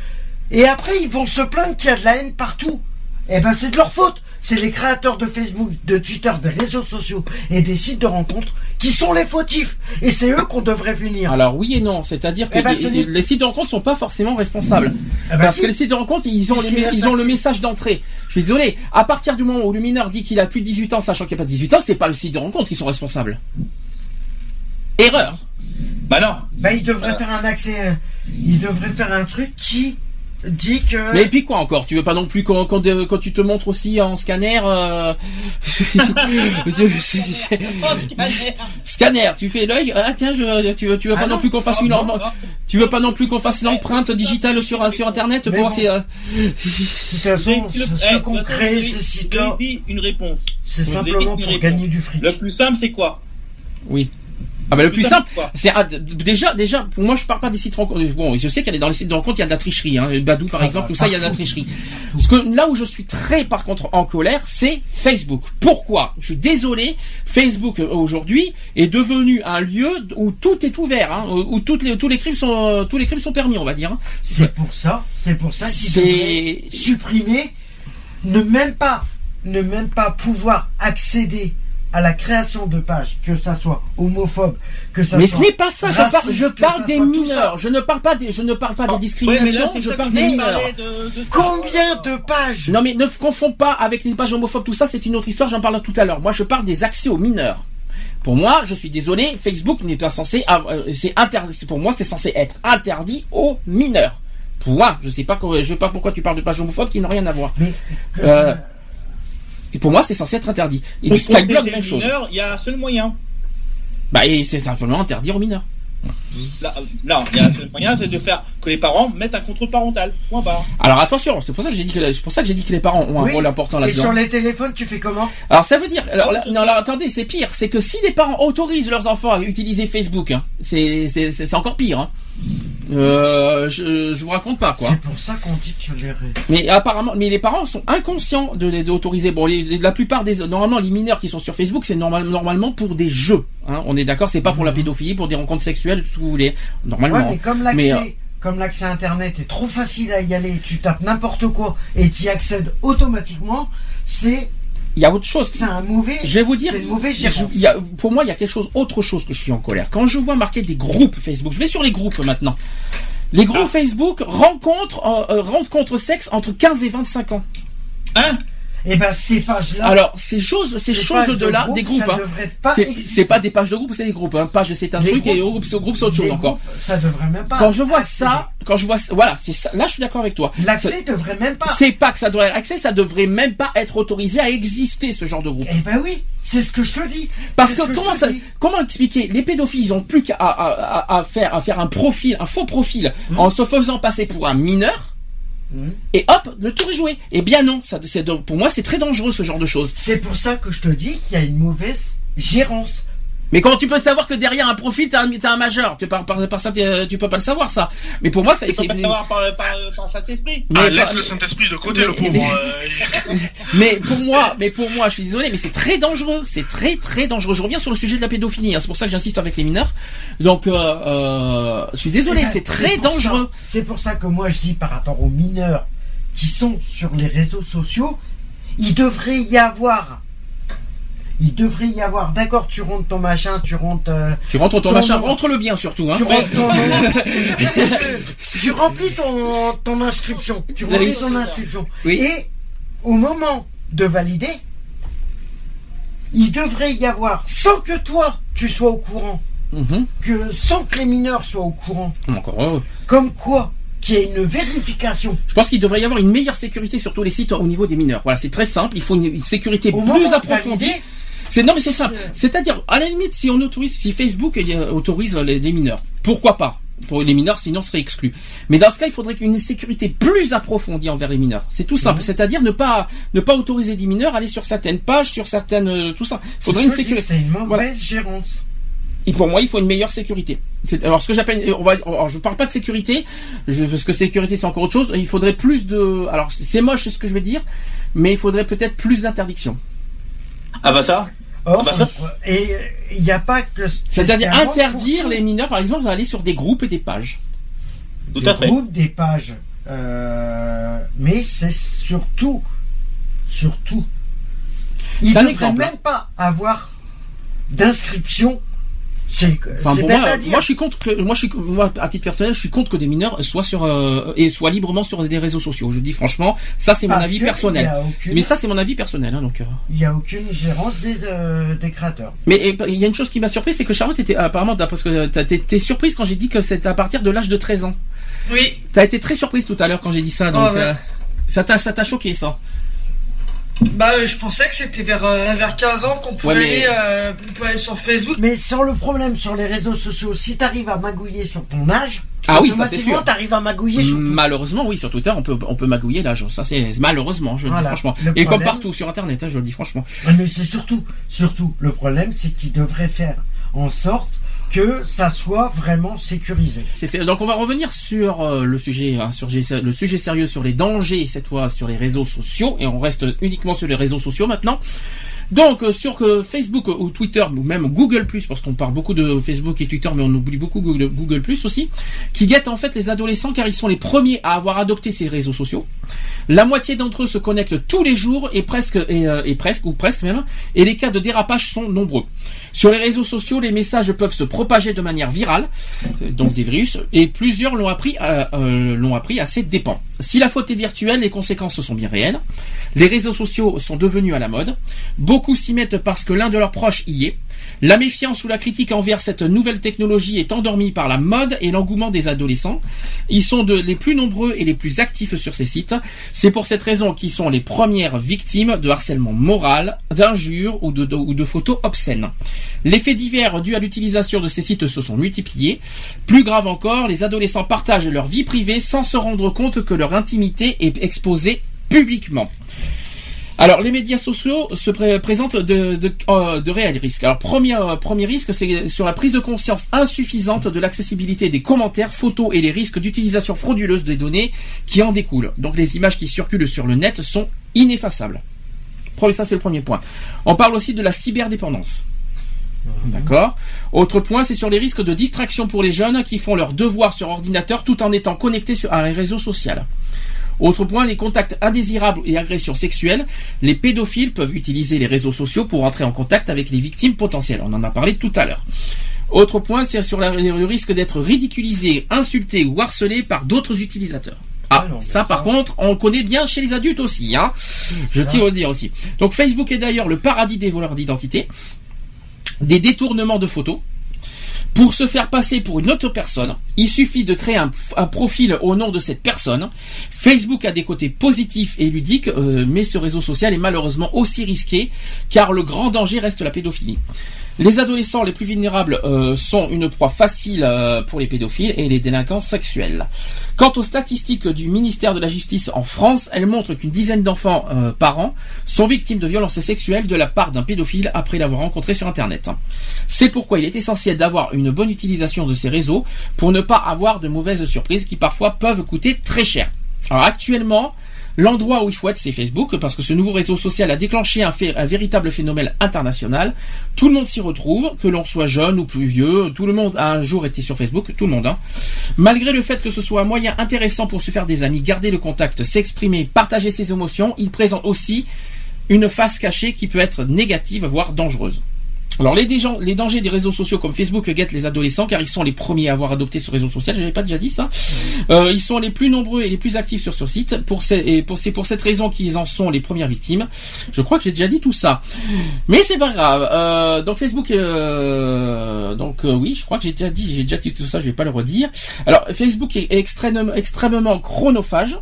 [0.51, 2.81] Et après, ils vont se plaindre qu'il y a de la haine partout.
[3.29, 4.23] Eh ben, c'est de leur faute.
[4.49, 8.55] C'est les créateurs de Facebook, de Twitter, des réseaux sociaux et des sites de rencontres
[8.79, 9.77] qui sont les fautifs.
[10.03, 11.33] Et c'est eux qu'on devrait punir.
[11.33, 12.73] Alors oui et non, c'est-à-dire que Eh ben,
[13.09, 14.95] les, sites de rencontre sont pas forcément responsables.
[14.95, 15.63] Eh ben, Parce si.
[15.63, 18.05] que les sites de rencontre, ils ont, les, Puisqu'il a ils ont le message d'entrée.
[18.29, 18.77] Je suis désolé.
[18.93, 21.27] À partir du moment où le mineur dit qu'il a plus de 18 ans, sachant
[21.27, 22.87] qu'il n'y a pas de 18 ans, c'est pas le site de rencontre qui sont
[22.87, 23.41] responsables.
[24.99, 25.39] Erreur.
[26.09, 26.37] Bah non.
[26.53, 27.89] Bah, il devrait faire un accès.
[27.89, 27.93] euh,
[28.29, 29.97] Il devrait faire un truc qui
[30.45, 31.13] dit que.
[31.13, 31.87] Mais et puis quoi encore?
[31.87, 34.61] Tu veux pas non plus quand, quand, euh, quand tu te montres aussi en scanner
[34.65, 35.15] euh...
[38.85, 39.93] Scanner, tu fais l'œil.
[39.95, 41.41] Ah tiens, je, tu veux, tu veux Ah pas non, non.
[41.41, 42.25] plus qu'on fasse une Ah, non, non.
[42.67, 45.89] tu veux pas non plus qu'on fasse l'empreinte digitale sur sur internet pour voir si,
[45.89, 46.01] euh,
[46.37, 50.01] De toute façon, Le- ceux eh, de toute façon, ces je sites-là, vais dire une
[50.01, 50.39] réponse.
[50.63, 51.61] c'est simplement pour une réponse.
[51.63, 52.23] gagner du fric.
[52.23, 53.23] Le plus simple, c'est quoi?
[53.89, 54.11] Oui.
[54.71, 57.59] Ah bah le plus simple, c'est ah, déjà déjà pour moi je parle pas des
[57.59, 58.05] sites de rencontres.
[58.15, 59.51] Bon, je sais qu'il y a dans les sites de rencontres il y a de
[59.51, 61.31] la tricherie hein, Badou par Ah exemple, bah, tout ça il y a de la
[61.31, 61.67] tricherie.
[62.13, 65.43] Parce que là où je suis très par contre en colère, c'est Facebook.
[65.61, 66.15] Pourquoi?
[66.19, 71.27] Je suis désolé, Facebook euh, aujourd'hui est devenu un lieu où tout est ouvert hein,
[71.29, 73.75] où toutes les tous les crimes sont euh, tous les crimes sont permis, on va
[73.75, 73.93] dire.
[73.93, 73.99] hein.
[74.23, 77.53] C'est pour ça, c'est pour ça qu'ils supprimer,
[78.25, 79.05] ne même pas,
[79.45, 81.55] ne même pas pouvoir accéder
[81.97, 84.57] à la création de pages, que ça soit homophobe,
[84.93, 87.57] que ça Mais soit ce n'est pas ça, je parle, je des mineurs.
[87.57, 90.13] Je ne parle pas des je ne parle pas des mais discriminations, là, je parle
[90.13, 90.61] des mineurs.
[90.77, 91.27] de- de-.
[91.31, 95.07] Combien de pages Non mais ne confonds pas avec les pages homophobes, tout ça c'est
[95.07, 96.21] une autre histoire, j'en parle tout à l'heure.
[96.21, 97.65] Moi je parle des accès aux mineurs.
[98.23, 101.65] Pour moi, je suis désolé, Facebook n'est pas censé, avoir- euh, c'est interdit.
[101.65, 104.21] Pour moi, c'est censé être interdit aux mineurs.
[104.67, 107.09] Moi, je sais pas, je sais pas pourquoi tu parles de pages homophobes qui n'ont
[107.09, 107.55] rien à voir.
[107.59, 107.73] Mais
[108.25, 108.55] Euh,
[109.75, 110.83] Et pour moi, c'est censé être interdit.
[111.03, 112.03] Et Pour du protéger même les chose.
[112.03, 113.15] mineurs, il y a un seul moyen.
[114.13, 115.65] Bah, et c'est simplement interdit aux mineurs.
[116.61, 119.09] Là, euh, non, il y a un seul moyen, c'est de faire que les parents
[119.17, 120.13] mettent un contrôle parental.
[120.31, 120.65] Point barre.
[120.81, 122.63] Alors attention, c'est pour ça que j'ai dit que c'est pour ça que j'ai dit
[122.63, 123.33] que les parents ont un Oui.
[123.33, 124.03] rôle important Et là-dedans.
[124.03, 125.29] sur les téléphones, tu fais comment?
[125.51, 128.13] Alors ça veut dire, alors, là- non, alors attendez, c'est pire, c'est que si les
[128.13, 131.99] parents autorisent leurs enfants à utiliser Facebook, hein, c'est c'est c'est c'est encore pire.
[132.01, 132.11] Hein.
[132.93, 134.91] Euh, je je vous raconte pas quoi.
[134.91, 136.13] C'est pour ça qu'on dit que les...
[136.49, 139.33] Mais apparemment, mais les parents sont inconscients de d'autoriser.
[139.33, 142.71] Bon, les- la plupart des normalement les mineurs qui sont sur Facebook, c'est normal, normalement
[142.71, 143.45] pour des jeux.
[143.67, 146.17] Hein, on est d'accord, c'est pas pour la pédophilie, pour des rencontres sexuelles, tout ce
[146.17, 146.55] que vous voulez.
[146.85, 147.17] Normalement.
[147.19, 147.99] Ouais, mais comme l'accès, Mais, euh,
[148.39, 152.25] comme l'accès Internet est trop facile à y aller, tu tapes n'importe quoi et tu
[152.25, 153.69] y accèdes automatiquement,
[154.05, 154.49] c'est
[154.97, 155.51] Il y a autre chose.
[155.53, 156.19] c'est un mauvais.
[156.25, 159.03] Je vais vous dire, je- y a- pour moi, il y a quelque chose, autre
[159.03, 159.89] chose que je suis en colère.
[159.91, 162.55] Quand je vois marquer des groupes Facebook, je vais sur les groupes maintenant.
[163.33, 163.69] Les groupes Ah.
[163.69, 167.43] Facebook rencontrent, euh, euh, rencontres sexe entre 15 et 25 ans.
[168.15, 168.39] Hein?
[168.87, 169.85] Et ben ces pages-là.
[169.87, 172.19] Alors, ces choses, ces ces choses de là, groupe, des groupes, hein.
[172.19, 174.35] devrait pas C'est pas des pages de groupe, c'est des groupes.
[174.35, 174.47] Hein.
[174.47, 176.59] Page, c'est un Les truc et groupes- groupe, c'est groupe, c'est autre chose encore.
[176.79, 177.59] ça devrait même pas.
[177.59, 178.31] Quand je vois accéder.
[178.31, 179.71] ça, quand je vois, voilà, c'est ça.
[179.75, 180.53] Là, je suis d'accord avec toi.
[180.65, 181.75] l'accès devrait même pas.
[181.77, 185.13] C'est pas que ça doit être accès, ça devrait même pas être autorisé à exister
[185.13, 185.67] ce genre de groupe.
[185.71, 187.29] Eh ben oui, c'est ce que je te dis.
[187.57, 188.43] Parce que, comment ça, dis.
[188.61, 189.29] comment expliquer?
[189.29, 192.47] Les pédophiles, ils ont plus qu'à à, à- à faire à faire un profil, un
[192.47, 193.39] faux profil, Hmm.
[193.41, 195.16] en se faisant passer pour un mineur.
[195.73, 195.93] Mhm.
[196.13, 197.19] Et hop, le tour est joué.
[197.33, 197.99] Eh bien non, ça,
[198.47, 199.93] pour moi c'est très dangereux ce genre de choses.
[199.95, 203.05] C'est pour ça que je te dis qu'il y a une mauvaise gérance.
[203.53, 205.97] Mais comment tu peux savoir que derrière un profil t'as un, majeur?
[205.99, 207.89] Tu par, par, par ça, t'es- tu peux pas le savoir ça.
[208.23, 208.87] Mais pour moi, ça, faut c'est.
[208.89, 209.67] pas savoir par, par,
[209.97, 210.67] par Saint-Esprit.
[210.71, 212.31] Mais Ah, laisse le Saint-Esprit de côté, Mais- le pauvre.
[212.33, 213.35] mais- euh,
[213.75, 216.43] Mais pour moi, mais pour moi, je suis désolé, mais c'est très dangereux.
[216.45, 217.55] C'est très très dangereux.
[217.55, 218.75] Je reviens sur le sujet de la pédophilie.
[218.75, 218.81] hein.
[218.81, 219.93] C'est pour ça que j'insiste avec les mineurs.
[220.41, 223.51] Donc, euh, euh, je suis désolé, Eh ben, c'est très dangereux.
[223.61, 225.87] C'est pour ça que moi je dis par rapport aux mineurs
[226.35, 228.19] qui sont sur les réseaux sociaux,
[228.79, 230.21] il devrait y avoir
[231.41, 234.11] il devrait y avoir, d'accord, tu rentres ton machin, tu rentres...
[234.11, 235.27] euh, Tu rentres ton Ton machin, nom.
[235.27, 236.11] rentre-le bien surtout.
[236.11, 236.15] Hein.
[236.17, 236.69] tu rentres ton
[238.61, 240.65] tu remplis ton, ton inscription.
[240.75, 241.87] Tu remplis ton inscription.
[242.05, 242.15] Oui.
[242.25, 242.47] Et
[243.05, 244.49] au moment de valider,
[246.35, 249.41] il devrait y avoir, sans que toi tu sois au courant,
[249.73, 250.07] Mhm.
[250.23, 252.83] que sans que les mineurs soient au courant, Encore heureux.
[253.07, 256.55] comme quoi qu'il y ait une vérification Je pense qu'il devrait y avoir une meilleure
[256.55, 258.21] sécurité sur tous les sites au niveau des mineurs.
[258.23, 258.97] Voilà, c'est très simple.
[258.97, 260.85] Il faut une, sécurité au plus approfondie.
[260.87, 261.03] valider,
[261.51, 262.11] C'est non mais c'est ça.
[262.33, 266.01] C'est- C'est-à-dire à la limite si on autorise, si Facebook euh, autorise les, les mineurs,
[266.23, 266.81] pourquoi pas?
[267.09, 268.33] Pour les mineurs, sinon ce serait exclu.
[268.71, 271.37] Mais dans ce cas, il faudrait qu'il y ait une sécurité plus approfondie envers les
[271.37, 271.65] mineurs.
[271.69, 272.21] C'est tout simple.
[272.21, 272.25] Mhm.
[272.25, 275.89] C'est-à-dire ne pas ne pas autoriser des mineurs à aller sur certaines pages, sur certaines
[275.89, 276.41] euh, tout ça.
[276.43, 277.27] Il c'est faudrait une sécurité.
[277.29, 277.93] c'est une mauvaise Voilà.
[277.95, 278.65] gérance.
[279.29, 280.59] Et pour moi, il faut une meilleure sécurité.
[281.03, 283.25] Alors, ce que j'appelle, on va, alors, je parle pas de sécurité,
[283.67, 285.13] je, parce que sécurité c'est encore autre chose.
[285.17, 287.61] Il faudrait plus de, alors c'est moche ce que je vais dire,
[288.15, 289.77] mais il faudrait peut-être plus d'interdictions.
[290.89, 291.27] Ah bah ça
[291.65, 292.09] Or, bah ça-
[292.47, 292.77] et
[293.11, 293.89] il n'y a pas que.
[293.89, 297.41] C'est-à-dire interdire les mineurs, par exemple, d'aller sur des groupes et des pages.
[298.33, 298.69] Tout des à fait.
[298.69, 299.55] groupes, des pages.
[299.89, 302.63] Euh, mais c'est surtout,
[303.49, 304.05] surtout,
[305.23, 305.87] il ne exemple, hein.
[305.87, 306.91] même pas avoir
[307.71, 308.61] d'inscription.
[309.29, 309.47] C'est
[309.81, 312.25] Enfin, c'est pour bête moi, je suis contre que, moi, je suis, moi, à titre
[312.25, 315.39] personnel, je suis contre que des mineurs soient sur euh, et soient librement sur des
[315.39, 315.91] réseaux sociaux.
[315.91, 317.85] Je dis franchement, ça c'est mon avis personnel.
[317.93, 319.61] N'y aucune- Mais ça c'est mon avis personnel, hein, donc.
[319.61, 319.65] euh.
[319.91, 322.33] il y a aucune gérance des, euh, des créateurs.
[322.47, 325.03] Mais il y a une chose qui m'a surpris, c'est que Charlotte était apparemment, parce
[325.03, 327.85] que t'as- t'es surprise quand j'ai dit que c'était à partir de l'âge de 13
[327.85, 327.97] ans.
[328.53, 328.75] Oui.
[328.93, 330.81] T'as été très surprise tout à l'heure quand j'ai dit ça, donc Oh, ouais.
[330.81, 330.95] euh,
[331.49, 332.59] ça t'a ça t'a choqué ça.
[333.81, 336.85] Bah, euh, je pensais que c'était vers, euh, vers 15 ans qu'on pouvait, Ouais, mais-
[336.87, 338.37] aller, euh, on pouvait aller sur Facebook.
[338.39, 341.89] Mais sans le problème sur les réseaux sociaux, si tu arrives à magouiller sur ton
[341.91, 343.25] âge, Ah oui, ça c'est automatiquement sûr.
[343.25, 344.23] t'arrives à magouiller sur tout.
[344.23, 346.47] Malheureusement, oui, sur Twitter, on peut on peut magouiller l'âge.
[346.49, 348.15] Ça c'est malheureusement, je le dis franchement.
[348.25, 350.05] Le Et comme partout sur Internet, hein, je le dis franchement.
[350.39, 353.37] Mais c'est surtout, surtout, le problème, c'est qu'ils devraient faire
[353.75, 354.31] en sorte
[354.71, 356.83] que ça soit vraiment sécurisé.
[356.95, 357.25] C'est fait.
[357.25, 360.73] Donc on va revenir sur euh, le sujet, hein, sur le sujet sérieux sur les
[360.73, 364.47] dangers cette fois sur les réseaux sociaux et on reste uniquement sur les réseaux sociaux
[364.47, 364.81] maintenant.
[365.53, 369.41] Donc euh, sur euh, Facebook ou Twitter ou même Google parce qu'on parle beaucoup de
[369.41, 371.89] Facebook et Twitter mais on oublie beaucoup Google, Google aussi
[372.33, 375.29] qui guettent en fait les adolescents car ils sont les premiers à avoir adopté ces
[375.29, 375.87] réseaux sociaux.
[376.49, 380.23] La moitié d'entre eux se connectent tous les jours et presque et presque ou presque
[380.23, 380.45] même
[380.75, 382.25] et les cas de dérapage sont nombreux.
[382.77, 385.67] Sur les réseaux sociaux, les messages peuvent se propager de manière virale,
[386.21, 389.99] euh, donc des virus, et plusieurs l'ont appris, euh, l'ont appris à ses dépens.
[390.21, 392.39] Si la faute est virtuelle, les conséquences sont bien réelles.
[392.95, 394.77] Les réseaux sociaux sont devenus à la mode.
[395.17, 397.39] Beaucoup s'y mettent parce que l'un de leurs proches y est.
[397.83, 401.71] La méfiance ou la critique envers cette nouvelle technologie est endormie par la mode et
[401.71, 402.81] l'engouement des adolescents.
[403.29, 405.95] Ils sont de, les plus nombreux et les plus actifs sur ces sites.
[406.33, 411.45] C'est pour cette raison qu'ils sont les premières victimes de harcèlement moral, d'injures ou de,
[411.45, 412.31] photos obscènes.
[412.85, 415.81] Les faits divers dus à l'utilisation de ces sites se sont multipliés.
[416.27, 420.15] Plus grave encore, les adolescents partagent leur vie privée sans se rendre compte que leur
[420.15, 422.51] intimité est exposée publiquement.
[423.59, 427.25] Alors, les médias sociaux se pré- présentent de, de, euh, de réels risques.
[427.25, 431.63] Alors, premier, euh, premier risque, c'est sur la prise de conscience insuffisante de l'accessibilité des
[431.63, 434.53] commentaires, photos et les risques d'utilisation frauduleuse des données
[434.87, 435.53] qui en découlent.
[435.57, 438.43] Donc, les images qui circulent sur le net sont ineffaçables.
[439.33, 440.01] Ça, c'est le premier point.
[440.45, 442.05] On parle aussi de la cyberdépendance.
[443.07, 443.57] D'accord.
[443.93, 447.15] Autre point, c'est sur les risques de distraction pour les jeunes qui font leurs devoirs
[447.15, 449.87] sur ordinateur tout en étant connectés sur un réseau social.
[450.61, 453.27] Autre point, les contacts indésirables et agressions sexuelles.
[453.63, 457.61] Les pédophiles peuvent utiliser les réseaux sociaux pour entrer en contact avec les victimes potentielles.
[457.63, 458.65] On en a parlé tout à l'heure.
[459.31, 464.39] Autre point, c'est sur la- le risque d'être ridiculisé, insulté ou harcelé par d'autres utilisateurs.
[464.71, 467.53] Ah, non, ça, par ça- contre, on le connaît bien chez les adultes aussi, hein.
[468.13, 468.91] Je tiens à le dire aussi.
[469.19, 471.49] Donc Facebook est d'ailleurs le paradis des voleurs d'identité,
[472.61, 473.79] des détournements de photos.
[474.77, 477.71] Pour se faire passer pour une autre personne, il suffit de créer un,
[478.09, 479.71] profil au nom de cette personne.
[480.11, 484.45] Facebook a des côtés positifs et ludiques, euh, mais ce réseau social est malheureusement aussi
[484.45, 484.91] risqué,
[485.31, 486.99] car le grand danger reste la pédophilie.
[487.59, 491.89] Les adolescents les plus vulnérables euh, sont une proie facile euh, pour les pédophiles et
[491.89, 493.07] les délinquants sexuels.
[493.57, 497.65] Quant aux statistiques du ministère de la Justice en France, elles montrent qu'une dizaine d'enfants
[497.71, 498.35] euh, par an
[498.67, 502.51] sont victimes de violences sexuelles de la part d'un pédophile après l'avoir rencontré sur Internet.
[503.09, 506.05] C'est pourquoi il est essentiel d'avoir une bonne utilisation de ces réseaux
[506.37, 509.71] pour ne pas avoir de mauvaises surprises qui parfois peuvent coûter très cher.
[510.11, 510.95] Alors actuellement,
[511.37, 514.43] L'endroit où il faut être, c'est Facebook, parce que ce nouveau réseau social a déclenché
[514.43, 514.51] un,
[514.85, 516.55] véritable phénomène international.
[516.97, 519.97] Tout le monde s'y retrouve, que l'on soit jeune ou plus vieux, tout le monde
[519.97, 521.47] a un jour été sur Facebook, tout le monde.
[521.47, 521.59] Hein.
[522.17, 525.11] Malgré le fait que ce soit un moyen intéressant pour se faire des amis, garder
[525.11, 528.27] le contact, s'exprimer, partager ses émotions, il présente aussi
[528.89, 531.61] une face cachée qui peut être négative, voire dangereuse.
[532.19, 532.47] Alors les,
[532.81, 535.89] les dangers des réseaux sociaux comme Facebook guettent les adolescents car ils sont les premiers
[535.89, 536.97] à avoir adopté ce réseau social.
[536.97, 537.69] Je n'avais pas déjà dit ça.
[538.31, 540.63] Euh, ils sont les plus nombreux et les plus actifs sur ce site.
[540.65, 543.47] Pour et c'est pour cette raison qu'ils en sont les premières victimes.
[543.93, 545.03] Je crois que j'ai déjà dit tout ça,
[545.69, 546.49] mais c'est pas grave.
[546.51, 550.73] Euh, donc Facebook, euh, donc oui, je crois que j'ai déjà dit, j'ai déjà dit
[550.73, 551.01] tout ça.
[551.01, 551.69] Je vais pas le redire.
[552.07, 554.99] Alors Facebook est extrêmement, extrêmement chronophage.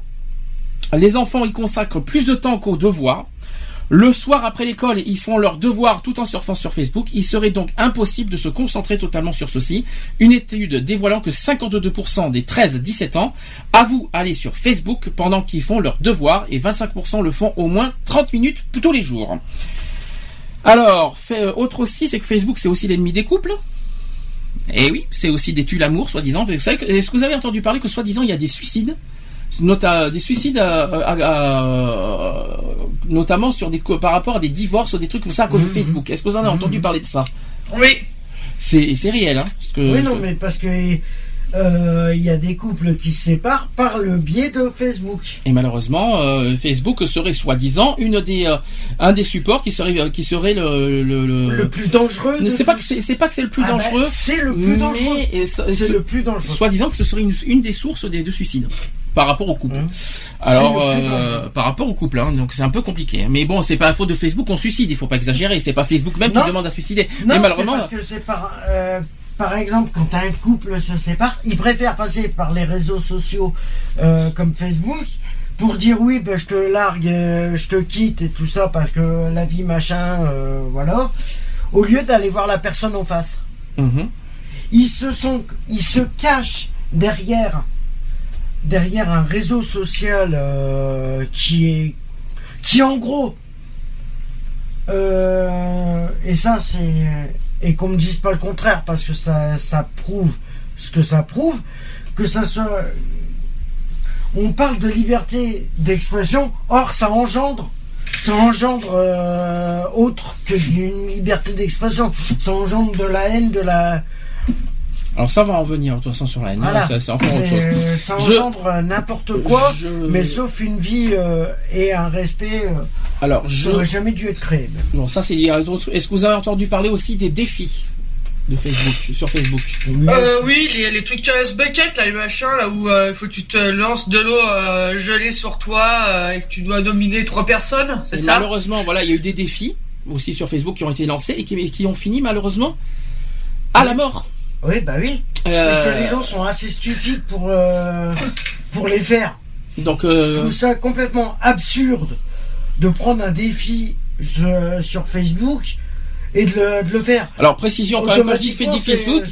[0.92, 3.26] Les enfants y consacrent plus de temps qu'aux devoirs.
[3.90, 7.08] Le soir après l'école, ils font leurs devoirs tout en surfant sur Facebook.
[7.12, 9.84] Il serait donc impossible de se concentrer totalement sur ceci.
[10.20, 13.34] Une étude dévoilant que 52% des 13-17 ans
[13.72, 17.92] avouent aller sur Facebook pendant qu'ils font leurs devoirs et 25% le font au moins
[18.06, 19.38] 30 minutes tous les jours.
[20.64, 23.52] Alors, euh, autre aussi, c'est que Facebook c'est aussi l'ennemi des couples.
[24.72, 26.46] Et oui, c'est aussi des tue l'amour, soi-disant.
[26.46, 28.96] Est-ce que vous avez entendu parler que soi-disant il y a des suicides?
[29.60, 32.60] Nota, des suicides euh, à- à- à-
[33.08, 35.48] notamment sur des co- par rapport à des divorces ou des trucs comme ça à
[35.48, 36.08] cause de Facebook.
[36.10, 37.24] Est-ce que vous en avez entendu parler de ça?
[37.76, 37.98] Oui.
[38.58, 40.66] C'est c'est réel, hein parce que- Oui, non, que- mais parce que
[41.54, 45.20] euh, il y a des couples qui se séparent par le biais de Facebook.
[45.44, 48.56] Et malheureusement, euh, Facebook serait soi-disant une des euh,
[48.98, 52.40] un des supports qui serait euh, qui serait le le, le- Le plus dangereux.
[52.40, 54.04] de C'est pas que c'est pas que c'est le plus Ah ben, dangereux.
[54.06, 55.18] c'est le plus dangereux.
[55.46, 56.54] C'est le plus dangereux.
[56.54, 58.66] Soi-disant que ce serait une, une des sources des, de suicides
[59.14, 59.76] par rapport au couple.
[59.78, 59.88] Mmh.
[60.40, 63.22] Alors, euh, par rapport au couple, hein, donc c'est un peu compliqué.
[63.24, 63.28] hein.
[63.30, 64.90] Mais bon, c'est pas la faute de Facebook qu'on suicide.
[64.90, 65.60] Il faut pas exagérer.
[65.60, 66.40] C'est pas Facebook même Non.
[66.42, 67.08] qui demande à suicider.
[67.20, 69.00] Non, mais c'est malheureusement, parce que c'est par, euh,
[69.38, 73.52] par exemple, quand un couple se sépare, ils préfèrent passer par les réseaux sociaux
[74.02, 75.04] euh, comme Facebook
[75.56, 77.04] pour dire oui, ben, je te largue,
[77.54, 80.18] je te quitte et tout ça parce que la vie machin,
[80.72, 81.12] voilà,
[81.72, 83.40] au lieu d'aller voir la personne en face.
[83.78, 84.08] Mhm.
[84.72, 87.62] Ils se sont, ils se cachent derrière,
[88.64, 91.94] derrière un réseau social euh, qui est,
[92.62, 93.36] qui en gros,
[94.88, 99.88] euh, et ça c'est, et qu'on me dise pas le contraire parce que ça, ça
[99.96, 100.34] prouve
[100.76, 101.60] ce que ça prouve,
[102.14, 102.84] que ça soit,
[104.36, 107.70] on parle de liberté d'expression, or ça engendre
[108.24, 112.10] ça engendre euh, autre que d'une liberté d'expression.
[112.38, 114.02] Ça engendre de la haine, de la.
[115.16, 116.60] Alors ça va en venir de toute façon sur la haine.
[116.60, 116.86] Voilà.
[116.88, 117.58] Ça, c'est encore autre chose.
[118.00, 122.82] Ça engendre n'importe quoi, Je- mais sauf une vie euh, et un respect euh,
[123.22, 124.68] Alors, je, n'aurait jamais dû être créé.
[124.74, 124.84] même.
[124.92, 125.34] bon, ça c'est.
[125.36, 127.84] Est-ce que vous avez entendu parler aussi des défis
[128.48, 129.60] de Facebook sur Facebook?
[130.08, 133.26] Euh, oui, les, les trucs Chaos Bucket, là, les machins, là où euh, il faut
[133.26, 136.82] que tu te lances de l'eau euh, gelée sur toi euh, et que tu dois
[136.82, 138.34] dominer trois personnes, c'est ça?
[138.34, 139.76] malheureusement, voilà, il y a eu des défis
[140.10, 142.76] aussi sur Facebook qui ont été lancés et qui, et qui ont fini malheureusement
[143.72, 144.26] à la mort.
[144.64, 145.22] Oui, bah oui.
[145.44, 148.12] Parce Euh, que les gens sont assez stupides pour, euh,
[148.72, 149.38] pour les faire.
[149.78, 152.16] Donc, Je euh, trouve ça complètement absurde
[152.78, 153.96] de prendre un défi
[154.42, 155.76] euh, sur Facebook
[156.36, 157.28] et de le, de le faire.
[157.38, 158.82] alors précision quand même quand je dis Facebook,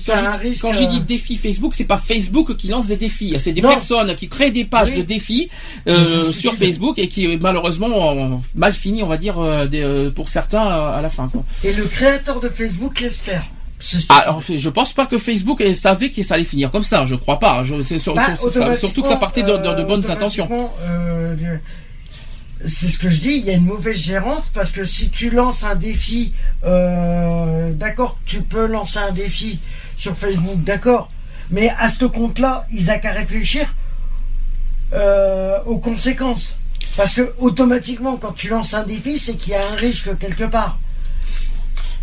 [0.06, 3.52] quand je, j'ai euh, dit défi Facebook, c'est pas Facebook qui lance des défis, c'est
[3.52, 3.70] des Non.
[3.70, 4.98] personnes qui créent des pages Oui.
[4.98, 5.48] de défis
[5.88, 6.54] euh, sur.
[6.54, 10.64] Facebook et qui malheureusement ont mal fini, on va dire euh, des- euh, pour certains
[10.66, 11.26] euh, à la fin.
[11.28, 11.42] Quoi.
[11.64, 13.42] Et le créateur de Facebook laisse faire.
[13.82, 14.06] Stupide.
[14.10, 17.04] Ah, alors, je pense pas que Facebook savait que ça allait finir comme ça.
[17.04, 17.64] Je crois pas.
[17.64, 20.48] Je, c'est sur- Bah, sur- ça- surtout que ça partait de, de- bonnes euh, intentions.
[20.82, 21.36] euh,
[22.64, 25.30] c'est ce que je dis, il y a une mauvaise gérance parce que si tu
[25.30, 26.32] lances un défi,
[26.64, 29.58] euh, d'accord, tu peux lancer un défi
[29.96, 31.10] sur Facebook, d'accord,
[31.50, 33.66] mais à ce compte-là, ils n'ont qu'à réfléchir
[34.92, 36.56] euh, aux conséquences.
[36.96, 40.44] Parce que automatiquement, quand tu lances un défi, c'est qu'il y a un risque quelque
[40.44, 40.78] part.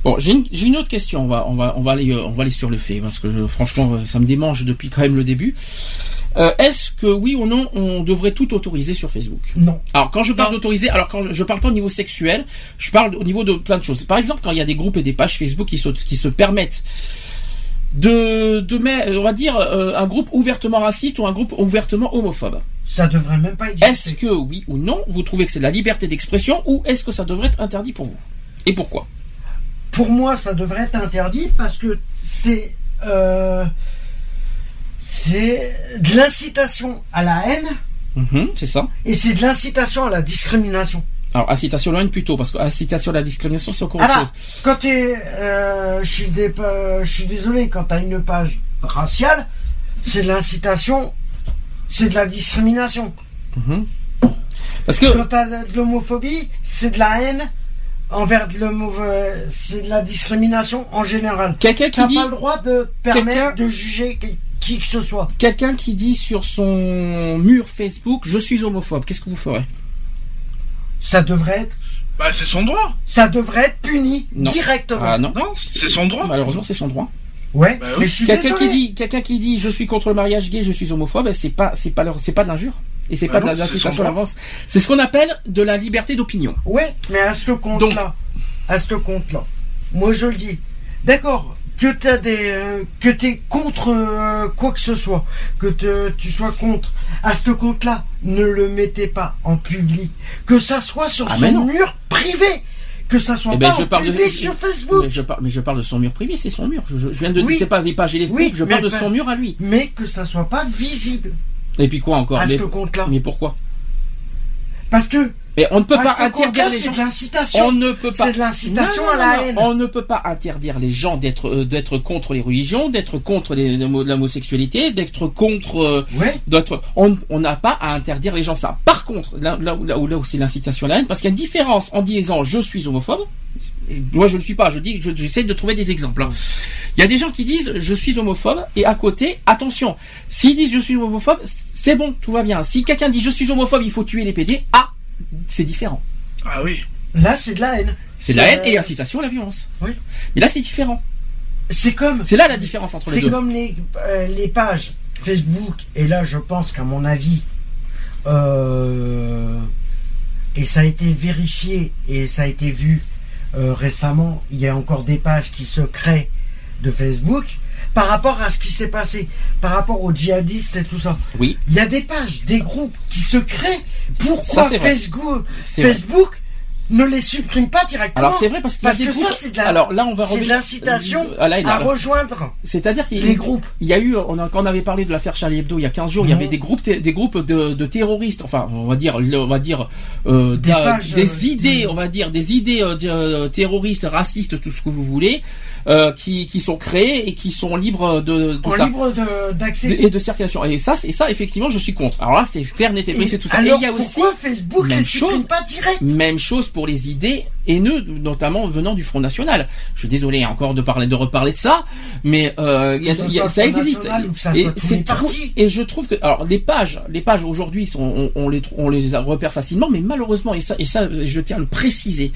[0.03, 1.23] Bon, j'ai une, une autre question.
[1.23, 3.19] On va, on va, on va aller, euh, on va aller sur le fait parce
[3.19, 5.55] que je- franchement, euh, ça me démange depuis quand même le début.
[6.37, 9.41] Euh, Est-ce que oui ou non, on devrait tout autoriser sur Facebook?
[9.57, 9.79] Non.
[9.93, 12.45] Alors, quand je parle d'autoriser, alors quand je, je parle pas au niveau sexuel,
[12.77, 14.03] je parle au niveau de plein de choses.
[14.03, 16.15] Par exemple, quand il y a des groupes et des pages Facebook qui se, qui
[16.15, 16.83] se permettent
[17.93, 22.15] de, de mettre, on va dire, euh, un groupe ouvertement raciste ou un groupe ouvertement
[22.15, 22.61] homophobe.
[22.85, 24.15] Ça devrait même pas Est-ce exister.
[24.27, 27.11] que oui ou non, vous trouvez que c'est de la liberté d'expression ou est-ce que
[27.11, 28.15] ça devrait être interdit pour vous?
[28.65, 29.07] Et pourquoi?
[29.99, 32.73] Pour moi, ça devrait être interdit parce que c'est
[33.05, 33.65] euh,
[35.01, 37.67] c'est de l'incitation à la haine
[38.15, 38.87] Mhm, C'est ça.
[39.05, 41.03] et c'est de l'incitation à la discrimination.
[41.33, 44.09] Alors, incitation à la haine plutôt, parce que incitation à la discrimination, c'est encore autre
[44.11, 44.27] Ah chose.
[44.29, 49.47] là, quand t'es, euh, je suis dé- euh, désolé, quand t'as une page raciale,
[50.01, 51.13] c'est de l'incitation,
[51.89, 53.13] c'est de la discrimination.
[53.57, 53.85] Mhm.
[54.85, 57.51] Parce que, Quand t'as de l'homophobie, c'est de la haine
[58.11, 61.55] envers l'homo, euh, c'est de la discrimination en général.
[61.59, 64.17] quelqu'un qui dit, pas le droit de Quelqu'un- permettre de juger
[64.59, 65.27] qui, que ce soit.
[65.37, 69.65] quelqu'un qui dit sur son mur Facebook, je suis homophobe, qu'est-ce que vous ferez?
[70.99, 71.75] Ça devrait être
[72.17, 72.93] Bah, c'est son droit.
[73.05, 74.51] Ça devrait être puni Non.
[74.51, 74.99] directement.
[75.03, 75.31] Ah non.
[75.33, 76.25] Non, c'est son droit.
[76.27, 77.09] Malheureusement, c'est son droit.
[77.53, 78.07] Ouais, Bah mais oui.
[78.07, 80.71] je suis Quelqu'un qui dit, quelqu'un qui dit, je suis contre le mariage gay, je
[80.73, 82.73] suis homophobe, c'est pas, c'est pas, leur- c'est pas de l'injure.
[83.09, 84.35] Et c'est Bah pas non, de l'incitation à l'avance.
[84.67, 86.55] C'est ce qu'on appelle de la liberté d'opinion.
[86.65, 88.13] Ouais, mais à ce compte-là,
[88.67, 89.43] à ce compte-là,
[89.93, 90.59] moi je le dis,
[91.05, 95.25] d'accord, que t'as des, euh, que t'es contre euh, quoi que ce soit,
[95.57, 96.91] que te- tu sois contre,
[97.23, 100.11] à ce compte-là, ne le mettez pas en public,
[100.45, 102.61] que ça soit sur Ah, son mur privé,
[103.07, 105.21] que ça soit Eh ben, pas je en parle de- public sur Facebook, Mais je
[105.21, 106.83] parle, mais je parle de son mur privé, c'est son mur.
[106.87, 107.47] Je, je- je viens de Oui.
[107.53, 109.35] dire, c'est pas pages et les Oui, groupes, je parle de pas- son mur à
[109.35, 109.55] lui.
[109.59, 111.31] mais que ça soit pas visible
[111.79, 112.39] Et puis quoi encore?
[112.39, 113.55] À mais, ce compte-là, mais pourquoi?
[114.89, 116.91] Parce que Mais on ne peut pas interdire les gens.
[116.91, 118.25] de l'incitation, On ne peut pas.
[118.25, 119.55] c'est de l'incitation à la haine.
[119.59, 123.55] On ne peut pas interdire les gens d'être euh, d'être contre les religions, d'être contre
[123.55, 126.35] l'homosexualité, d'être contre euh, Ouais.
[126.95, 128.79] On n'a pas à interdire les gens ça.
[128.85, 131.31] Par contre, là, là, où- là là c'est l'incitation à la haine, parce qu'il y
[131.31, 133.21] a une différence en disant je suis homophobe.
[133.91, 134.69] je- Moi, je ne suis pas.
[134.69, 136.23] Je dis, je- j'essaie de trouver des exemples.
[136.23, 136.31] hein.
[136.97, 139.95] Il y a des gens qui disent je suis homophobe et à côté, attention,
[140.29, 141.39] s'ils disent je suis homophobe,
[141.81, 142.63] c'est bon, tout va bien.
[142.63, 144.63] Si quelqu'un dit je suis homophobe, il faut tuer les PD.
[144.73, 144.89] Ah,
[145.47, 146.01] c'est différent.
[146.45, 146.81] Ah oui.
[147.13, 147.95] là c'est de la haine.
[148.19, 149.69] C'est de la haine euh, et incitation à la violence.
[149.81, 149.91] Oui.
[150.35, 151.01] Mais là, c'est différent.
[151.69, 153.29] C'est comme C'est là la différence entre les C'est deux.
[153.29, 154.91] comme les, euh, les pages
[155.21, 157.41] Facebook, et là je pense qu'à mon avis,
[158.25, 159.57] euh,
[160.55, 163.01] et ça a été vérifié et ça a été vu
[163.55, 166.29] euh, récemment, il y a encore des pages qui se créent
[166.83, 167.45] de Facebook
[167.93, 169.27] par rapport à ce qui s'est passé,
[169.61, 171.17] par rapport aux djihadistes et tout ça.
[171.39, 171.57] Oui.
[171.67, 173.81] Il y a des pages, des groupes qui se créent.
[174.19, 174.79] Pourquoi Ça, vrai.
[174.79, 176.41] Facebook,
[176.91, 179.13] ne les supprime pas directement Alors c'est vrai parce que groupes.
[179.27, 183.05] ça, c'est de la- Alors là, on va de revenir- l'incitation Euh, à rejoindre C'est-à-dire
[183.05, 183.65] qu'il y a les eu- groupes.
[183.79, 185.83] Il y a eu, on a, quand on avait parlé de l'affaire Charlie Hebdo il
[185.83, 186.39] y a 15 jours, il y Mhm.
[186.39, 189.59] avait des groupes, des groupes de, de terroristes, enfin, on va dire, le- on va
[189.59, 189.87] dire,
[190.25, 193.49] euh, Des d'un- pages, des euh, idées, on va dire, des idées euh, de- euh,
[193.49, 195.43] terroristes, racistes, tout ce que vous voulez,
[195.87, 198.85] euh, qui, qui sont créées et qui sont libres de en ça.
[198.85, 199.91] libre de- d'accès.
[199.99, 200.63] Et de circulation.
[200.65, 202.21] Et ça, c'est ça, effectivement, je suis contre.
[202.21, 203.61] Alors là, c'est clair, net et précis, tout ça.
[203.61, 205.45] Et il y a aussi, Facebook même chose.
[205.45, 209.67] pas direct Même chose pour les idées haineux, notamment venant du Front National.
[209.93, 211.85] Je suis désolé encore de parler, de reparler de ça,
[212.23, 214.09] mais euh, y a- y a- ça existe.
[214.35, 218.01] Ça Et c'est trop- et je trouve que alors les pages, les pages aujourd'hui sont,
[218.01, 221.57] on, on les, on les repère facilement, mais malheureusement et ça, et ça, je tiens
[221.57, 222.31] à le préciser.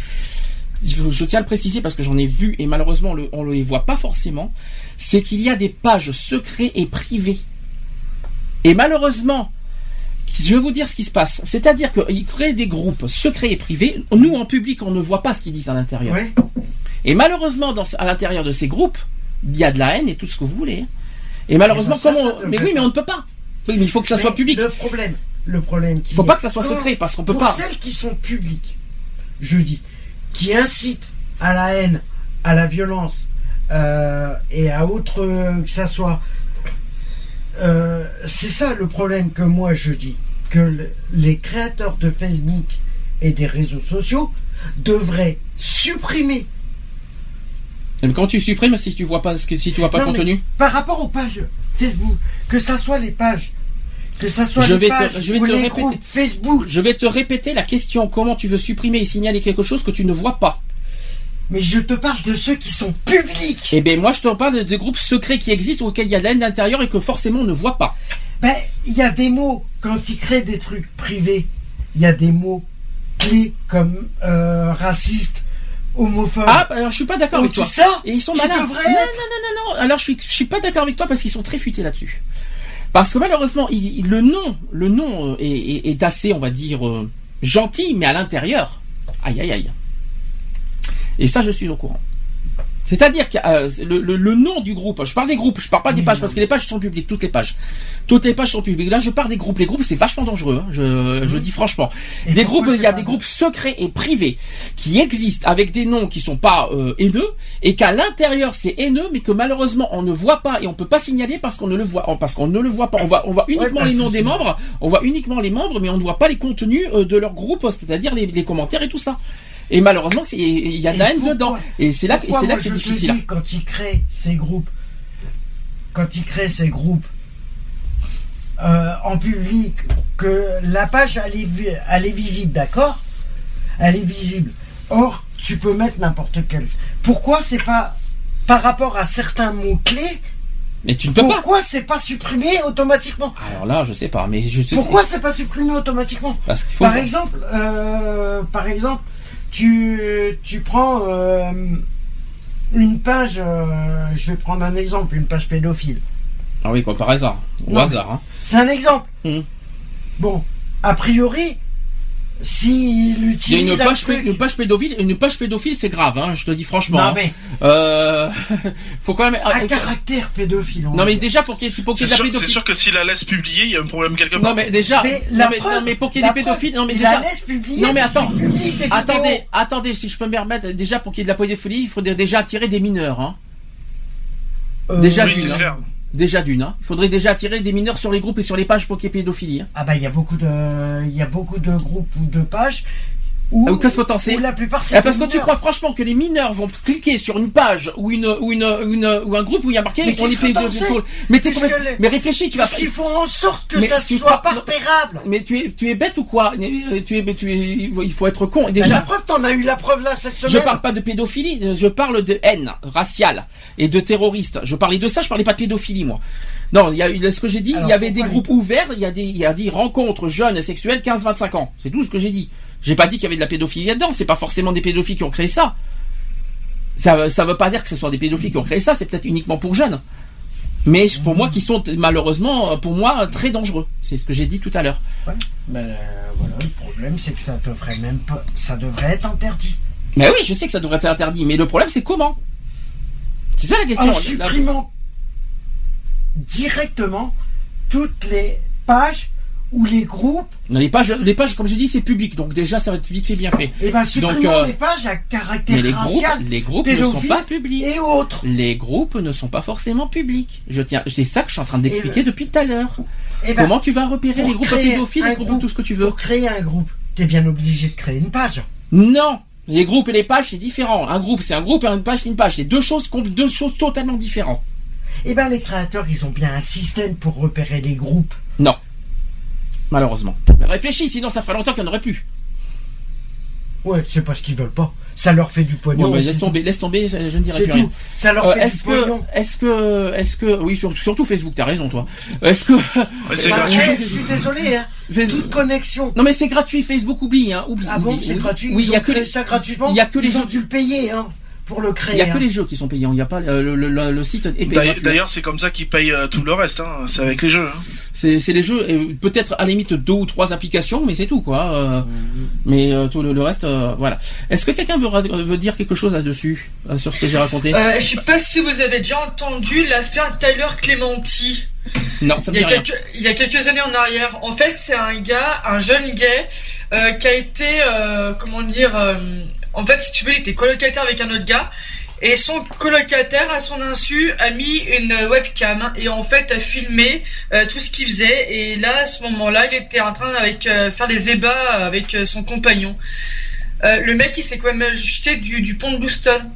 [0.86, 3.52] Je tiens à le préciser parce que j'en ai vu et malheureusement on le- ne
[3.54, 4.52] les voit pas forcément.
[4.98, 7.40] C'est qu'il y a des pages secrets et privées.
[8.64, 9.52] Et malheureusement,
[10.34, 11.42] je vais vous dire ce qui se passe.
[11.44, 14.04] C'est-à-dire qu'ils créent des groupes secrets et privés.
[14.12, 16.14] Nous, en public, on ne voit pas ce qu'ils disent à l'intérieur.
[16.16, 16.32] Ouais.
[17.06, 18.98] Et malheureusement, dans, à l'intérieur de ces groupes,
[19.48, 20.86] il y a de la haine et tout ce que vous voulez.
[21.50, 23.26] Et malheureusement, Eh ben, comment on- ne Mais oui, mais on ne peut pas.
[23.68, 24.58] Oui, mais il faut que ça Mais soit public.
[24.58, 25.16] Le problème,
[25.46, 27.52] le problème Il faut est- pas que ça soit secret parce qu'on peut pour pas.
[27.54, 28.76] celles qui sont publiques,
[29.42, 29.82] je dis,
[30.34, 32.02] qui incitent à la haine,
[32.44, 33.28] à la violence
[33.72, 36.22] euh, et à autre euh, que ça soit.
[37.60, 40.16] euh, c'est ça le problème que moi je dis
[40.50, 42.66] que le- les créateurs de Facebook
[43.22, 44.32] et des réseaux sociaux
[44.78, 46.46] devraient supprimer
[48.02, 50.42] Mais quand tu supprimes, si tu vois pas, si tu vois pas le Non, contenu,
[50.58, 51.42] par rapport aux pages
[51.78, 53.54] Facebook, que ça soit les pages,
[54.20, 55.82] que ça soit Je les vais te- pages je vais ou te les répéter.
[55.82, 58.08] groupes Facebook, je vais te répéter la question.
[58.08, 60.62] Comment tu veux supprimer et signaler quelque chose que tu ne vois pas?
[61.50, 63.70] Mais je te parle de ceux qui sont publics.
[63.74, 66.16] Eh bien, moi, je te parle de- des groupes secrets qui existent auxquels il y
[66.16, 67.96] a de la haine l'intérieur et que forcément on ne voit pas.
[68.42, 68.56] Ben,
[68.88, 71.46] il y a des mots, quand ils créent des trucs privés,
[71.96, 72.64] il y a des mots
[73.20, 75.44] clés comme euh, raciste,
[75.96, 76.46] homophobe.
[76.48, 77.66] Ah, bah, alors je suis pas d'accord ou avec toi.
[77.66, 78.60] ça, Et ils sont malins.
[78.62, 79.80] Non, non, non, non, non.
[79.80, 82.22] Alors je suis, je suis pas d'accord avec toi parce qu'ils sont très futés là-dessus.
[82.94, 87.10] Parce que malheureusement, le nom, euh, est assez, on va dire, euh,
[87.42, 88.82] gentil, mais à l'intérieur,
[89.24, 89.72] aïe, aïe, aïe.
[91.18, 92.00] Et ça, je suis au courant.
[92.86, 95.84] C'est-à-dire que euh, le, le- le nom du groupe, je parle des groupes, je parle
[95.84, 97.56] pas des pages parce que les pages sont publiques, toutes les pages.
[98.08, 98.90] Toutes les pages sont publiques.
[98.90, 99.58] Là, je parle des groupes.
[99.60, 100.62] Les groupes, c'est vachement dangereux.
[100.64, 101.90] hein, je, je dis franchement.
[102.28, 104.38] Et des groupes, il y a des groupes secrets et privés
[104.76, 107.28] qui existent avec des noms qui sont pas euh, haineux
[107.62, 110.86] et qu'à l'intérieur c'est haineux, mais que malheureusement on ne voit pas et on peut
[110.88, 112.98] pas signaler parce qu'on ne le voit, parce qu'on ne le voit pas.
[113.02, 115.90] On voit, on voit uniquement les noms des membres, on voit uniquement les membres, mais
[115.90, 118.90] on ne voit pas les contenus euh, de leur groupe, c'est-à-dire les, les commentaires et
[118.90, 119.18] tout ça.
[119.70, 121.58] Et malheureusement, il y a de la haine pourquoi- dedans.
[121.80, 123.14] Et c'est là, que- et c'est là que difficile.
[123.14, 124.70] dis, quand ils créent ces groupes,
[125.94, 126.08] quand
[126.50, 127.06] ces groupes
[128.64, 129.76] euh, en public,
[130.18, 133.00] que la page elle est, vi- elle est visible, d'accord?
[133.80, 134.52] Elle est visible.
[134.90, 136.68] Or, tu peux mettre n'importe quel.
[137.02, 137.98] Pourquoi c'est pas
[138.46, 140.22] par rapport à certains mots clés
[140.86, 141.34] Mais tu ne peux pas.
[141.36, 143.34] Pourquoi c'est pas supprimé automatiquement?
[143.52, 144.62] Alors là, je sais pas, mais je.
[144.76, 146.38] Pourquoi c'est pas supprimé automatiquement?
[146.46, 146.84] Parce faut.
[146.84, 149.02] Par exemple, euh, par exemple,
[149.54, 150.02] tu,
[150.44, 151.52] tu prends euh,
[152.74, 156.00] une page, euh, je vais prendre un exemple, une page pédophile.
[156.64, 157.38] Ah oui, quoi, par hasard.
[157.68, 158.22] Au Non, hasard, hein.
[158.44, 159.08] C'est un exemple.
[159.24, 159.44] Mhm.
[160.20, 160.44] Bon,
[160.82, 161.58] a priori,
[162.44, 165.38] s'il Il y a utilise une un page, truc- pé- une page pédophile, une page
[165.38, 166.98] pédophile, c'est grave, hein, je te dis franchement.
[167.00, 167.14] Non hein.
[167.16, 168.30] mais Euh,
[169.02, 169.40] faut quand même.
[169.44, 170.88] un caractère pédophile.
[170.88, 172.32] on Non mais déjà pour qu'il y ait pour qu'il y C'est ait de la
[172.32, 174.42] sûr, c'est sûr que s'il la laisse publier, il y a un problème quelque part.
[174.44, 175.02] Non mais déjà.
[175.04, 176.94] Mais non, la mais, preuve- non, mais pour qu'il y ait des pédophiles, non mais
[176.94, 177.14] il déjà.
[177.14, 177.82] la laisse publier.
[177.82, 178.32] Non mais attends,
[178.92, 179.42] attendez, vidéos.
[179.52, 181.90] attendez, si je peux me permettre, déjà pour qu'il y ait de la pédophilie, il
[181.90, 183.36] faudrait déjà attirer des mineurs, hein.
[184.90, 185.56] Euh, déjà oui, hein.
[185.56, 185.78] clair.
[186.14, 186.76] Déjà d'une, hein.
[186.80, 189.06] Il faudrait déjà attirer des mineurs sur les groupes et sur les pages pour qu'il
[189.06, 189.62] y ait pédophilie.
[189.62, 189.68] Hein.
[189.74, 192.86] Ah bah y a beaucoup de, il y a beaucoup de groupes ou de pages
[193.54, 195.56] où, Ah, ou qu'est-ce que sais où la plupart c'est Eh, parce que tu crois
[195.56, 199.36] franchement que les mineurs vont cliquer sur une page ou une ou une, une- ou
[199.36, 200.72] un groupe où il y a marqué Mais on pédophile.
[200.72, 200.88] sais
[201.30, 204.02] Mais t'es les- mais réfléchis, tu vas Parce qu'ils font en sorte que Mais ça
[204.02, 205.22] soit pas repérable.
[205.26, 206.54] Mais tu es tu es bête ou quoi?
[206.60, 208.88] Euh, Tu es tu es il faut être con déjà.
[208.90, 210.54] la preuve, t'en as eu la preuve là cette semaine.
[210.54, 213.46] Je parle pas de pédophilie, je parle de haine raciale
[213.78, 214.60] et de terroristes.
[214.64, 216.20] Je parlais de ça, je parlais pas de pédophilie moi.
[216.72, 218.88] Non, il y a ce que j'ai dit, Alors, il y avait des groupes ouverts,
[218.94, 221.72] il y a des il y a des rencontres jeunes sexuelles 15-25 ans.
[221.78, 222.50] C'est tout ce que j'ai dit.
[222.84, 225.16] J'ai pas dit qu'il y avait de la pédophilie là-dedans, c'est pas forcément des pédophiles
[225.16, 225.76] qui ont créé ça.
[226.98, 229.06] Ça ça veut pas dire que ce soit des pédophiles qui ont créé ça, c'est
[229.06, 230.02] peut-être uniquement pour jeunes.
[230.86, 233.88] Mais pour moi qui sont malheureusement pour moi très dangereux.
[234.02, 235.00] C'est ce que j'ai dit tout à l'heure.
[235.26, 235.34] Ouais.
[235.70, 235.96] Ben, euh,
[236.38, 239.76] voilà, le problème c'est que ça devrait même pas, ça devrait être interdit.
[240.18, 242.38] Mais oui, je sais que ça devrait être interdit, mais le problème c'est comment?
[243.56, 244.10] C'est ça la question.
[244.10, 244.92] En supprimant
[246.36, 247.34] directement
[247.90, 249.30] toutes les pages
[249.74, 252.80] ou les groupes, Non, Les pages, les pages, comme j'ai dit, c'est public, donc déjà
[252.80, 253.72] ça va être vite fait, bien fait.
[253.82, 257.04] et ben supprimons Donc, euh, les pages à caractère Mais les groupes, les groupes ne
[257.04, 257.84] sont pas publics.
[257.84, 258.42] et autres.
[258.46, 260.62] Les groupes ne sont pas forcément publics.
[260.70, 262.96] Je tiens, c'est ça que je suis en train d'expliquer depuis tout à l'heure.
[263.46, 265.82] Et ben, Comment tu vas repérer les groupes pédophiles, les groupes, groupe- tout ce que
[265.82, 268.64] tu veux pour créer un groupe, t'es bien obligé de créer une page.
[268.92, 269.40] Non.
[269.68, 271.08] Les groupes et les pages, c'est différent.
[271.08, 272.58] Un groupe, c'est un groupe, et une page, c'est une page.
[272.58, 274.62] C'est deux choses, deux choses totalement différentes.
[275.26, 278.34] Et ben les créateurs, ils ont bien un système pour repérer les groupes.
[278.60, 278.76] Non.
[279.94, 280.36] Malheureusement.
[280.60, 282.26] Mais réfléchis, sinon ça fait longtemps qu'il n'y en aurait plus.
[283.86, 284.94] Ouais, c'est pas ce qu'ils veulent pas.
[285.16, 286.06] Ça leur fait du pognon.
[286.08, 286.40] Bon, bah, laisse tout.
[286.46, 287.84] tomber, laisse tomber, je ne dirai C'est plus rien.
[287.84, 287.92] tout.
[288.16, 289.26] Ça leur Euh, fait est-ce du que, pognon.
[289.34, 292.08] est-ce que, est-ce que, oui, sur- surtout Facebook, t'as raison, toi.
[292.42, 292.74] Est-ce que,
[293.30, 293.78] Ouais, c'est Bah, gratuit.
[293.80, 294.86] ouais, je suis désolé, hein.
[295.12, 296.14] Facebook- Toute connexion.
[296.16, 297.86] non mais c'est gratuit, Facebook, oublie, hein, oublie.
[297.90, 298.70] Ah bon, oublie, c'est gratuit.
[298.74, 299.90] Oui, Ils il y a ont que les, ça gratuitement.
[299.90, 301.28] il y a que les Ils ont dû le payer, hein,
[301.66, 302.16] pour le créer.
[302.16, 302.40] il y a que hein.
[302.40, 304.66] les jeux qui sont payants, il n'y a pas le, le, le- le site est
[304.66, 304.94] payant.
[305.02, 306.80] D'ailleurs- c'est comme ça qu'ils payent euh, tout le reste.
[306.82, 307.06] Hein.
[307.08, 307.68] C'est avec les jeux.
[307.74, 307.80] Hein.
[308.14, 308.86] C'est, c'est les jeux,
[309.22, 311.74] peut-être à la limite deux ou trois applications, mais c'est tout quoi.
[311.74, 312.02] euh,
[312.66, 314.20] Mais euh, tout le, le reste, euh, voilà.
[314.50, 317.74] Est-ce que quelqu'un veut, dire quelque chose là-dessus euh, sur ce que j'ai raconté?
[317.74, 321.66] Euh, je sais pas si vous avez déjà entendu l'affaire Tyler Clementi.
[322.22, 322.82] Non, ça me Il y, dit a rien.
[322.84, 324.38] quelques, il y a quelques années en arrière.
[324.42, 326.46] En fait, c'est un gars, un jeune gay,
[326.94, 329.16] euh, qui a été, euh, comment dire, euh,
[329.74, 331.70] en fait, si tu veux, il était colocataire avec un autre gars.
[332.22, 337.22] Et son colocataire, à son insu, a mis une webcam et en fait a filmé
[337.54, 338.48] euh, tout ce qu'il faisait.
[338.50, 342.16] Et là, à ce moment-là, il était en train avec euh, faire des ébats avec
[342.16, 342.98] euh, son compagnon.
[343.84, 346.50] Le mec, il s'est quand même jeté du, du pont de Boston.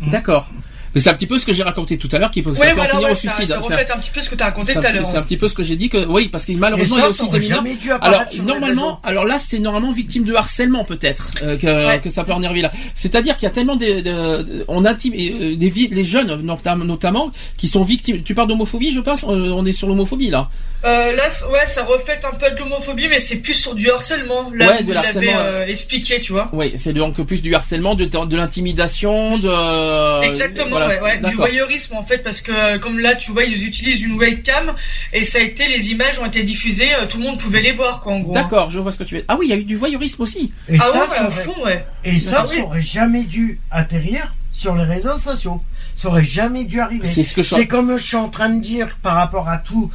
[0.00, 0.50] D'accord.
[0.98, 2.64] Mais c'est un petit peu ce que j'ai raconté tout à l'heure qui peut, ça
[2.64, 3.46] Ouais, peut en finir ouais, au ça, suicide.
[3.46, 5.06] ça C'est un- reflète un petit peu ce que tu as raconté tout à l'heure.
[5.06, 7.02] c'est un petit peu ce que j'ai dit que oui parce que malheureusement il y
[7.02, 7.64] ça, a ça aussi des mineurs.
[8.00, 12.00] Alors normalement, alors là c'est normalement victime de harcèlement peut-être euh, que, Ouais.
[12.00, 12.72] que ça peut en arriver là.
[12.94, 16.82] C'est-à-dire qu'il y a tellement de, de- on intime euh, des vi- les jeunes notam-
[16.84, 18.22] notamment qui sont victimes.
[18.24, 19.22] Tu parles d'homophobie, je pense.
[19.24, 20.48] Euh, on est sur l'homophobie là.
[20.84, 24.50] Euh, là, ouais, ça reflète un peu de l'homophobie, mais c'est plus sur du harcèlement.
[24.54, 26.48] Là, Ouais, de harcèlement, euh, expliqué, tu vois.
[26.52, 30.24] Oui, c'est donc plus du harcèlement, de, de l'intimidation, de.
[30.24, 30.86] Exactement, voilà.
[30.88, 34.02] ouais, ouais, du voyeurisme en fait, parce que euh, comme là, tu vois, ils utilisent
[34.02, 34.72] une webcam
[35.12, 37.72] et ça a été, les images ont été diffusées, euh, tout le monde pouvait les
[37.72, 38.32] voir, quoi, en gros.
[38.34, 39.24] D'accord, je vois ce que tu veux.
[39.26, 40.52] Ah oui, il y a eu du voyeurisme aussi.
[40.68, 41.84] Et Ah ça, ouais, à fond, ouais.
[42.04, 42.56] et ça, Ah oui.
[42.58, 45.60] ça aurait jamais dû atterrir sur les réseaux sociaux.
[45.96, 47.04] Ça aurait jamais dû arriver.
[47.08, 49.58] C'est ce que je C'est comme je suis en train de dire par rapport à
[49.58, 49.90] tous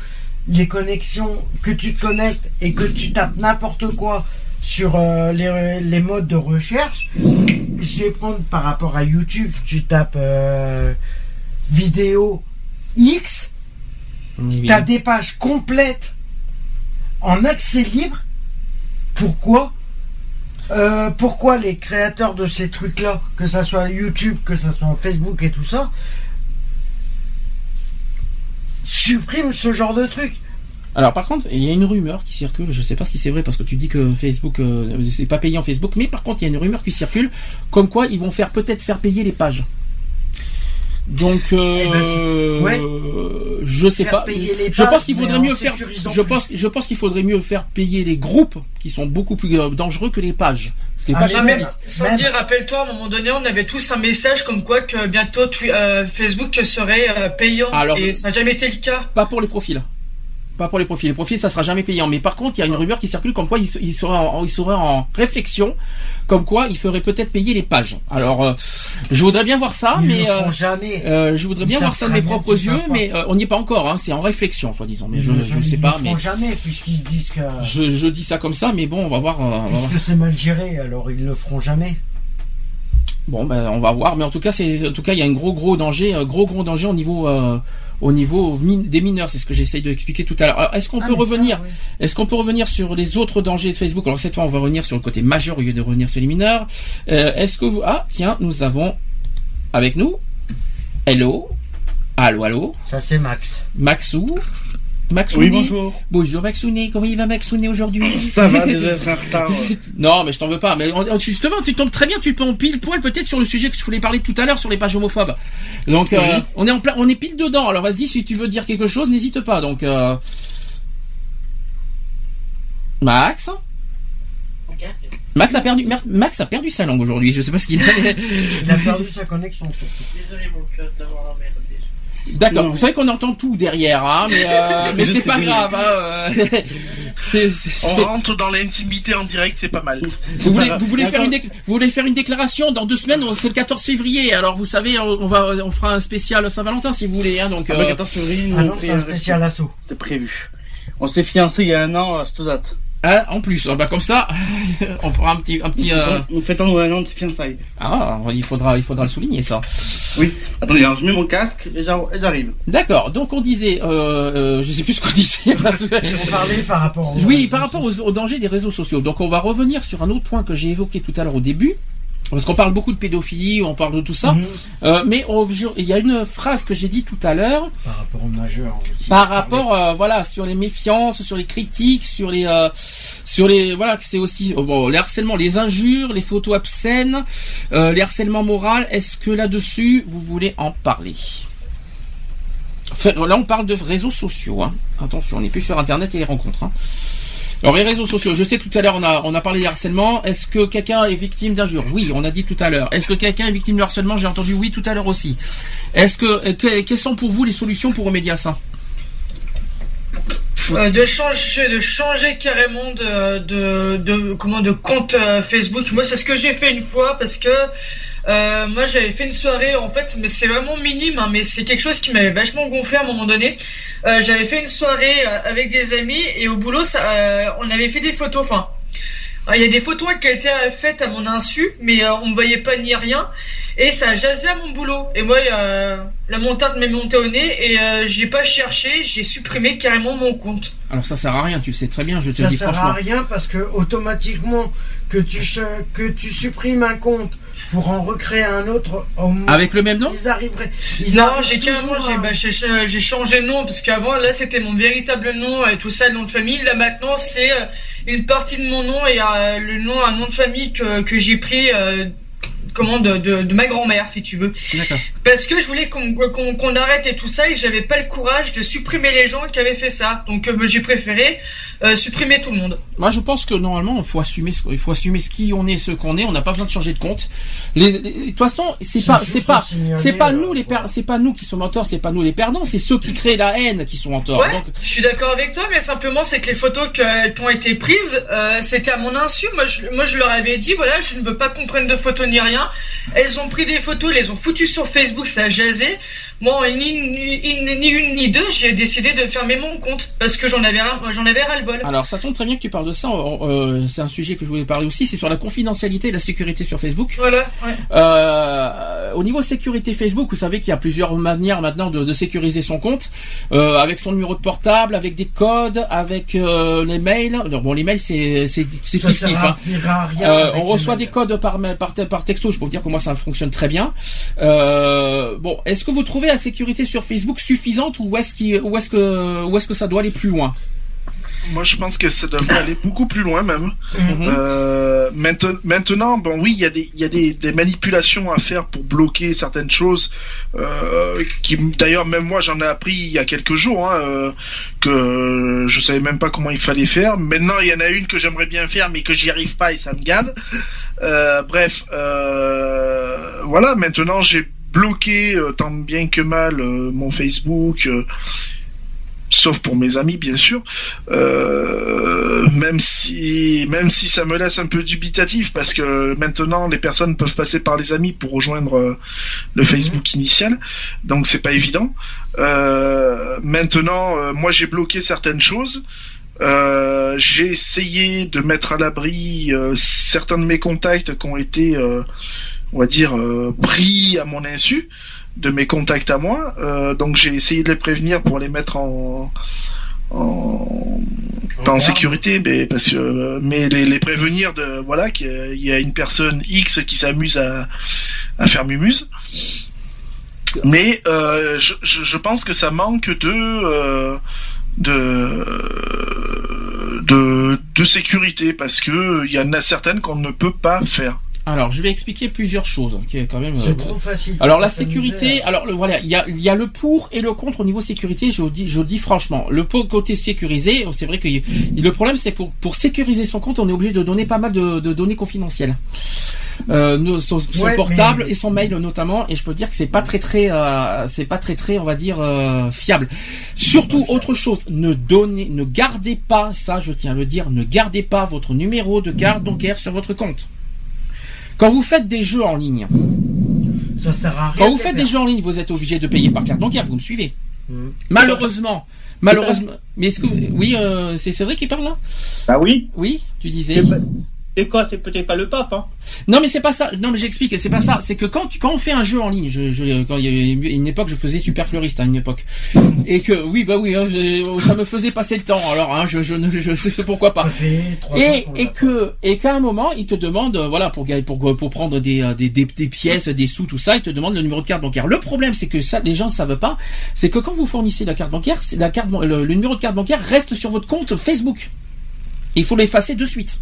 [0.47, 4.25] les connexions que tu te connectes et que tu tapes n'importe quoi
[4.61, 7.09] sur euh, les, les modes de recherche.
[7.17, 10.93] Je vais prendre par rapport à YouTube, tu tapes euh,
[11.69, 12.41] vidéo
[12.95, 13.49] X,
[14.39, 14.63] Oui.
[14.65, 16.13] tu as des pages complètes
[17.21, 18.23] en accès libre.
[19.15, 19.73] Pourquoi?
[20.71, 25.41] Euh, Pourquoi les créateurs de ces trucs-là, que ça soit YouTube, que ça soit Facebook
[25.43, 25.91] et tout ça,
[28.83, 30.39] suppriment ce genre de trucs
[30.95, 33.29] Alors par contre, il y a une rumeur qui circule, je sais pas si c'est
[33.29, 36.41] vrai parce que tu dis que Facebook euh, c'est pas payant Facebook, mais par contre
[36.41, 37.31] il y a une rumeur qui circule
[37.71, 39.63] comme quoi ils vont faire peut-être faire payer les pages.
[41.07, 42.79] Donc, euh, Eh ben, ouais.
[43.65, 44.21] je sais Faire pas.
[44.21, 45.75] payer les Je pages, pense qu'il faudrait mieux faire.
[45.77, 49.59] Je pense, je pense qu'il faudrait mieux faire payer les groupes qui sont beaucoup plus
[49.59, 50.71] euh, dangereux que les pages.
[50.95, 53.43] Parce que les Ah, pages, même- sans même- dire, rappelle-toi, à un moment donné, on
[53.43, 57.69] avait tous un message comme quoi que bientôt euh, Facebook serait euh, payant.
[57.71, 59.03] Alors- et ça n'a jamais été le cas.
[59.13, 59.81] pas pour les profils.
[60.57, 61.09] Pas pour les profils.
[61.09, 62.05] Les profils, ça sera jamais payant.
[62.05, 64.15] Mais par contre, il y a une rumeur qui circule comme quoi il, il serait,
[64.15, 65.75] en, il en réflexion,
[66.27, 67.97] comme quoi il ferait peut-être payer les pages.
[68.11, 68.53] Alors, euh,
[69.09, 71.03] je voudrais bien voir ça, Ils mais le euh, feront jamais.
[71.07, 73.43] euh, je voudrais Ils bien voir ça de mes propres yeux, mais euh, on n'y
[73.43, 73.89] est pas encore.
[73.89, 75.07] Hein, c'est en réflexion, soi-disant.
[75.09, 75.95] Mais je, Ils le- je sais ils pas.
[75.97, 78.85] le Mais feront jamais puisqu'ils se disent que je, je dis ça comme ça, mais
[78.85, 79.41] bon, on va voir.
[79.41, 79.59] euh,
[79.89, 81.97] puisque c'est mal géré, alors ils le feront jamais.
[83.27, 84.15] Bon, ben, on va voir.
[84.17, 86.13] Mais en tout cas, c'est, en tout cas, il y a un gros, gros danger,
[86.13, 87.57] un gros, gros danger au niveau, euh,
[88.01, 89.29] au niveau des mineurs.
[89.29, 90.59] C'est ce que j'essaye d'expliquer tout à l'heure.
[90.59, 91.61] Alors, est-ce qu'on Ah, peut revenir.
[91.99, 94.05] Est-ce qu'on peut revenir sur les autres dangers de Facebook?
[94.07, 96.19] Alors cette fois, on va revenir sur le côté majeur au lieu de revenir sur
[96.21, 96.67] les mineurs.
[97.09, 98.95] Euh, Est-ce que vous ah tiens, nous avons
[99.73, 100.15] avec nous
[101.05, 101.49] Hello,
[102.17, 103.63] allô, allô, Ça c'est Max.
[103.75, 104.37] Maxou,
[105.11, 105.45] Maxouni.
[105.45, 106.01] Oui, bonjour.
[106.09, 109.51] Bonjour Maxouné, comment il va Maxouné aujourd'hui Ça va, déjà être en retard.
[109.97, 110.75] Non, mais je t'en veux pas.
[110.75, 112.17] Mais on- justement, tu tombes très bien.
[112.19, 114.57] Tu tombes pile poil peut-être sur le sujet que je voulais parler tout à l'heure
[114.57, 115.35] sur les pages homophobes.
[115.87, 117.67] Donc, euh, on est en plein, on est pile dedans.
[117.67, 119.61] Alors vas-y, si tu veux dire quelque chose, n'hésite pas.
[119.61, 120.15] Donc, euh...
[123.01, 123.49] Max.
[125.35, 127.33] Max a perdu, Max a perdu sa langue aujourd'hui.
[127.33, 127.85] Je sais pas ce qu'il a.
[128.63, 129.71] Il a perdu sa connexion.
[130.15, 131.55] Désolé, mon chat, d'avoir emmerdé.
[132.31, 132.69] D'accord.
[132.69, 135.75] Vous savez qu'on entend tout derrière, hein, mais euh, mais c'est pas grave.
[135.75, 136.61] Hein, euh,
[137.83, 140.01] On rentre dans l'intimité en direct, c'est pas mal.
[140.39, 143.23] Vous voulez, vous voulez faire une, déc- vous voulez faire une déclaration dans deux semaines,
[143.33, 144.33] c'est le 14 février.
[144.33, 147.39] Alors vous savez, on va, on fera un spécial Saint-Valentin si vous voulez.
[147.39, 149.71] Hein, donc, Ah, euh, bah, 14 février, Ah non, un spécial assaut.
[149.87, 150.49] C'est prévu.
[150.99, 152.75] On s'est fiancé il y a un an à cette date.
[153.03, 154.27] Hein, en plus, ah bah comme ça,
[155.03, 155.91] on fera un petit, un petit.
[155.91, 157.57] euh, Nous fêtons un an de fiançailles.
[157.79, 159.61] Ah, il faudra, il faudra le souligner ça.
[160.17, 160.31] Oui.
[160.61, 162.53] Attendez, alors je mets mon casque et j'ar- et j'arrive.
[162.67, 163.11] D'accord.
[163.11, 163.87] Donc on disait, euh,
[164.59, 165.55] euh, je sais plus ce qu'on disait.
[165.61, 165.95] Parce que...
[165.95, 167.15] On parlait par rapport.
[167.17, 169.01] aux- Oui, par rapport aux, aux dangers des réseaux sociaux.
[169.01, 171.41] Donc on va revenir sur un autre point que j'ai évoqué tout à l'heure au
[171.41, 171.73] début.
[172.33, 174.33] Parce qu'on parle beaucoup de pédophilie, on parle de tout ça.
[174.33, 174.45] Mhm.
[174.83, 177.69] Euh, mais on- je- il y a une phrase que j'ai dit tout à l'heure
[177.85, 179.09] Par rapport aux majeurs aussi.
[179.09, 182.69] par rapport euh, voilà sur les méfiances sur les critiques sur les euh,
[183.23, 187.23] sur les voilà que c'est aussi oh, bon les harcèlements les injures les photos obscènes
[187.71, 191.15] euh, les harcèlements moraux est-ce que là-dessus vous voulez en parler?
[192.91, 194.73] Enfin, là on parle de réseaux sociaux hein.
[195.01, 196.71] attention on n'est plus sur internet et les rencontres hein.
[197.63, 199.61] Alors les réseaux sociaux, je sais que tout à l'heure on a on a parlé
[199.61, 200.23] des harcèlements.
[200.25, 201.85] Est-ce que quelqu'un est victime d'injures?
[201.93, 202.89] Oui, on a dit tout à l'heure.
[202.93, 204.17] Est-ce que quelqu'un est victime de harcèlement?
[204.17, 205.37] J'ai entendu oui tout à l'heure aussi.
[205.93, 208.59] Est-ce que, euh, que- quelles sont pour vous les solutions pour remédier à ça?
[210.71, 215.91] Euh, de changer, de changer carrément de, de, de comment de compte euh, Facebook.
[215.91, 217.49] Moi, c'est ce que j'ai fait une fois parce que
[218.29, 221.63] euh, moi j'avais fait une soirée en fait, mais c'est vraiment minime, hein, mais c'est
[221.65, 223.57] quelque chose qui m'avait vachement gonflé à un moment donné.
[224.05, 227.69] Euh, j'avais fait une soirée euh, avec des amis et au boulot, ça, euh, on
[227.69, 228.43] avait fait des photos.
[228.43, 228.67] Enfin,
[229.49, 232.13] euh, il y a des photos qui ont été faites à mon insu, mais euh,
[232.15, 233.29] on me voyait pas ni rien.
[233.75, 235.07] Et ça a jasé à mon boulot.
[235.15, 235.97] Et moi, euh,
[236.29, 240.35] la montagne m'est montée au nez et euh, j'ai pas cherché, j'ai supprimé carrément mon
[240.35, 240.75] compte.
[240.91, 242.57] Alors ça sert à rien, tu le sais très bien, je te Ça le dis
[242.57, 242.91] sert franchement.
[242.91, 244.71] à rien parce que automatiquement
[245.09, 245.39] que tu
[245.93, 247.31] que tu supprimes un compte
[247.71, 250.71] pour en recréer un autre, au moins, Avec le même nom ils arriveraient.
[250.99, 252.29] Ils Non, j'ai carrément, toujours j'ai à- bah,
[252.87, 256.15] j'ai- changé de nom parce qu'avant là c'était mon véritable nom et tout ça, le
[256.15, 256.61] nom de famille.
[256.63, 257.65] Là maintenant c'est euh,
[258.07, 261.17] une partie de mon nom et euh, le nom, un nom de famille que, que
[261.19, 261.71] j'ai pris.
[261.73, 262.05] euh,
[262.73, 264.53] comment de, de, de ma grand-mère si tu veux
[265.23, 268.51] parce que je voulais qu'on qu'on arrête et tout ça et j'avais pas le courage
[268.53, 271.39] de supprimer les gens qui avaient fait ça donc euh, j'ai préféré
[271.83, 274.77] euh, supprimer tout le monde Moi je pense que normalement il faut assumer ce, il
[274.77, 276.93] faut assumer ce qui on est, ce qu'on est, on n'a pas besoin de changer
[276.93, 277.29] de compte.
[277.75, 279.65] Les- les- De toute façon, c'est pas c'est pas
[279.97, 282.31] c'est pas nous les c'est pas nous qui sommes en tort, c'est pas nous les
[282.31, 284.39] perdants, c'est ceux qui créent la haine qui sont en tort.
[284.39, 287.41] Ouais, Donc je suis d'accord avec toi, mais simplement c'est que les photos que- qui
[287.41, 289.47] ont été prises, euh, c'était à mon insu.
[289.55, 291.95] Moi je, moi, je leur avais dit, voilà, je ne veux pas qu'on prenne de
[291.97, 292.62] photos ni rien.
[293.15, 295.99] Elles ont pris des photos, les ont foutues sur Facebook, ça a jasé.
[296.43, 300.35] Moi, ni, ni, ni- ni une ni deux, j'ai décidé de fermer mon compte parce
[300.37, 301.79] que j'en avais, ras- j'en avais ras le bol.
[301.85, 303.07] Alors ça tombe très bien que tu parles de ça.
[303.09, 305.07] euh, c'est un sujet que je voulais parler aussi.
[305.07, 307.13] C'est sur la confidentialité et la sécurité sur Facebook.
[307.17, 307.73] Voilà, ouais.
[307.93, 312.13] Euh, au niveau sécurité Facebook, vous savez qu'il y a plusieurs manières maintenant de, de
[312.13, 313.09] sécuriser son compte,
[313.51, 317.35] euh, avec son numéro de portable, avec des codes, avec euh, les mails.
[317.35, 319.23] Alors, bon, les mails c'est c'est fictif.
[319.43, 319.55] hein.
[320.21, 322.51] Euh, on reçoit des codes par, mail- par, par texto.
[322.51, 323.93] Je peux vous dire que moi ça fonctionne très bien.
[324.41, 328.89] Euh, bon, est-ce que vous trouvez la sécurité sur Facebook suffisante ou est-ce ou est-ce
[328.89, 330.53] que, ou est-ce que ça doit aller plus loin?
[331.51, 333.71] Moi, je pense que ça devrait aller beaucoup plus loin même.
[333.97, 334.21] Mhm.
[334.21, 338.31] Euh, maintenant, maintenant, bon, oui, il y a des, il y a des, des manipulations
[338.31, 340.09] à faire pour bloquer certaines choses.
[340.55, 344.31] Euh, qui, d'ailleurs, même moi, j'en ai appris il y a quelques jours hein, euh,
[344.79, 347.17] que je savais même pas comment il fallait faire.
[347.17, 349.73] Maintenant, il y en a une que j'aimerais bien faire, mais que j'y arrive pas
[349.73, 350.31] et ça me gane.
[351.01, 353.75] Euh, bref, euh, voilà.
[353.75, 357.87] Maintenant, j'ai bloqué euh, tant bien que mal euh, mon Facebook.
[357.87, 358.03] euh,
[359.29, 360.61] sauf pour mes amis bien sûr.
[361.09, 366.77] Euh, même si même si ça me laisse un peu dubitatif parce que maintenant les
[366.77, 368.97] personnes peuvent passer par les amis pour rejoindre
[369.55, 370.59] le Facebook initial.
[371.03, 371.93] Donc c'est pas évident.
[372.37, 375.83] Euh, maintenant euh, moi j'ai bloqué certaines choses.
[377.17, 381.75] J'ai essayé de mettre à l'abri certains de mes contacts qui ont été
[382.73, 384.89] on va dire euh, pris à mon insu
[385.37, 386.55] de mes contacts à moi.
[386.59, 389.31] Euh, donc j'ai essayé de les prévenir pour les mettre en
[390.11, 390.99] en,
[391.65, 395.71] pas en sécurité, mais parce que euh, mais les, les prévenir de voilà qu'il y
[395.71, 397.67] a- une personne X qui s'amuse à
[398.37, 399.09] à faire mumuse.
[400.63, 404.17] Mais euh, je, je, pense que ça manque de
[404.77, 405.45] de
[407.01, 411.19] de de sécurité parce que il y en a certaines qu'on ne peut pas faire.
[411.45, 413.55] Alors, je vais expliquer plusieurs choses, qui est quand même.
[413.59, 414.37] C'est euh, trop facile.
[414.39, 417.19] Alors la sécurité, alors le, voilà, il y a, il y a le pour et
[417.19, 418.31] le contre au niveau sécurité.
[418.31, 421.91] Je vous dis, je vous dis franchement, le pour côté sécurisé, c'est vrai que le
[421.91, 424.79] problème c'est pour pour sécuriser son compte, on est obligé de donner pas mal de,
[424.79, 425.75] de données confidentielles.
[426.69, 429.69] Euh, nos- son, son Ouais, portable mais- et son mail notamment, et je peux dire
[429.69, 433.09] que c'est pas très très, euh, c'est pas très très, on va dire euh, fiable.
[433.55, 437.63] Surtout autre chose, ne donnez, ne gardez pas ça, je tiens à le dire, ne
[437.63, 440.47] gardez pas votre numéro de carte bancaire sur votre compte.
[441.57, 442.87] Quand vous faites des jeux en ligne,
[444.01, 444.55] Ça sert à rien.
[444.65, 445.03] quand vous faites faire.
[445.03, 447.33] des jeux en ligne, vous êtes obligé de payer par carte bancaire, vous me suivez.
[447.69, 447.93] Mhm.
[448.09, 448.85] Malheureusement,
[449.21, 451.97] malheureusement, mais est-ce que oui, euh, c'est c'est vrai qu'il parle là?
[452.47, 452.89] Bah oui.
[452.95, 453.81] Oui, tu disais.
[454.55, 455.85] C'est quoi C'est peut-être pas le pape, hein
[456.27, 456.91] Non, mais c'est pas ça.
[456.99, 457.57] Non, mais j'explique.
[457.57, 457.99] C'est pas ça.
[458.03, 460.25] C'est que quand tu- quand on fait un jeu en ligne, je, je quand il
[460.25, 462.45] y a une époque, je faisais super fleuriste à une époque,
[463.07, 465.71] et que oui, bah oui, hein, je- ça me faisait passer le temps.
[465.71, 467.45] Alors, hein, je, je ne, je sais pourquoi pas.
[467.45, 470.67] Ça fait trois ans Et, et que et qu'à un moment il te demande euh,
[470.67, 473.79] voilà pour gagner- pour pour prendre des, euh, des, des des pièces des sous tout
[473.79, 476.13] ça il te demande le numéro de carte bancaire le problème c'est que ça les
[476.13, 476.77] gens ne savent pas
[477.15, 479.95] c'est que quand vous fournissez la carte bancaire c'est la carte le numéro de carte
[479.95, 481.69] bancaire reste sur votre compte Facebook
[482.55, 483.59] il faut l'effacer de suite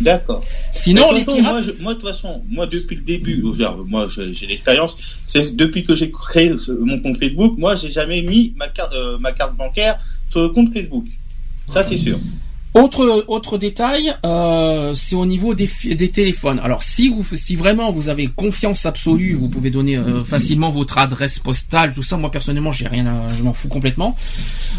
[0.00, 0.44] D'accord.
[0.76, 3.84] sinon les façon, pirates moi, je- moi, de toute façon, moi, depuis le début, genre,
[3.86, 4.96] moi, j'ai l'expérience.
[5.26, 8.92] C'est depuis que j'ai créé ce- mon compte Facebook, moi, j'ai jamais mis ma carte,
[8.94, 9.98] euh, ma carte bancaire
[10.30, 11.06] sur le compte Facebook.
[11.68, 12.18] Ça, c'est sûr.
[12.82, 16.60] Autre autre détail, euh, c'est au niveau des, des téléphones.
[16.60, 20.98] Alors si vous si vraiment vous avez confiance absolue, vous pouvez donner euh, facilement votre
[20.98, 22.16] adresse postale, tout ça.
[22.16, 24.14] Moi personnellement, j'ai rien, à, je m'en fous complètement.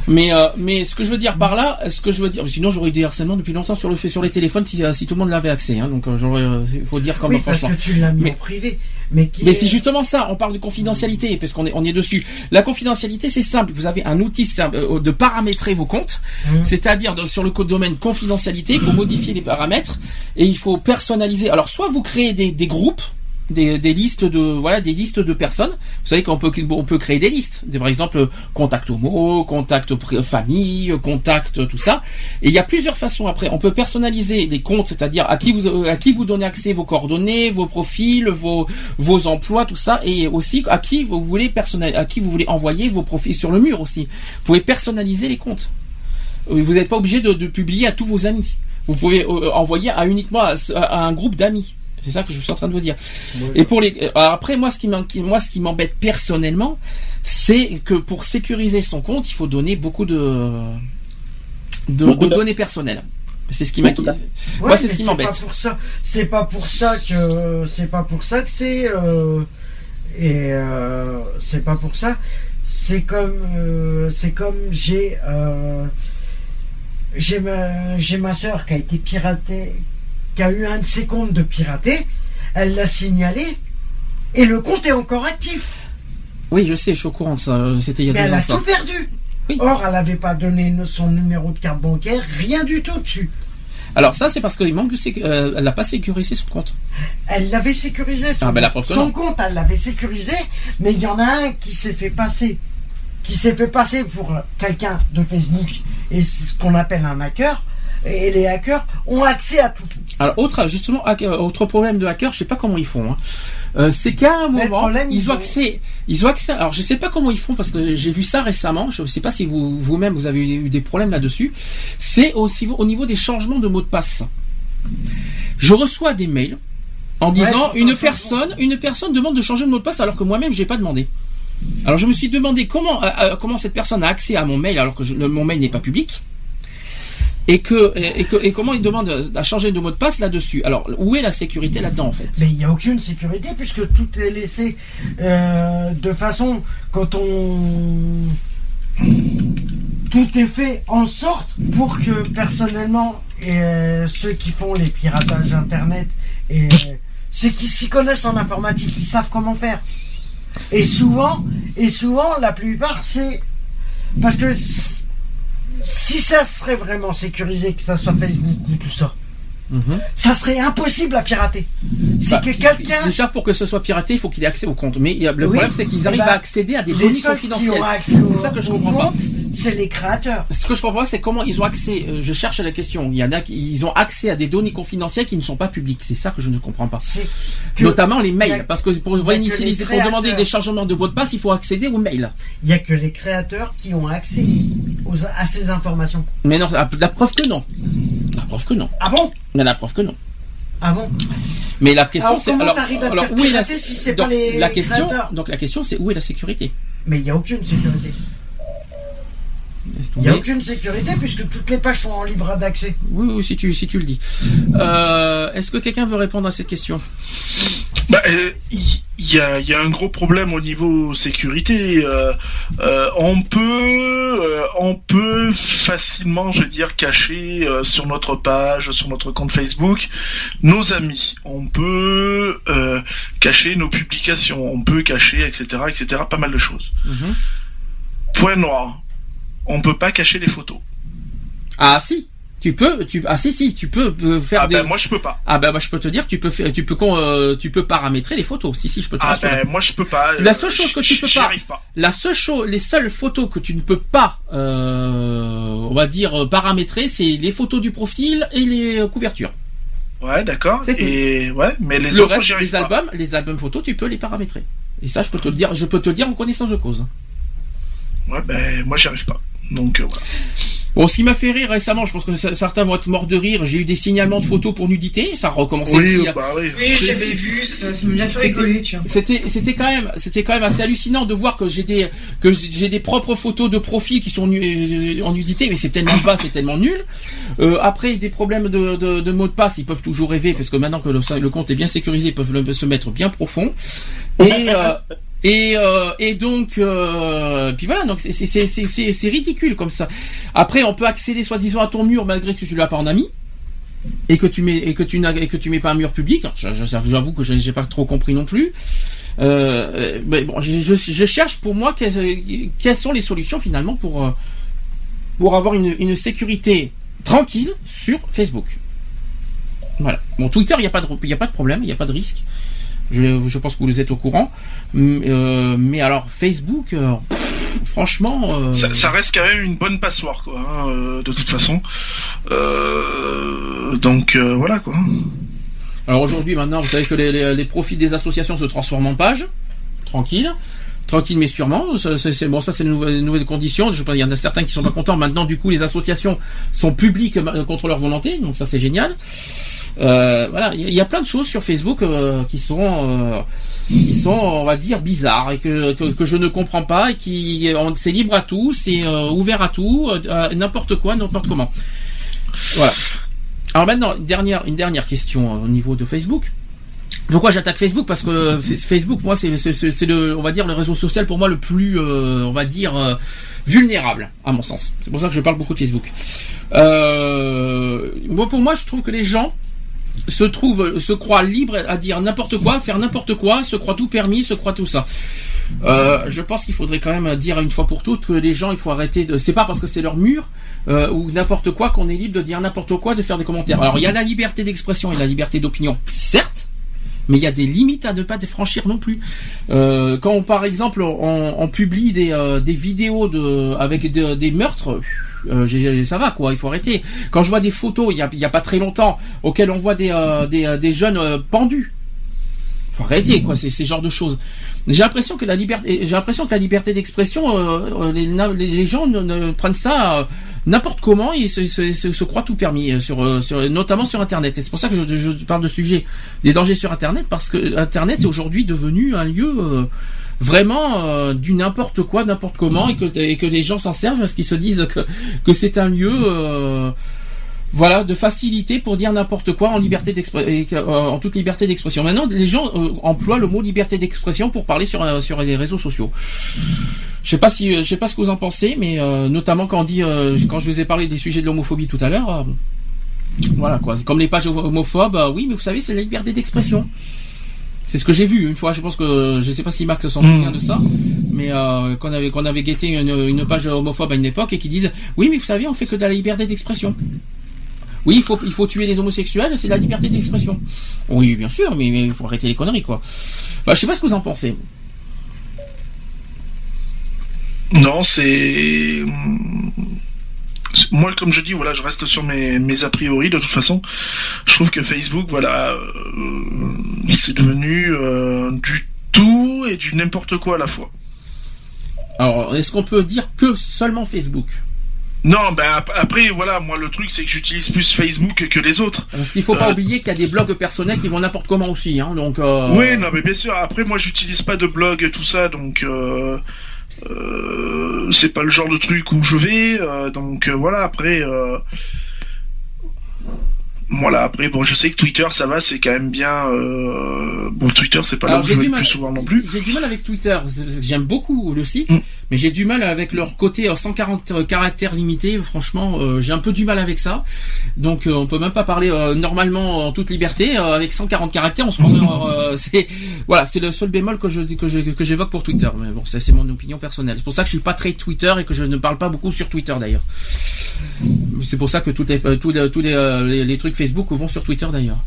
[0.08, 2.48] Mais euh, mais ce que je veux dire par là, ce que je veux dire,
[2.48, 5.06] sinon j'aurais eu des harcèlements depuis longtemps sur le sur les téléphones si, euh, si
[5.06, 5.80] tout le monde l'avait accès.
[5.80, 7.76] Hein, donc euh, j'aurais, euh, il faut dire quand Oui, parce franchement.
[7.76, 8.80] que tu l'as mis Mais- en privé.
[9.12, 11.84] Mais, qui Mais est- c'est justement ça, on parle de confidentialité, parce qu'on est, on
[11.84, 12.26] y est dessus.
[12.52, 13.74] La confidentialité, c'est simple.
[13.76, 16.22] Vous avez un outil simple, euh, de paramétrer vos comptes,
[16.52, 16.64] Mhm.
[16.66, 20.00] c'est-à-dire sur le code domaine confidentialité, il faut modifier les paramètres
[20.38, 21.50] et il faut personnaliser.
[21.50, 23.02] Alors, soit vous créez des, des groupes,
[23.50, 25.72] des, listes de voilà des listes de personnes.
[25.72, 27.66] Vous savez qu'on peut on peut créer des listes.
[27.78, 32.02] Par exemple, contact homo, contact famille, contact tout ça.
[32.42, 33.50] Et il y a plusieurs façons après.
[33.52, 36.86] On peut personnaliser les comptes, c'est-à-dire à qui vous à qui vous donnez accès vos
[36.86, 38.68] coordonnées, vos profils, vos
[38.98, 42.48] vos emplois, tout ça, et aussi à qui vous voulez personnel, à qui vous voulez
[42.48, 44.04] envoyer vos profils sur le mur aussi.
[44.04, 45.70] Vous pouvez personnaliser les comptes.
[46.48, 48.56] Vous n'êtes pas obligé de, de publier à tous vos amis.
[48.88, 51.76] Vous pouvez euh, envoyer uniquement à un groupe d'amis.
[52.10, 52.96] C'est ça que je suis en train de vous dire.
[53.56, 56.80] Et pour les euh, après moi ce qui moi ce qui m'embête personnellement,
[57.24, 60.64] c'est que pour sécuriser son compte, il faut donner beaucoup de
[61.88, 63.04] de, Beaucoup de de- données personnelles.
[63.52, 64.06] C'est ce qui m'inquiète.
[64.08, 64.16] Ouais,
[64.60, 65.40] Moi, c'est ce qui pas m'embête.
[65.40, 65.78] pour ça.
[66.04, 69.42] C'est pas pour ça que c'est pas pour ça que c'est euh,
[70.18, 72.18] et euh, c'est pas pour ça.
[72.68, 75.18] C'est comme euh, c'est comme j'ai
[77.16, 79.74] j'ai ma j'ai ma sœur qui a été piratée,
[80.40, 82.08] qui a eu un de ses comptes de piraté.
[82.54, 83.46] Elle l'a signalé
[84.36, 85.64] et le compte est encore actif.
[86.50, 87.56] Oui, je sais, je suis au courant de ça.
[87.56, 88.54] euh, C'était il y a Mais deux elle ans a ça.
[88.56, 89.10] tout perdu.
[89.50, 89.58] Oui.
[89.60, 93.30] Or, elle n'avait pas donné son numéro de carte bancaire, rien du tout dessus.
[93.96, 96.74] Alors ça c'est parce qu'il manque de euh, elle n'a pas sécurisé son compte.
[97.28, 100.36] Elle l'avait sécurisé son, Ah, ben, la son compte, elle l'avait sécurisé,
[100.80, 102.60] mais il y en a un qui s'est fait passer,
[103.24, 105.70] qui s'est fait passer pour quelqu'un de Facebook
[106.12, 107.62] et c'est ce qu'on appelle un hacker.
[108.06, 109.84] Et les hackers ont accès à tout.
[110.20, 113.12] Alors autre justement hacker- autre problème de hacker, je sais pas comment ils font.
[113.12, 113.18] hein.
[113.78, 116.54] Euh, c'est qu'à un moment problème, ils, ils ont accès, ils ont accès.
[116.54, 118.90] Alors je sais pas comment ils font parce que j'ai vu ça récemment.
[118.90, 121.54] Je sais pas si vous vous-même vous avez eu des problèmes là-dessus.
[122.00, 124.24] C'est aussi au niveau des changements de mot de passe.
[125.58, 126.58] Je reçois des mails
[127.20, 130.16] en disant une un personne, une personne demande de changer de mot de passe alors
[130.16, 131.08] que moi-même j'ai pas demandé.
[131.86, 134.58] Alors je me suis demandé comment euh, euh, comment cette personne a accès à mon
[134.58, 136.22] mail alors que je- le- mon mail n'est pas public
[137.50, 140.62] et que et, comment il demande à changer de mot de passe là-dessus.
[140.64, 143.92] Alors où est la sécurité là-dedans en fait Mais il n'y a aucune sécurité puisque
[143.92, 144.78] tout est laissé
[145.20, 146.62] euh, de façon
[146.92, 147.58] quand on
[150.12, 156.08] tout est fait en sorte pour que personnellement euh, ceux qui font les piratages internet
[156.52, 156.94] et euh,
[157.32, 159.82] ceux qui s'y connaissent en informatique, ils savent comment faire.
[160.72, 161.46] Et souvent,
[161.78, 163.40] et souvent, la plupart, c'est
[164.20, 164.54] parce que
[165.84, 169.14] si ça serait vraiment sécurisé, que ça soit Facebook ou tout ça,
[170.16, 171.68] ça serait impossible à pirater.
[172.20, 174.66] C'est Bah, que quelqu'un déjà pour que ce soit piraté, il faut qu'il ait accès
[174.68, 174.98] au compte.
[174.98, 177.74] Mais le Oui, problème c'est qu'ils eh arrivent ben, à accéder à des données confidentielles.
[178.04, 179.04] C'est ça que je comprends pas.
[179.08, 179.22] compte,
[179.54, 180.46] c'est les créateurs.
[180.52, 182.06] Ce que je comprends pas, c'est comment ils ont accès.
[182.08, 183.10] euh, je cherche la question.
[183.12, 185.56] Il y en a qui ils ont accès à des données confidentielles qui ne sont
[185.56, 186.00] pas publiques.
[186.02, 187.00] C'est ça que je ne comprends pas.
[187.76, 190.94] Que- Notamment les mails, a- parce que pour que réinitialiser, pour demander des changements de
[190.96, 192.32] mot de passe, il faut accéder aux mails.
[192.64, 194.46] Il n'y a que les créateurs qui ont accès
[195.06, 196.26] aux- à ces informations.
[196.44, 197.64] Mais non, la preuve que non.
[198.36, 198.90] La preuve que non.
[199.00, 199.32] Ah bon?
[199.54, 200.16] Mais la preuve que non.
[200.82, 201.10] Ah bon?
[201.82, 202.78] Mais la question c'est comment alors,
[203.12, 205.34] alors, où est la, si donc, pas les la question créateurs?
[205.34, 206.72] donc la question c'est où est la sécurité?
[207.06, 208.12] Mais il n'y a aucune sécurité.
[210.16, 212.96] Il n'y a aucune sécurité puisque toutes les pages sont en libre d'accès.
[213.12, 214.20] Oui, oui, si tu si tu le dis.
[214.76, 217.00] Euh, Est-ce que quelqu'un veut répondre à cette question?
[218.10, 222.04] Bah, euh, il y, a, il y a un gros problème au niveau sécurité.
[222.04, 222.34] Euh,
[222.80, 223.60] euh, on peut,
[224.42, 229.52] euh, on peut facilement, je veux dire, cacher euh, sur notre page, sur notre compte
[229.52, 230.10] Facebook,
[230.64, 231.36] nos amis.
[231.46, 233.00] On peut euh,
[233.40, 234.74] cacher nos publications.
[234.74, 236.22] On peut cacher, etc., etc.
[236.28, 236.94] Pas mal de choses.
[237.06, 237.36] Mhm.
[238.34, 239.02] Point noir.
[239.70, 240.78] On peut pas cacher les photos.
[241.78, 242.28] Ah si,
[242.60, 244.76] tu peux, tu ah si si, tu peux euh, faire Ah des.
[244.76, 245.40] ben moi je peux pas.
[245.46, 247.70] Ah ben moi je peux te dire, tu peux faire, tu peux con- euh, tu
[247.70, 248.78] peux paramétrer les photos.
[248.78, 249.64] Si si, je peux te Ah rassurer.
[249.64, 250.34] ben moi je peux pas.
[250.40, 251.82] La Euh, seule chose que tu peux pas- pas.
[251.96, 256.50] La seule chose, les seules photos que tu ne peux pas, euh, on va dire
[256.50, 259.54] paramétrer, c'est les photos du profil et les couvertures.
[260.22, 260.82] Ouais, d'accord.
[260.98, 262.80] Et ouais, mais les le autres reste, les pas.
[262.80, 264.64] albums, les albums photos, tu peux les paramétrer.
[265.02, 266.76] Et ça, je peux te le dire, je peux te le dire en connaissance de
[266.76, 267.06] cause.
[268.28, 269.40] Ouais, ben moi j'y arrive pas.
[269.72, 270.22] Donc euh, voilà.
[270.96, 273.38] Bon, ce qui m'a fait rire récemment, je pense que certains vont être morts de
[273.38, 273.64] rire.
[273.64, 275.96] J'ai eu des signalements de photos pour nudité, ça a recommencé.
[275.96, 276.34] Oui, aussi, hein.
[276.36, 276.72] bah oui.
[276.78, 278.82] Oui, j'avais vu, ça, ça m'a bien fait C'était- rigoler.
[279.06, 282.08] C'était, c'était quand même, c'était quand même assez hallucinant de voir que j'ai des,
[282.42, 285.90] que j'ai des propres photos de profil qui sont nu- euh, en nudité, mais c'est
[285.90, 287.06] tellement pas, c'est tellement nul.
[287.60, 290.72] Euh, après, des problèmes de, de, de mots de passe, ils peuvent toujours rêver parce
[290.72, 293.30] que maintenant que le, le compte est bien sécurisé, ils peuvent le- se mettre bien
[293.30, 293.74] profond.
[294.40, 294.94] Et euh,
[295.44, 300.08] et euh, et donc euh, puis voilà, donc c'est ridicule comme ça.
[300.54, 303.30] Après, on peut accéder soi-disant à ton mur malgré que tu l'as pas en ami
[304.28, 306.12] et que tu mets et que tu n'as et que tu mets pas un mur
[306.12, 306.46] public.
[306.56, 308.74] J'avoue que je j'ai pas trop compris non plus.
[309.40, 313.96] Euh, mais bon, je, je, je cherche pour moi quelles, quelles sont les solutions finalement
[313.96, 314.32] pour euh,
[315.38, 316.92] pour avoir une, une sécurité
[317.24, 318.66] tranquille sur Facebook.
[320.00, 320.20] Voilà.
[320.38, 321.96] Bon, Twitter, il n'y a pas de il a pas de problème, il n'y a
[321.96, 322.44] pas de risque.
[323.12, 324.52] Je, je pense que vous êtes au courant.
[324.96, 330.00] Euh, mais alors Facebook, euh, pff, franchement, euh, Ça, ça reste quand même une bonne
[330.00, 331.82] passoire, quoi, hein, de toute façon.
[334.02, 334.96] Donc voilà, quoi.
[336.08, 339.16] Alors aujourd'hui, maintenant, vous savez que les, les, les profits des associations se transforment en
[339.16, 339.48] pages.
[340.06, 340.52] Tranquille.
[341.06, 341.98] Tranquille mais sûrement.
[341.98, 343.92] C'est bon, ça c'est une nouvelle, nouvelle condition.
[343.92, 345.18] Je qu'il y en a certains qui sont pas contents.
[345.18, 346.38] Maintenant, du coup, les associations
[346.72, 348.38] sont publiques contre leur volonté.
[348.38, 349.16] Donc ça c'est génial.
[350.00, 353.42] Euh, voilà, il y, a- plein de choses sur Facebook euh, qui sont, euh,
[353.88, 357.70] qui sont, on va dire, bizarres et que, que, je ne comprends pas et qui,
[357.96, 361.72] c'est libre à tout, c'est euh, ouvert à tout, euh, n'importe quoi, n'importe comment.
[362.76, 362.94] Voilà.
[363.74, 366.52] Alors maintenant, une dernière, une dernière question au niveau de Facebook.
[367.28, 368.08] Pourquoi j'attaque Facebook?
[368.08, 371.58] Parce que Facebook, moi, c'est le, on va dire, le réseau social pour moi le
[371.58, 373.16] plus, euh, on va dire, euh,
[373.68, 374.94] vulnérable, à mon sens.
[375.02, 376.12] C'est pour ça que je parle beaucoup de Facebook.
[376.74, 379.54] Euh, moi, pour moi, je trouve que les gens
[380.28, 384.08] se trouvent, se croient libres à dire n'importe quoi, faire n'importe quoi, se croient tout
[384.08, 385.06] permis, se croient tout ça.
[385.84, 388.72] Euh, je pense qu'il faudrait quand même dire une fois pour toutes que les gens,
[388.72, 389.38] il faut arrêter de.
[389.38, 390.50] C'est pas parce que c'est leur mur
[390.88, 393.82] euh, ou n'importe quoi qu'on est libre de dire n'importe quoi, de faire des commentaires.
[393.82, 396.68] Alors il y a la liberté d'expression et la liberté d'opinion, certes,
[397.28, 399.20] mais il y a des limites à ne pas franchir non plus.
[399.70, 404.50] Euh, quand on, par exemple on, publie des, euh, des vidéos de avec de- des
[404.52, 405.00] meurtres,
[405.50, 407.02] Euh, ça va quoi, il faut arrêter.
[407.32, 410.10] Quand je vois des photos, il y a, pas très longtemps, auxquelles on voit des
[410.10, 411.94] euh, euh, des jeunes euh, pendus.
[412.94, 414.38] Faut arrêter quoi, c'est ces genres de choses.
[414.88, 418.26] J'ai l'impression que la liberté, j'ai l'impression que la liberté d'expression, les,
[418.58, 420.28] les- gens ne, ne prennent ça
[420.66, 423.22] n'importe comment et se, croient tout permis sur,
[423.70, 424.58] notamment sur Internet.
[424.58, 426.06] Et c'est pour ça que je, je parle de sujet
[426.44, 429.88] des dangers sur Internet parce que Internet est aujourd'hui devenu un lieu
[430.42, 434.20] vraiment euh, du n'importe quoi, n'importe comment et que et que les gens s'en servent
[434.20, 435.06] parce qu'ils se disent que
[435.44, 436.92] que c'est un lieu euh,
[437.72, 442.04] voilà, de facilité pour dire n'importe quoi en liberté d'expression, en toute liberté d'expression.
[442.04, 445.56] Maintenant, les gens euh, emploient le mot liberté d'expression pour parler sur euh, sur les
[445.56, 446.12] réseaux sociaux.
[447.24, 449.68] Je sais pas si, je sais pas ce que vous en pensez, mais euh, notamment
[449.68, 452.44] quand euh, quand je vous ai parlé des sujets de l'homophobie tout à l'heure, euh,
[453.58, 453.98] voilà quoi.
[454.04, 456.88] Comme les pages homophobes, euh, oui, mais vous savez, c'est la liberté d'expression.
[457.90, 458.72] C'est ce que j'ai vu une fois.
[458.72, 460.80] Je pense que je sais pas si Max s'en souvient de ça,
[461.32, 464.60] mais euh, qu'on avait qu'on avait guetté une, une page homophobe à une époque et
[464.60, 466.96] qui disent oui, mais vous savez, on fait que de la liberté d'expression.
[468.06, 470.60] Oui, il faut il faut tuer les homosexuels, c'est la liberté d'expression.
[471.10, 473.02] Oui, bien sûr, mais mais il faut arrêter les conneries quoi.
[473.66, 474.56] Bah, je sais pas ce que vous en pensez.
[477.72, 479.04] Non, c'est
[480.92, 483.30] moi, comme je dis, voilà, je reste sur mes, mes a priori.
[483.30, 483.82] De toute façon,
[484.46, 485.80] je trouve que Facebook, voilà, euh,
[487.08, 490.90] c'est devenu euh, du tout et du n'importe quoi à la fois.
[492.18, 494.48] Alors, est-ce qu'on peut dire que seulement Facebook?
[495.26, 498.80] Non, ben ap- après, voilà, moi le truc c'est que j'utilise plus Facebook que les
[498.80, 499.06] autres.
[499.12, 501.46] Parce qu'il faut pas Euh, oublier qu'il y a des blogs personnels qui vont n'importe
[501.48, 502.14] comment aussi, hein.
[502.16, 502.40] Donc.
[502.40, 503.54] euh, Oui, non, mais bien sûr.
[503.54, 506.38] Après, moi, j'utilise pas de blog et tout ça, donc euh,
[507.10, 509.80] euh, c'est pas le genre de truc où je vais.
[509.80, 510.84] euh, donc euh, voilà.
[510.84, 511.22] Après,
[513.90, 514.24] voilà.
[514.24, 516.46] Après, bon, je sais que Twitter, ça va, c'est quand même bien.
[517.52, 519.46] Bon, Twitter, c'est pas là où je vais le plus souvent non plus.
[519.52, 520.38] J'ai du mal avec Twitter.
[520.82, 522.00] J'aime beaucoup le site, Mm.
[522.32, 525.40] Mais j'ai du mal avec leur côté euh, 140 caractères limités.
[525.40, 527.24] Franchement, euh, j'ai un peu du mal avec ça.
[527.78, 531.32] Donc, euh, on peut même pas parler euh, normalement en toute liberté euh, avec 140
[531.32, 531.68] caractères.
[531.68, 532.30] On se prend.
[532.30, 532.88] euh, c'est
[533.28, 535.70] voilà, c'est le seul bémol que je que que j'évoque pour Twitter.
[535.80, 537.16] Mais bon, ça c'est mon opinion personnelle.
[537.18, 539.10] C'est pour ça que je suis pas très Twitter et que je ne parle pas
[539.10, 540.02] beaucoup sur Twitter d'ailleurs.
[541.44, 544.44] C'est pour ça que euh, tous les, tous euh, les- les trucs Facebook vont sur
[544.44, 544.98] Twitter d'ailleurs.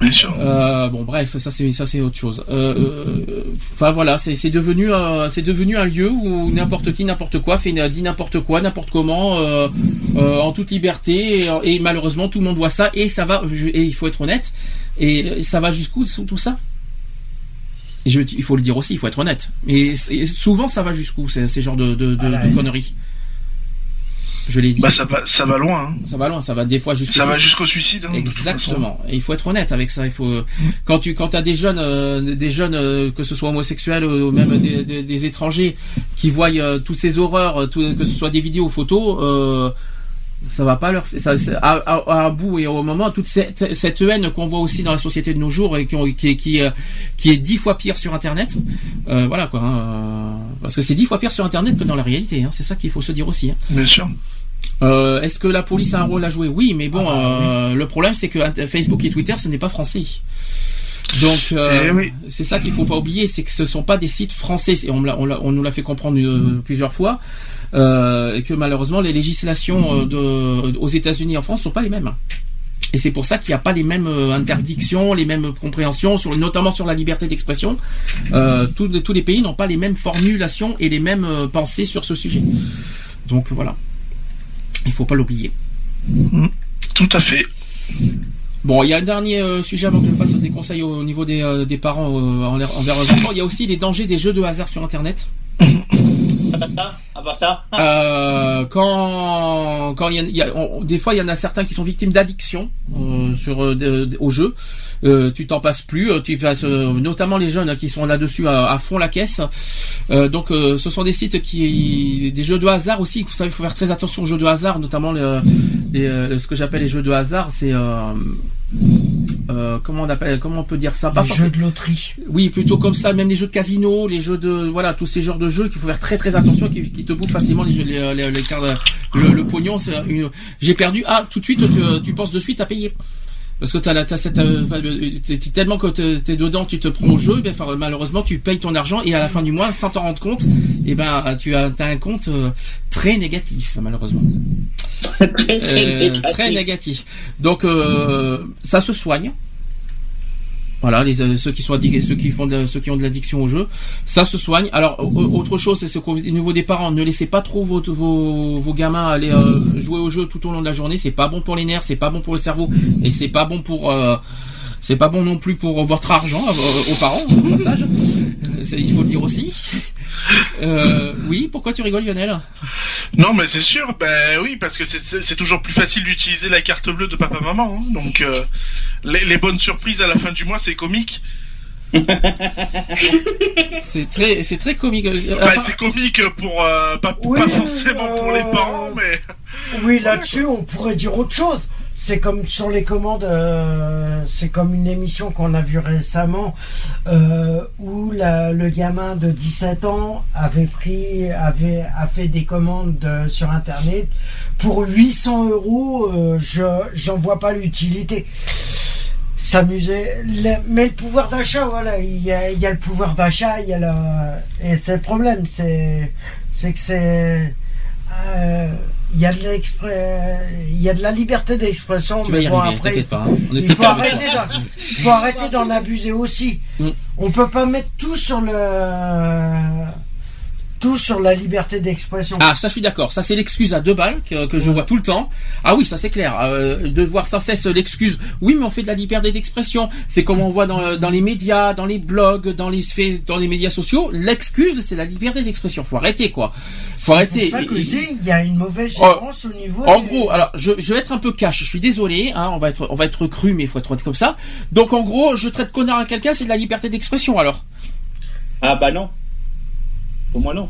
[0.00, 0.34] Bien sûr.
[0.38, 2.44] Euh, bon bref, ça c'est ça c'est autre chose.
[2.48, 3.44] Euh, euh,
[3.74, 7.58] Enfin voilà, c'est c'est devenu euh, c'est devenu un lieu où n'importe qui n'importe quoi
[7.58, 9.68] fait dit n'importe quoi n'importe comment euh,
[10.16, 13.42] euh, en toute liberté et, et malheureusement tout le monde voit ça et ça va
[13.50, 14.52] je- et il faut être honnête
[14.98, 16.58] et, et ça va jusqu'où tout ça?
[18.06, 19.48] Et je, il faut le dire aussi, il faut être honnête.
[19.66, 22.46] Et, et souvent ça va jusqu'où ces, ces genres de, de, de, Voilà.
[22.46, 22.94] de conneries?
[24.48, 24.80] Je l'ai dit.
[24.80, 25.88] Bah, ça va, ça va loin.
[25.90, 25.94] hein.
[26.06, 28.04] ça va loin, ça va des fois jusqu'au Ça va jusqu'au suicide.
[28.06, 28.12] hein.
[28.14, 29.00] Exactement.
[29.08, 30.04] Et il faut être honnête avec ça.
[30.04, 30.42] Il faut
[30.84, 34.30] quand tu quand as des jeunes euh, des jeunes euh, que ce soit homosexuels ou
[34.30, 35.76] même des, des, des étrangers
[36.16, 39.72] qui voient euh, toutes ces horreurs, tout- que ce soit des vidéos ou photos.
[40.50, 44.30] Ça va pas leur ça, à, un bout et au moment toute cette, cette haine
[44.30, 46.60] qu'on voit aussi dans la société de nos jours et qui ont- qui est- qui,
[46.60, 46.70] euh,
[47.16, 48.54] qui est dix fois pire sur internet
[49.08, 51.96] euh, voilà quoi hein, euh, parce que c'est dix fois pire sur internet que dans
[51.96, 53.56] la réalité hein, c'est ça qu'il faut se dire aussi hein.
[53.70, 54.08] Bien sûr.
[54.82, 56.48] Euh, Est-ce que la police a un rôle à jouer?
[56.48, 59.68] Oui, mais bon, Ah bah le problème c'est que Facebook et Twitter, ce n'est pas
[59.68, 60.04] français.
[61.20, 62.12] Donc, euh, Eh oui.
[62.28, 64.74] c'est ça qu'il faut pas oublier, c'est que ce sont pas des sites français.
[64.84, 67.20] Et on, nous l'a fait comprendre euh, plusieurs fois,
[67.74, 71.82] euh, et que malheureusement les législations euh, de, aux États-Unis et en France sont pas
[71.82, 72.12] les mêmes.
[72.92, 76.16] Et c'est pour ça qu'il n'y a pas les mêmes euh, interdictions, les mêmes compréhensions,
[76.16, 77.76] sur, notamment sur la liberté d'expression.
[78.32, 81.48] Euh, tous, les- tous les pays n'ont pas les mêmes formulations et les mêmes euh,
[81.48, 82.40] pensées sur ce sujet.
[83.26, 83.74] Donc voilà.
[84.86, 85.50] Il faut pas l'oublier.
[86.94, 87.44] Tout à fait.
[88.64, 91.02] Bon, il y a un dernier euh, sujet avant que je fasse des conseils au
[91.02, 93.30] niveau des, euh, des parents euh, envers envers leurs enfants.
[93.32, 95.26] Il y a aussi les dangers des jeux de hasard sur Internet.
[96.58, 96.98] Ça.
[97.78, 101.28] Euh, quand quand il y a, il y a- on- des fois il y en
[101.28, 104.54] a certains qui sont victimes d'addiction euh, sur euh, de- de- au jeu.
[105.04, 108.48] Euh, tu t'en passes plus, tu passes euh, notamment les jeunes hein, qui sont là-dessus
[108.48, 109.40] à, à fond la caisse.
[110.10, 113.22] Euh, donc euh, ce sont des sites qui des jeux de hasard aussi.
[113.22, 115.40] Vous savez, il faut faire très attention aux jeux de hasard, notamment le-
[115.92, 117.48] les, euh, ce que j'appelle les jeux de hasard.
[117.50, 117.72] C'est
[119.50, 121.10] euh, euh, comment on appelle, comment on peut dire ça?
[121.36, 122.14] Les jeux de loterie.
[122.28, 125.22] oui, plutôt comme ça, même les jeux de casino, les jeux de voilà, tous ces
[125.22, 127.72] genres de jeux qu'il faut faire très très attention, qui, qui te bouffent facilement les
[127.74, 128.64] jeux, les, les, les cartes,
[129.14, 129.78] le, le pognon.
[130.08, 130.30] une-
[130.60, 131.04] J'ai perdu.
[131.06, 132.92] Ah, tout de suite, tu, tu penses de suite à payer.
[133.60, 134.64] Parce que t'as, la- t'as cette, euh,
[135.24, 138.58] t'es- tellement que t'es, dedans, tu te prends au jeu, ben, enfin, malheureusement, tu payes
[138.58, 140.44] ton argent et à la fin du mois, sans t'en rendre compte,
[140.84, 142.50] et ben, tu as, un compte euh,
[142.90, 144.22] très négatif, malheureusement.
[145.18, 145.28] Très,
[145.60, 146.22] très Euh, négatif.
[146.32, 147.04] très négatif.
[147.40, 149.32] Donc, euh, ça se soigne.
[150.82, 153.42] Voilà, les, euh, ceux qui sont ceux qui font de, ceux qui ont de l'addiction
[153.42, 153.68] au jeu,
[154.04, 154.68] ça se soigne.
[154.72, 157.80] Alors au- autre chose, c'est ce qu'au niveau des parents, ne laissez pas trop vos
[157.86, 160.98] vos, vos gamins aller euh, jouer au jeu tout au long de la journée.
[160.98, 162.68] C'est pas bon pour les nerfs, c'est pas bon pour le cerveau,
[163.02, 164.16] et c'est pas bon pour euh,
[164.82, 167.80] c'est pas bon non plus pour votre argent euh, aux parents au passage.
[167.82, 169.54] Euh, Il faut le dire aussi.
[170.62, 172.38] Euh, oui, pourquoi tu rigoles, Lionel?
[173.16, 176.88] Non, mais c'est sûr, ben oui, parce que c'est toujours plus facile d'utiliser la carte
[176.90, 177.78] bleue de papa-maman.
[177.78, 177.92] hein.
[177.92, 178.42] donc, euh,
[179.04, 181.20] les, les bonnes surprises à la fin du mois, c'est comique.
[183.82, 185.06] C'est très c'est très comique.
[185.06, 189.20] Euh, Enfin, c'est comique pour euh, pas, Oui, pas forcément pour les parents, mais
[189.82, 191.68] Oui, là-dessus, on pourrait dire autre chose.
[192.06, 196.54] C'est comme sur les commandes, euh, c'est comme une émission qu'on a vue récemment
[197.06, 203.26] euh, où le gamin de 17 ans avait pris, avait a fait des commandes euh,
[203.28, 204.06] sur internet
[204.58, 206.12] pour 800 euros.
[206.40, 206.62] je
[206.92, 208.26] j'en vois pas l'utilité.
[209.38, 210.10] S'amuser,
[210.68, 213.70] mais le pouvoir d'achat, voilà, il y a, il y a le pouvoir d'achat, il
[213.70, 216.12] y a la, et c'est le problème, c'est,
[216.52, 217.54] c'est que c'est,
[219.14, 219.38] il y a de
[220.70, 223.24] il y a de la liberté d'expression, mais bon arriver, après, pas.
[223.28, 223.36] hein.
[223.50, 224.26] On est il faut arrêter
[225.02, 226.60] faut arrêter d'en abuser aussi.
[226.78, 226.88] Mm.
[227.18, 228.52] On peut pas mettre tout sur le,
[230.84, 232.36] tout sur la liberté d'expression.
[232.42, 233.10] Ah, ça je suis d'accord.
[233.10, 235.30] Ça c'est l'excuse à deux balles que, que je vois tout le temps.
[235.64, 236.36] Ah oui, ça c'est clair.
[236.42, 238.18] Euh, de voir sans cesse l'excuse.
[238.42, 239.88] Oui, mais on fait de la liberté d'expression.
[240.08, 243.38] C'est comme on voit dans, dans les médias, dans les blogs, dans les faits- dans
[243.38, 244.10] les médias sociaux.
[244.12, 245.84] L'excuse, c'est la liberté d'expression.
[245.84, 246.52] Faut arrêter quoi.
[246.98, 247.44] Faut arrêter.
[247.46, 249.52] C'est pour ça que Et- je dis, il y a une mauvaise Oh, gérance au
[249.54, 249.84] niveau.
[249.84, 251.60] En des- gros, alors je, je vais être un peu cash.
[251.60, 252.32] Je suis désolé.
[252.34, 254.36] Hein, on va être on va être cru, mais il faut être comme ça.
[254.70, 257.38] Donc en gros, je traite connard à quelqu'un, c'est de la liberté d'expression.
[257.38, 257.64] Alors.
[258.60, 259.08] Ah bah non.
[260.34, 260.68] Pour moi non.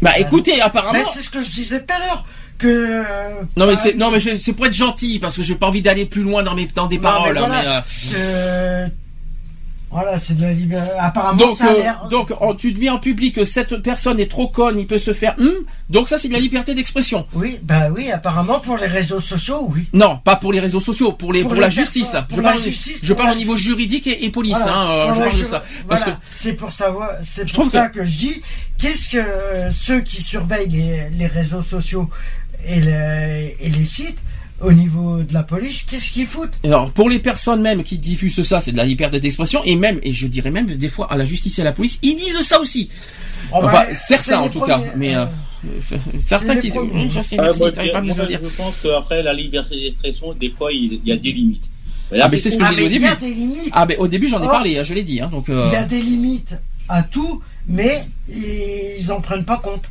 [0.00, 0.92] Bah écoutez, apparemment.
[0.98, 2.24] Mais c'est ce que je disais tout à l'heure
[2.56, 2.66] que.
[2.68, 3.02] euh,
[3.56, 5.66] Non mais bah, c'est non mais je- c'est pour être gentil parce que j'ai pas
[5.66, 7.34] envie d'aller plus loin dans mes dans des non, paroles.
[7.34, 8.86] mais hein, voilà, mais, euh,
[9.88, 10.90] Voilà, c'est de la liberté.
[10.98, 12.08] Apparemment, Donc, ça a euh, l'air.
[12.10, 14.98] donc en- tu te mets en public que cette personne est trop conne, il peut
[14.98, 15.48] se faire hum,
[15.88, 17.26] donc ça c'est de la liberté d'expression.
[17.34, 19.86] Oui, bah oui, apparemment pour les réseaux sociaux, oui.
[19.92, 22.16] Non, pas pour les réseaux sociaux, pour les Pour pour, les la justice.
[22.28, 24.56] pour je la parle, justice, je parle au niveau juridique et, et police.
[24.58, 25.62] Voilà, hein, euh, je parle de ça.
[25.88, 28.04] Parce voilà, que c'est pour savoir, c'est pour trouve ça que...
[28.04, 28.42] je dis,
[28.78, 32.10] qu'est-ce que euh, ceux qui surveillent les, les réseaux sociaux
[32.68, 34.18] et les sites,
[34.62, 36.54] au niveau de la police, qu'est-ce qu'ils foutent?
[36.64, 39.98] Alors pour les personnes même qui diffusent ça, c'est de la liberté d'expression et même
[40.02, 42.40] et je dirais même des fois à la justice et à la police, ils disent
[42.40, 42.88] ça aussi.
[43.52, 47.08] Oh, Enfin, bah, certains en tout premiers, cas, mais euh, euh, certains qui premiers.
[47.10, 48.40] Je sais, Ah, moi, t'arrives pas moi, dire.
[48.42, 51.68] je pense qu'après la liberté d'expression, des fois il y a des limites.
[52.10, 53.06] Là, Ah mais c'est ce que ah, j'ai dit au mais il y début.
[53.12, 53.70] a des limites.
[53.72, 54.50] Ah mais au début j'en ai Oh.
[54.50, 56.54] parlé, hein, je l'ai dit hein, donc euh, Il y a des limites
[56.88, 59.82] à tout, mais ils en prennent pas compte.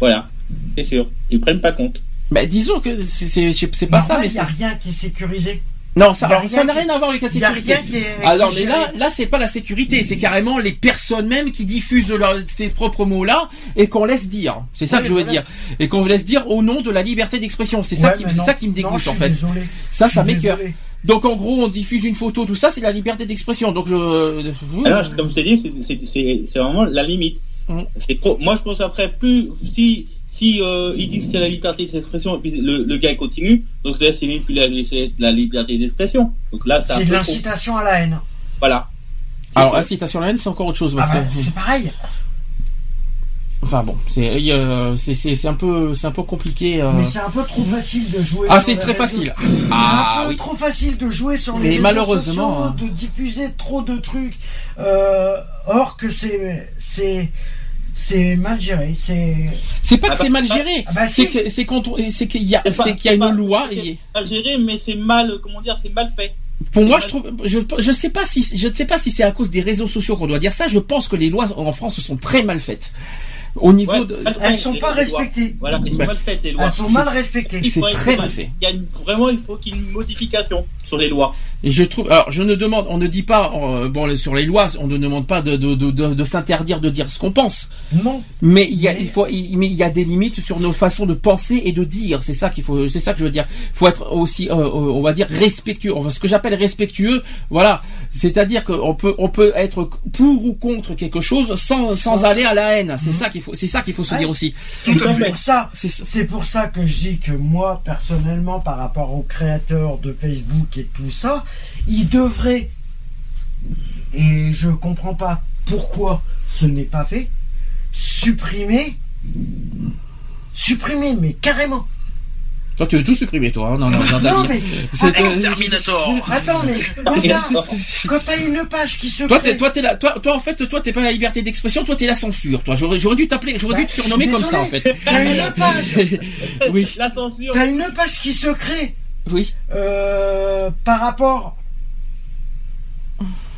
[0.00, 0.28] Voilà,
[0.76, 1.06] c'est sûr.
[1.30, 2.00] Ils prennent pas compte.
[2.34, 5.62] Bah, disons que c'est pas ça mais il n'y a c'est rien qui est sécurisé.
[5.96, 7.54] Non, ça, alors, ça rien n'a qui- rien à voir avec la il y a
[7.54, 7.74] sécurité.
[7.74, 8.98] rien qui est- alors, qui est mais là, géré.
[8.98, 13.04] là, c'est pas la sécurité, c'est carrément les personnes même qui diffusent leur, ces propres
[13.04, 14.56] mots-là et qu'on laisse dire.
[14.72, 15.30] C'est ça Oui, que je veux voilà.
[15.42, 15.44] dire.
[15.78, 17.84] Et qu'on laisse dire au nom de la liberté d'expression.
[17.84, 18.44] C'est ça Ouais, qui, mais c'est non.
[18.44, 19.28] ça qui me Non, dégoûte, en fait.
[19.28, 19.62] désolé.
[19.88, 20.58] Ça, Je ça m'écœure.
[21.04, 23.70] Donc, en gros, on diffuse une photo, tout ça, c'est la liberté d'expression.
[23.70, 23.94] Donc, je,
[24.84, 27.40] Alors, comme je t'ai dit, c'est- c'est- c'est c'est vraiment la limite.
[27.68, 27.82] Mm.
[27.98, 28.36] C'est trop.
[28.40, 32.36] Moi, je pense après, plus si si euh, ils disent que c'est la liberté d'expression
[32.36, 34.66] et puis le, le gars continue, donc là c'est même plus la,
[35.30, 36.32] liberté d'expression.
[36.50, 38.18] Donc là, c'est de l'incitation à la haine.
[38.58, 38.88] Voilà.
[39.54, 41.92] alors, incitation à la haine, c'est encore autre chose, parce Ah bah, que, c'est pareil.
[43.62, 44.26] enfin bon, c'est,
[45.46, 46.90] un peu, c'est un peu compliqué, euh.
[46.92, 48.48] Mais c'est un peu trop facile de jouer.
[48.50, 49.32] Ah, sur c'est les très facile.
[49.38, 50.36] C'est Ah, un peu oui.
[50.36, 52.72] trop facile de jouer sur les Mais malheureusement, hein.
[52.72, 54.36] sociaux, de diffuser trop de trucs.
[54.80, 55.36] Euh,
[55.68, 57.30] or que c'est c'est
[57.94, 58.92] c'est mal géré.
[58.96, 59.36] C'est
[59.82, 60.84] C'est pas que Ah c'est bah, mal géré.
[60.86, 63.66] ah bah, c'est que, qu'il y a, C'est qu'il y a une pas- loi.
[63.70, 66.34] c'est et- mal géré, mais c'est mal, comment dire, c'est mal fait.
[66.72, 69.22] Pour moi, je trouve, je, je sais pas si, je ne sais pas si c'est
[69.24, 70.66] à cause des réseaux sociaux qu'on doit dire ça.
[70.68, 72.92] Je pense que les lois en France sont très mal faites.
[73.56, 75.54] Au niveau Ouais, de, elles sont pas respectées.
[75.60, 76.64] Voilà, elles sont Bah, mal faites les lois.
[76.66, 77.60] Elles sont mal respectées.
[77.62, 78.50] Il c'est très mal fait.
[78.60, 81.36] Il y a une- vraiment, il faut qu'il y ait une modification sur les lois.
[81.66, 84.44] Et je trouve, alors je ne demande, on ne dit pas, euh, bon sur les
[84.44, 87.32] lois, on ne demande pas de de, de, de, de s'interdire de dire ce qu'on
[87.32, 88.22] pense, Non.
[88.42, 90.60] mais il y a, Mais- il faut, il, mais il y a des limites sur
[90.60, 92.22] nos façons de penser et de dire.
[92.22, 93.46] C'est ça qu'il faut, c'est ça que je veux dire.
[93.72, 95.96] Il faut être aussi, euh, euh, on va dire respectueux.
[95.96, 97.80] Enfin, ce que j'appelle respectueux, voilà,
[98.10, 102.52] c'est-à-dire qu'on peut, on peut être pour ou contre quelque chose sans sans aller à
[102.52, 102.94] la haine.
[102.98, 103.16] C'est Mhm.
[103.16, 104.18] ça qu'il faut, c'est ça qu'il faut se Ouais.
[104.20, 104.52] dire aussi.
[104.84, 105.70] C'est pour ça.
[105.72, 106.04] C'est ça.
[106.06, 110.76] C'est pour ça que je dis que moi, personnellement, par rapport aux créateurs de Facebook
[110.76, 111.44] et tout ça,
[111.88, 112.70] ils devraient,
[114.12, 117.28] et je comprends pas pourquoi ce n'est pas fait,
[117.92, 118.96] supprimer,
[120.52, 121.86] supprimer, mais carrément,
[122.76, 124.48] Toi, tu veux tout supprimer, toi, hein, dans, dans, dans ta Non, vie.
[124.48, 124.62] mais-
[124.92, 126.12] C'est- Exterminator.
[126.28, 126.74] Attends, mais
[128.08, 130.40] quand t'as, une page qui se Toi, crée, t'es, toi, t'es là, toi, toi, en
[130.40, 132.74] fait, toi, t'es pas la liberté d'expression, toi, t'es la censure, toi.
[132.74, 134.80] J'aurais, j'aurais dû t'appeler, j'aurais dû Bah, te surnommer comme ça, en fait.
[135.04, 136.18] T'as une page,
[136.72, 137.52] oui, La censure.
[137.54, 138.96] t'as une page qui se crée
[139.30, 139.54] oui.
[139.72, 141.56] euh, par rapport.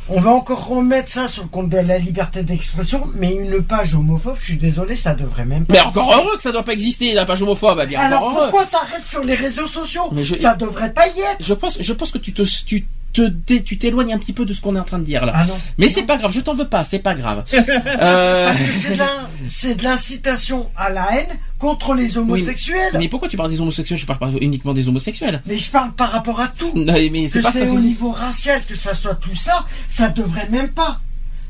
[0.09, 3.93] On va encore remettre ça sur le compte de la liberté d'expression, mais une page
[3.93, 5.73] homophobe, je suis désolé, ça devrait même pas.
[5.73, 8.49] Mais encore heureux que ça doit pas exister, la page homophobe, bien, Alors encore heureux.
[8.51, 10.03] pourquoi ça reste sur les réseaux sociaux?
[10.13, 11.37] Mais je- Ça devrait pas y être.
[11.41, 12.87] Je pense, je pense que tu te, tu
[13.23, 15.33] te, tu t'éloignes un petit peu de ce qu'on est en train de dire, là.
[15.35, 15.57] Ah non.
[15.77, 17.43] Mais c'est pas grave, je t'en veux pas, c'est pas grave.
[17.53, 18.65] Euh, Parce que
[19.47, 22.93] c'est de l'incitation à la haine contre les homosexuels.
[22.97, 23.97] mais pourquoi tu parles des homosexuels?
[23.97, 25.41] Je parle pas uniquement des homosexuels.
[25.45, 26.71] Mais je parle par rapport à tout.
[26.75, 30.69] Non, mais Que c'est au niveau racial, que ça soit tout ça, ça devrait même
[30.69, 31.01] pas.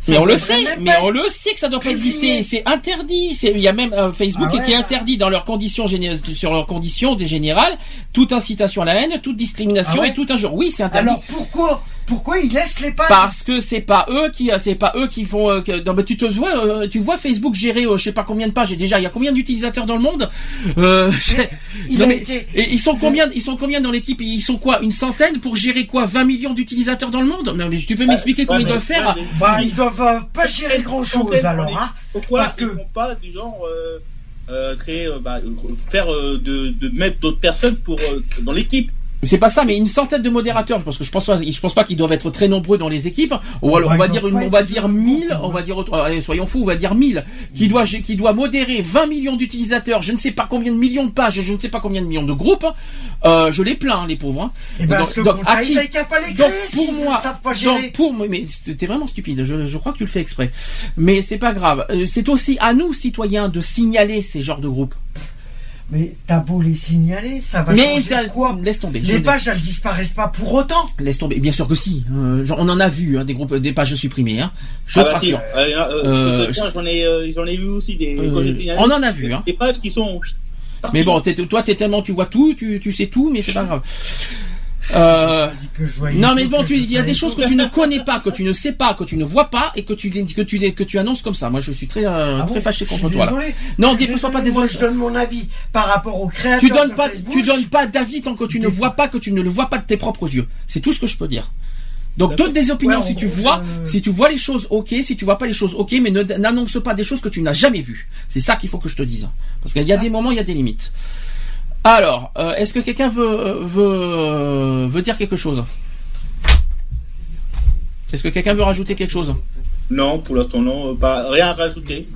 [0.08, 2.44] Mais on le sait, mais on le sait que ça doit pas exister.
[2.44, 3.38] C'est interdit.
[3.44, 6.52] Il y a même euh, Facebook Ah ouais, qui est interdit dans leurs conditions sur
[6.54, 7.78] leurs conditions des générales
[8.14, 10.54] toute incitation à la haine, toute discrimination Ah ouais et tout injure.
[10.54, 11.10] Oui, c'est interdit.
[11.10, 14.94] Alors pourquoi Pourquoi ils laissent les pages Parce que c'est pas eux qui, c'est pas
[14.96, 15.50] eux qui font.
[15.52, 18.12] euh, que- non, mais tu te vois, euh, tu vois Facebook gérer, euh, je sais
[18.14, 18.72] pas combien de pages.
[18.72, 20.30] Et déjà, il y a combien d'utilisateurs dans le monde
[20.78, 21.12] euh,
[21.90, 24.42] Il non, a mais- été- Et ils sont combien Ils sont combien dans l'équipe Ils
[24.42, 27.54] sont quoi Une centaine pour gérer quoi 20 millions d'utilisateurs dans le monde?
[27.56, 30.02] Non, mais tu peux m'expliquer comment Ouais, ils doivent faire ouais, mais- Bah, ils doivent
[30.02, 31.90] euh, pas gérer grand chose alors, hein.
[32.14, 34.00] Pourquoi Parce que- font pas du genre euh,
[34.50, 35.50] euh, créer, euh, bah, euh,
[35.90, 38.92] faire euh, de, de mettre d'autres personnes pour euh, dans l'équipe?
[39.28, 41.74] C'est pas ça, mais une centaine de modérateurs, parce que je pense pas, je pense
[41.74, 43.34] pas qu'ils doivent être très nombreux dans les équipes.
[43.62, 45.94] Ou alors, on va dire une, on va dire nombreux, 1000, on va dire autre-
[45.98, 50.02] allez, soyons fous, on va dire 1000, qui doit, qui doit modérer 20 millions d'utilisateurs,
[50.02, 52.08] je ne sais pas combien de millions de pages, je ne sais pas combien de
[52.08, 52.66] millions de groupes.
[53.26, 54.44] Euh, je les plains, les pauvres.
[54.44, 54.52] Hein.
[54.80, 56.94] Et ben, Donc- ce donc, compte-là, à qui- ils n'avaient qu'à pas les donc, pour
[56.94, 57.82] moi, ne savent pas gérer.
[57.82, 58.46] donc, pour moi, mais
[58.78, 59.44] t'es vraiment stupide.
[59.44, 60.52] Je, je crois que tu le fais exprès.
[60.96, 61.86] Mais c'est pas grave.
[61.90, 64.96] Euh, C'est aussi à nous, citoyens, de signaler ces genres de groupes.
[65.90, 69.00] Mais t'as beau les signaler, ça va mais changer quoi laisse tomber.
[69.00, 70.84] Les pages, elles disparaissent pas pour autant.
[71.00, 71.40] Laisse tomber.
[71.40, 72.04] Bien sûr que si.
[72.14, 74.42] Euh, genre, on en a vu hein, des groupes, des pages supprimées.
[74.42, 74.52] Hein.
[74.86, 75.48] Je Ah te bah si, rassure.
[75.56, 78.18] euh, euh, euh, Euh, je te ai, euh, j'en ai vu aussi des.
[78.20, 79.44] Euh, on en a vu, hein.
[79.46, 80.20] Des pages qui sont.
[80.92, 83.54] Mais bon, t'es- toi, t'es tellement, tu vois tout, tu, tu sais tout, mais c'est
[83.54, 83.82] pas grave.
[84.96, 85.50] Euh,
[86.14, 88.44] non mais bon, il y a des choses que tu ne connais pas, que tu
[88.44, 90.98] ne sais pas, que tu ne vois pas et que tu que tu que tu
[90.98, 91.50] annonces comme ça.
[91.50, 93.34] Moi, je suis très euh, Ah très bon fâché contre toi là.
[93.78, 94.68] Non, dis sois pas Moi, désolé.
[94.68, 96.60] je donne mon avis par rapport aux créateurs.
[96.62, 97.34] Tu donnes pas, Facebook.
[97.34, 99.70] tu donnes pas d'avis tant que tu ne vois pas, que tu ne le vois
[99.70, 100.48] pas de tes propres yeux.
[100.68, 101.52] C'est tout ce que je peux dire.
[102.16, 104.96] Donc donne des opinions Ouais, si tu vois, si tu vois les choses, ok.
[105.02, 105.92] Si tu vois pas les choses, ok.
[106.02, 108.10] Mais ne- n'annonce pas des choses que tu n'as jamais vues.
[108.28, 109.30] C'est ça qu'il faut que je te dise.
[109.62, 110.92] Parce qu'il y a des moments, il y a des limites.
[111.90, 115.64] Alors, euh, est-ce que quelqu'un veut veut veut dire quelque chose?
[118.12, 119.34] Est-ce que quelqu'un veut rajouter quelque chose?
[119.90, 122.10] Non, pour l'instant, non, euh, pas, rien à rajouter.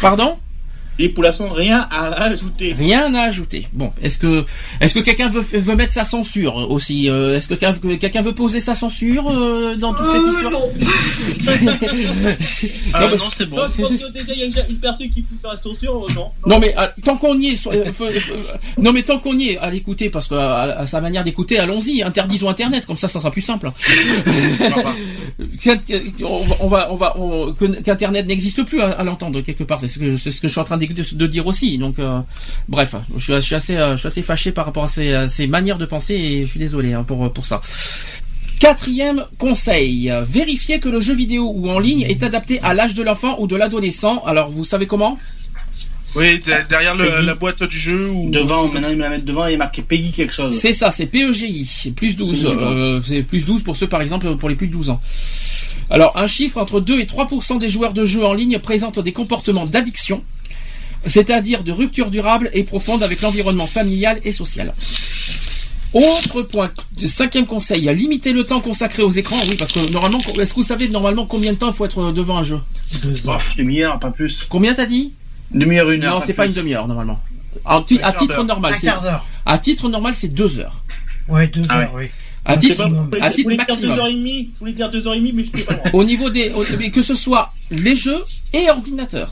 [0.00, 0.36] Pardon?
[1.04, 2.74] Et pour l'instant, rien à rajouter.
[2.78, 3.66] Rien à ajouter.
[3.72, 4.44] Bon, est-ce que
[4.80, 8.22] est-ce que quelqu'un veut veut mettre sa censure aussi euh, Est-ce que quelqu'un que quelqu'un
[8.22, 10.70] veut poser sa censure euh, dans toute cette Euh, histoire non.
[12.94, 13.56] Ah Non, mais- non, c'est bon.
[13.56, 15.56] Non, je pense que déjà, il y a déjà une personne qui peut faire la
[15.56, 16.30] censure, euh, non.
[16.46, 17.90] Non mais euh, tant qu'on y est, euh,
[18.78, 21.58] non mais tant qu'on y est, à l'écouter parce que à, à sa manière d'écouter,
[21.58, 23.68] allons-y, interdisons Internet, comme ça, ça sera plus simple.
[26.60, 27.52] On va, on va, on-
[27.84, 29.80] qu'Internet n'existe plus à, à l'entendre quelque part.
[29.80, 31.78] C'est ce que, c'est ce que je suis en train de, de dire aussi.
[31.78, 32.20] Donc, euh,
[32.68, 35.12] bref, je suis, je suis assez, euh, je suis assez fâché par rapport à ces,
[35.12, 37.60] à ces manières de penser et je suis désolé hein, pour pour ça.
[38.60, 43.02] Quatrième conseil, vérifiez que le jeu vidéo ou en ligne est adapté à l'âge de
[43.02, 44.22] l'enfant ou de l'adolescent.
[44.24, 45.18] Alors, vous savez comment?
[46.14, 49.24] Oui, de- derrière le- la boîte du jeu ou Devant, maintenant ils me la mettent
[49.24, 50.54] devant, il est marqué Peggy quelque chose.
[50.56, 52.44] C'est ça, c'est PEGI, plus 12.
[52.44, 52.68] D'accord.
[52.70, 55.00] Euh, c'est plus 12 pour ceux, par exemple, pour les plus de 12 ans.
[55.90, 59.12] Alors, un chiffre entre 2 et 3% des joueurs de jeux en ligne présentent des
[59.12, 60.22] comportements d'addiction,
[61.06, 64.72] c'est-à-dire de rupture durable et profonde avec l'environnement familial et social.
[65.92, 66.70] Autre point,
[67.04, 69.36] cinquième conseil, limiter le temps consacré aux écrans.
[69.48, 72.12] Oui, parce que normalement, est-ce que vous savez normalement combien de temps il faut être
[72.12, 72.58] devant un jeu?
[73.02, 73.38] Deux Oh, ans.
[73.58, 74.38] demi-heure, pas plus.
[74.48, 75.12] Combien t'as dit?
[75.50, 76.14] Demi-heure, une heure.
[76.14, 77.20] Non, c'est pas une demi-heure normalement.
[77.66, 79.26] À, ti- titre normal, c'est quart d'heure.
[79.44, 80.82] à titre normal, c'est deux heures.
[81.28, 82.06] Ouais, deux Ah heures, oui.
[82.46, 82.82] À titre,
[83.20, 83.98] à titre deux maximum.
[83.98, 85.76] heures et demie, je voulais dire deux heures et demie, mais je ne pas.
[85.92, 88.18] Au niveau des, au- que ce soit les jeux
[88.54, 89.30] et ordinateur.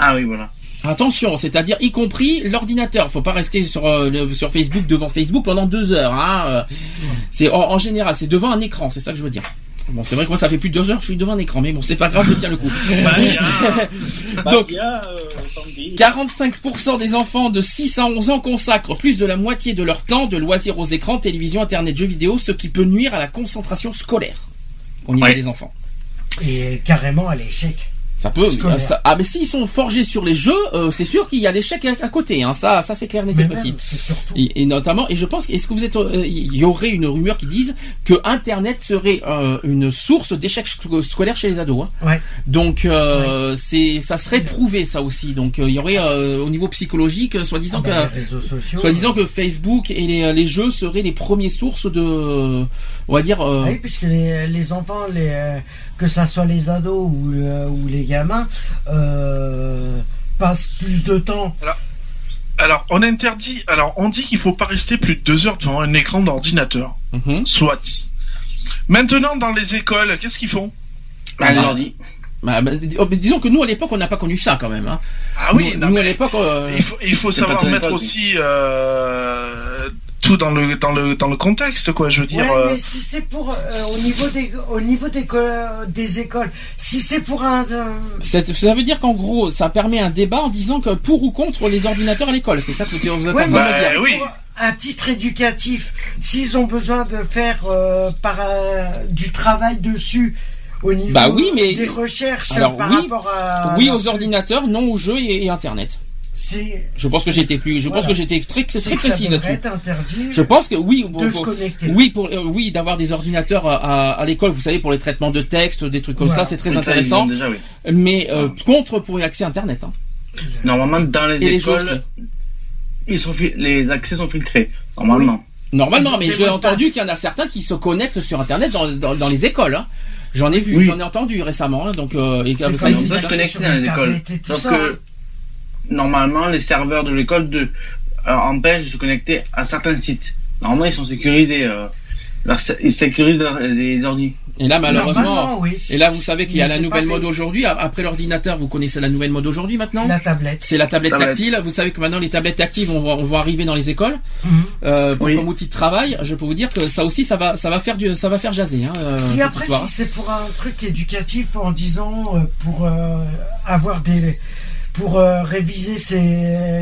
[0.00, 0.50] Ah oui, voilà.
[0.84, 3.10] Attention, c'est-à-dire y compris l'ordinateur.
[3.10, 6.12] Faut pas rester sur euh, le- sur Facebook devant Facebook pendant deux heures.
[6.14, 6.44] Hein.
[6.46, 6.62] euh.
[7.30, 8.88] C'est en, en général, c'est devant un écran.
[8.90, 9.42] C'est ça que je veux dire.
[9.90, 11.32] Bon, c'est vrai que moi ça fait plus de deux heures que je suis devant
[11.32, 12.70] un écran, mais bon, c'est pas grave, je tiens le coup.
[14.52, 15.18] Donc, il y a, euh,
[15.50, 15.94] Sandy.
[15.96, 20.02] 45% des enfants de 6 à 11 ans consacrent plus de la moitié de leur
[20.02, 23.28] temps de loisirs aux écrans, télévision, internet, jeux vidéo, ce qui peut nuire à la
[23.28, 24.36] concentration scolaire
[25.06, 25.34] au niveau Ouais.
[25.34, 25.70] des enfants.
[26.46, 27.74] Et carrément à l'échec.
[28.18, 28.50] Ça peut.
[28.50, 28.80] Scolaire.
[28.80, 31.52] ça- ah mais s'ils sont forgés sur les jeux, euh, c'est sûr qu'il y a
[31.52, 32.42] l'échec à, côté.
[32.42, 32.52] Hein.
[32.52, 33.24] Ça, ça c'est clair,
[33.78, 34.34] c'est surtout.
[34.34, 37.06] Et, et notamment, et je pense, est-ce que vous êtes, euh, il y aurait une
[37.06, 41.86] rumeur qui dise que Internet serait euh, une source d'échecs sco- scolaires chez les ados.
[42.02, 42.06] Hein.
[42.06, 42.20] Ouais.
[42.48, 45.32] Donc euh, c'est, ça serait prouvé ça aussi.
[45.32, 48.80] Donc euh, il y aurait euh, au niveau psychologique, euh, soi-disant Ah bah, que, sociaux.
[48.80, 52.00] soi-disant que Facebook et les, les jeux seraient les premières sources de,
[53.06, 53.40] on va dire.
[53.42, 55.58] euh, Ah Oui, puisque les, les enfants, les, euh,
[55.98, 58.46] que ça soit les ados ou, euh, ou les gamins,
[58.88, 60.00] euh,
[60.38, 61.54] passent plus de temps.
[62.58, 63.62] Alors, on interdit.
[63.66, 66.96] Alors, on dit qu'il faut pas rester plus de deux heures devant un écran d'ordinateur.
[67.12, 67.46] mhm.
[67.46, 67.80] Soit.
[68.88, 70.72] Maintenant, dans les écoles, qu'est-ce qu'ils font?
[71.40, 71.74] Ah, bah.
[72.42, 74.68] Bah, bah, dis- oh, disons que nous à l'époque on n'a pas connu ça quand
[74.68, 74.86] même.
[74.86, 75.00] Hein.
[75.36, 76.32] Ah oui, nous, non, nous, à l'époque.
[76.34, 79.88] euh, il faut, il faut savoir mettre aussi euh,
[80.20, 82.08] tout dans le dans le dans le contexte, quoi.
[82.10, 82.38] Je veux dire.
[82.44, 85.26] Ouais, euh, mais si c'est pour euh, au niveau des au niveau des,
[85.88, 87.64] des écoles, si c'est pour un,
[88.20, 91.30] c'est- ça veut dire qu'en gros, ça permet un débat en disant que pour ou
[91.30, 92.60] contre les ordinateurs à l'école.
[92.60, 93.88] C'est ça que vous êtes en train Ouais, de Bah, dire.
[93.92, 94.14] c'est oui.
[94.18, 94.28] pour
[94.60, 100.36] un titre éducatif, s'ils ont besoin de faire euh, par euh, du travail dessus
[100.82, 104.66] au niveau Bah oui, mais- des recherches Alors par oui, rapport à Oui aux ordinateurs,
[104.66, 106.00] non aux jeux et, et Internet.
[106.96, 109.36] Je pense que j'étais plus, je pense que j'étais très très que ça précis devrait
[109.36, 109.52] là-dessus.
[109.52, 111.86] être interdit Je pense que oui, pour- de se connecter.
[111.88, 114.98] oui pour euh, oui d'avoir des ordinateurs à, à- à l'école, vous savez pour les
[114.98, 116.44] traitements de texte, des trucs comme Voilà.
[116.44, 117.24] ça, c'est très Oui, intéressant.
[117.24, 117.56] ont Déjà, oui.
[117.92, 119.84] Mais euh, contre pour y accès à Internet.
[119.84, 119.92] Hein.
[120.64, 122.02] Normalement, dans les Et les écoles,
[123.08, 124.66] ils sont les accès sont filtrés.
[124.96, 125.42] Normalement.
[125.72, 128.88] Normalement, mais j'ai entendu qu'il y en a certains qui se connectent sur Internet dans,
[128.90, 129.74] dans, dans les écoles.
[129.74, 129.86] Hein.
[130.34, 130.84] J'en ai vu, Oui.
[130.84, 131.88] j'en ai entendu récemment.
[131.88, 133.08] hein, donc euh, et ça existe.
[133.08, 133.20] sont ça.
[133.22, 133.96] pas connectés sur dans les les écoles.
[134.22, 134.96] tablettes et tout Sauf ça, que hein.
[135.90, 137.68] Normalement, les serveurs de l'école de
[138.26, 140.34] euh, empêchent de se connecter à certains sites.
[140.60, 141.64] Normalement, ils sont sécurisés.
[141.64, 141.86] euh,
[142.44, 144.32] leur- ils sécurisent leurs- les ordi.
[144.60, 145.78] Et là, malheureusement, oui.
[145.88, 147.64] et là, vous savez qu'il y a la nouvelle mode aujourd'hui.
[147.64, 150.06] Après l'ordinateur, vous connaissez la nouvelle mode aujourd'hui maintenant?
[150.08, 150.58] La tablette.
[150.64, 151.28] C'est la tablette Tablette.
[151.30, 151.60] tactile.
[151.62, 154.50] Vous savez que maintenant les tablettes tactiles vont, vont arriver dans les écoles Mhm.
[154.84, 155.36] euh, pour Oui.
[155.36, 156.16] comme outil de travail.
[156.22, 158.38] Je peux vous dire que ça aussi, ça va, ça va faire du, ça va
[158.38, 158.84] faire jaser.
[158.84, 163.18] Hein, Si après, si c'est pour un truc éducatif en disant pour euh,
[163.66, 164.34] avoir des
[164.98, 165.96] pour euh, réviser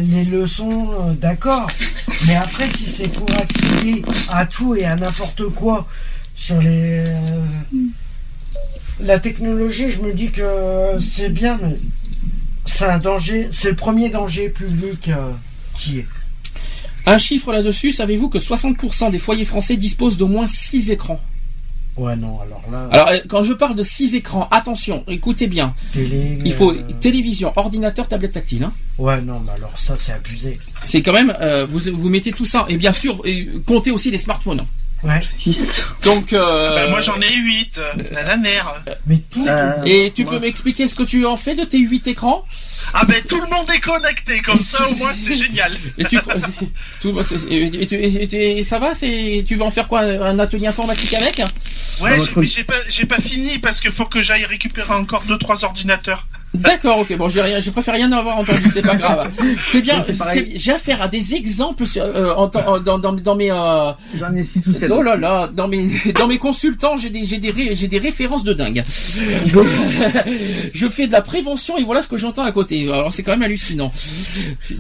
[0.01, 1.69] les leçons, euh, d'accord.
[2.27, 5.87] Mais après, si c'est pour accéder à tout et à n'importe quoi
[6.35, 7.41] sur les euh,
[9.01, 11.77] la technologie, je me dis que c'est bien, mais
[12.65, 13.49] c'est un danger.
[13.53, 15.11] C'est le premier danger public
[15.75, 16.07] qui est.
[17.05, 21.21] Un chiffre là-dessus, savez-vous que 60% des foyers français disposent d'au moins 6 écrans?
[21.97, 22.41] Ouais, non.
[22.41, 25.75] Alors là, Alors, euh, quand je parle de 6 écrans, attention, écoutez bien.
[25.93, 26.39] télé.
[26.45, 28.65] Il faut euh, télévision, ordinateur, tablette tactile.
[28.65, 28.73] Hein.
[28.99, 30.59] Ouais, non, mais alors ça, c'est abusé.
[30.85, 34.11] C'est quand même, euh, vous, vous mettez tout ça, et bien sûr, et comptez aussi
[34.11, 34.65] les smartphones.
[35.07, 35.21] Ouais.
[36.05, 37.81] Donc, euh, bah, moi, j'en ai 8.
[38.13, 38.83] La nerf.
[39.07, 39.47] Mais tout.
[39.47, 42.45] Euh, et tu moi- peux m'expliquer ce que tu en fais de tes 8 écrans?
[42.93, 44.43] Ah ben, tout le monde est connecté.
[44.43, 45.73] Comme ça, au moins, c'est génial.
[45.99, 46.19] Et tu,
[47.01, 47.19] tout-
[47.51, 48.95] et- tu- et tu- et ça va
[49.45, 51.41] tu veux en faire quoi Un atelier informatique avec?
[52.01, 54.93] Ouais, j'ai- je- mais j'ai pas, j'ai pas fini parce qu'il faut que j'aille récupérer
[54.93, 56.27] encore deux trois ordinateurs.
[56.57, 57.17] D'accord, ok.
[57.17, 58.69] Bon, je, rien, je préfère rien avoir entendu.
[58.73, 59.31] C'est pas grave.
[59.69, 60.05] C'est bien.
[60.55, 63.51] J'ai affaire à des exemples sur, euh, en, temps- en- dans, dans, dans mes.
[63.51, 64.91] euh, J'en ai 6 ou 7.
[64.93, 67.99] Oh là là, dans mes dans mes consultants, j'ai des j'ai des ré- j'ai des
[67.99, 68.83] références de dingue.
[70.75, 72.91] je fais de la prévention et voilà ce que j'entends à côté.
[72.93, 73.93] Alors c'est quand même hallucinant.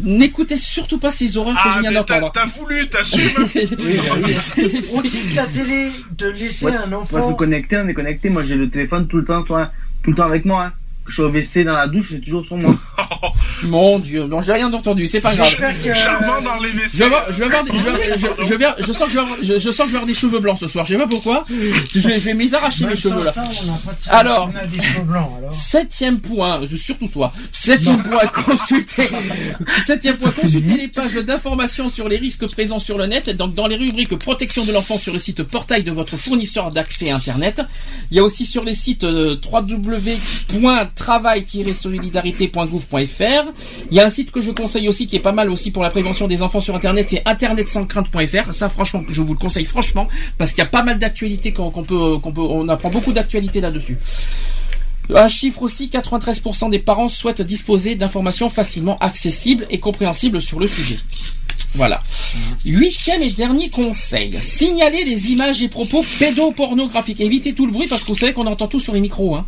[0.02, 2.32] N'écoutez surtout pas ces horreurs que Ah, je viens mais t'as, d'entendre.
[2.34, 3.20] t'as voulu, t'assumes.
[4.94, 7.28] On dit que la télé de laisser Ouais, un Moi, je enfant.
[7.28, 8.30] suis connecté, on est connecté.
[8.30, 9.70] Moi, j'ai le téléphone tout le temps, toi,
[10.02, 10.66] tout le temps avec moi.
[10.66, 10.72] Hein.
[11.08, 12.74] Je suis au WC, dans la douche, c'est toujours sur moi.
[13.62, 15.48] Mon Dieu, non j'ai rien entendu, c'est pas grave.
[15.50, 15.94] J'espère que.
[15.94, 16.90] Charmant dans les WC.
[16.92, 19.10] Je vais avoir, je vais avoir, des- je, vais- je, je vais- je sens que
[19.10, 20.84] je vais avoir, je, je sens que je vais avoir des cheveux blancs ce soir.
[20.84, 21.42] Je sais pas pourquoi.
[21.48, 23.32] Je, vais- je vais me les arracher mes cheveux là.
[23.32, 24.50] ça, on n'a pas de chance, Alors.
[24.52, 25.52] On a des cheveux blancs alors.
[25.52, 27.32] Septième point, surtout toi.
[27.52, 29.08] Septième point, consulter.
[29.84, 33.30] Septième point, consulter les pages d'information sur les risques présents sur le net.
[33.30, 37.10] Donc, dans les rubriques protection de l'enfant sur le site portail de votre fournisseur d'accès
[37.10, 37.62] Internet.
[38.10, 39.36] Il y a aussi sur les sites euh,
[40.96, 43.52] www.travail-solidarité.gouv.fr.
[43.90, 45.82] Il y a un site que je conseille aussi qui est pas mal aussi pour
[45.82, 48.54] la prévention des enfants sur Internet, c'est internetsanscrainte.fr.
[48.54, 50.08] Ça, franchement, je vous le conseille franchement
[50.38, 53.60] parce qu'il y a pas mal d'actualités qu'on peut, qu'on peut, on apprend beaucoup d'actualités
[53.60, 53.98] là-dessus.
[55.14, 60.66] Un chiffre aussi, 93% des parents souhaitent disposer d'informations facilement accessibles et compréhensibles sur le
[60.66, 60.96] sujet.
[61.76, 62.02] Voilà.
[62.64, 64.36] Huitième et dernier conseil.
[64.42, 67.20] Signaler les images et propos pédopornographiques.
[67.20, 69.36] Évitez tout le bruit parce que vous savez qu'on entend tout sur les micros.
[69.36, 69.46] Hein.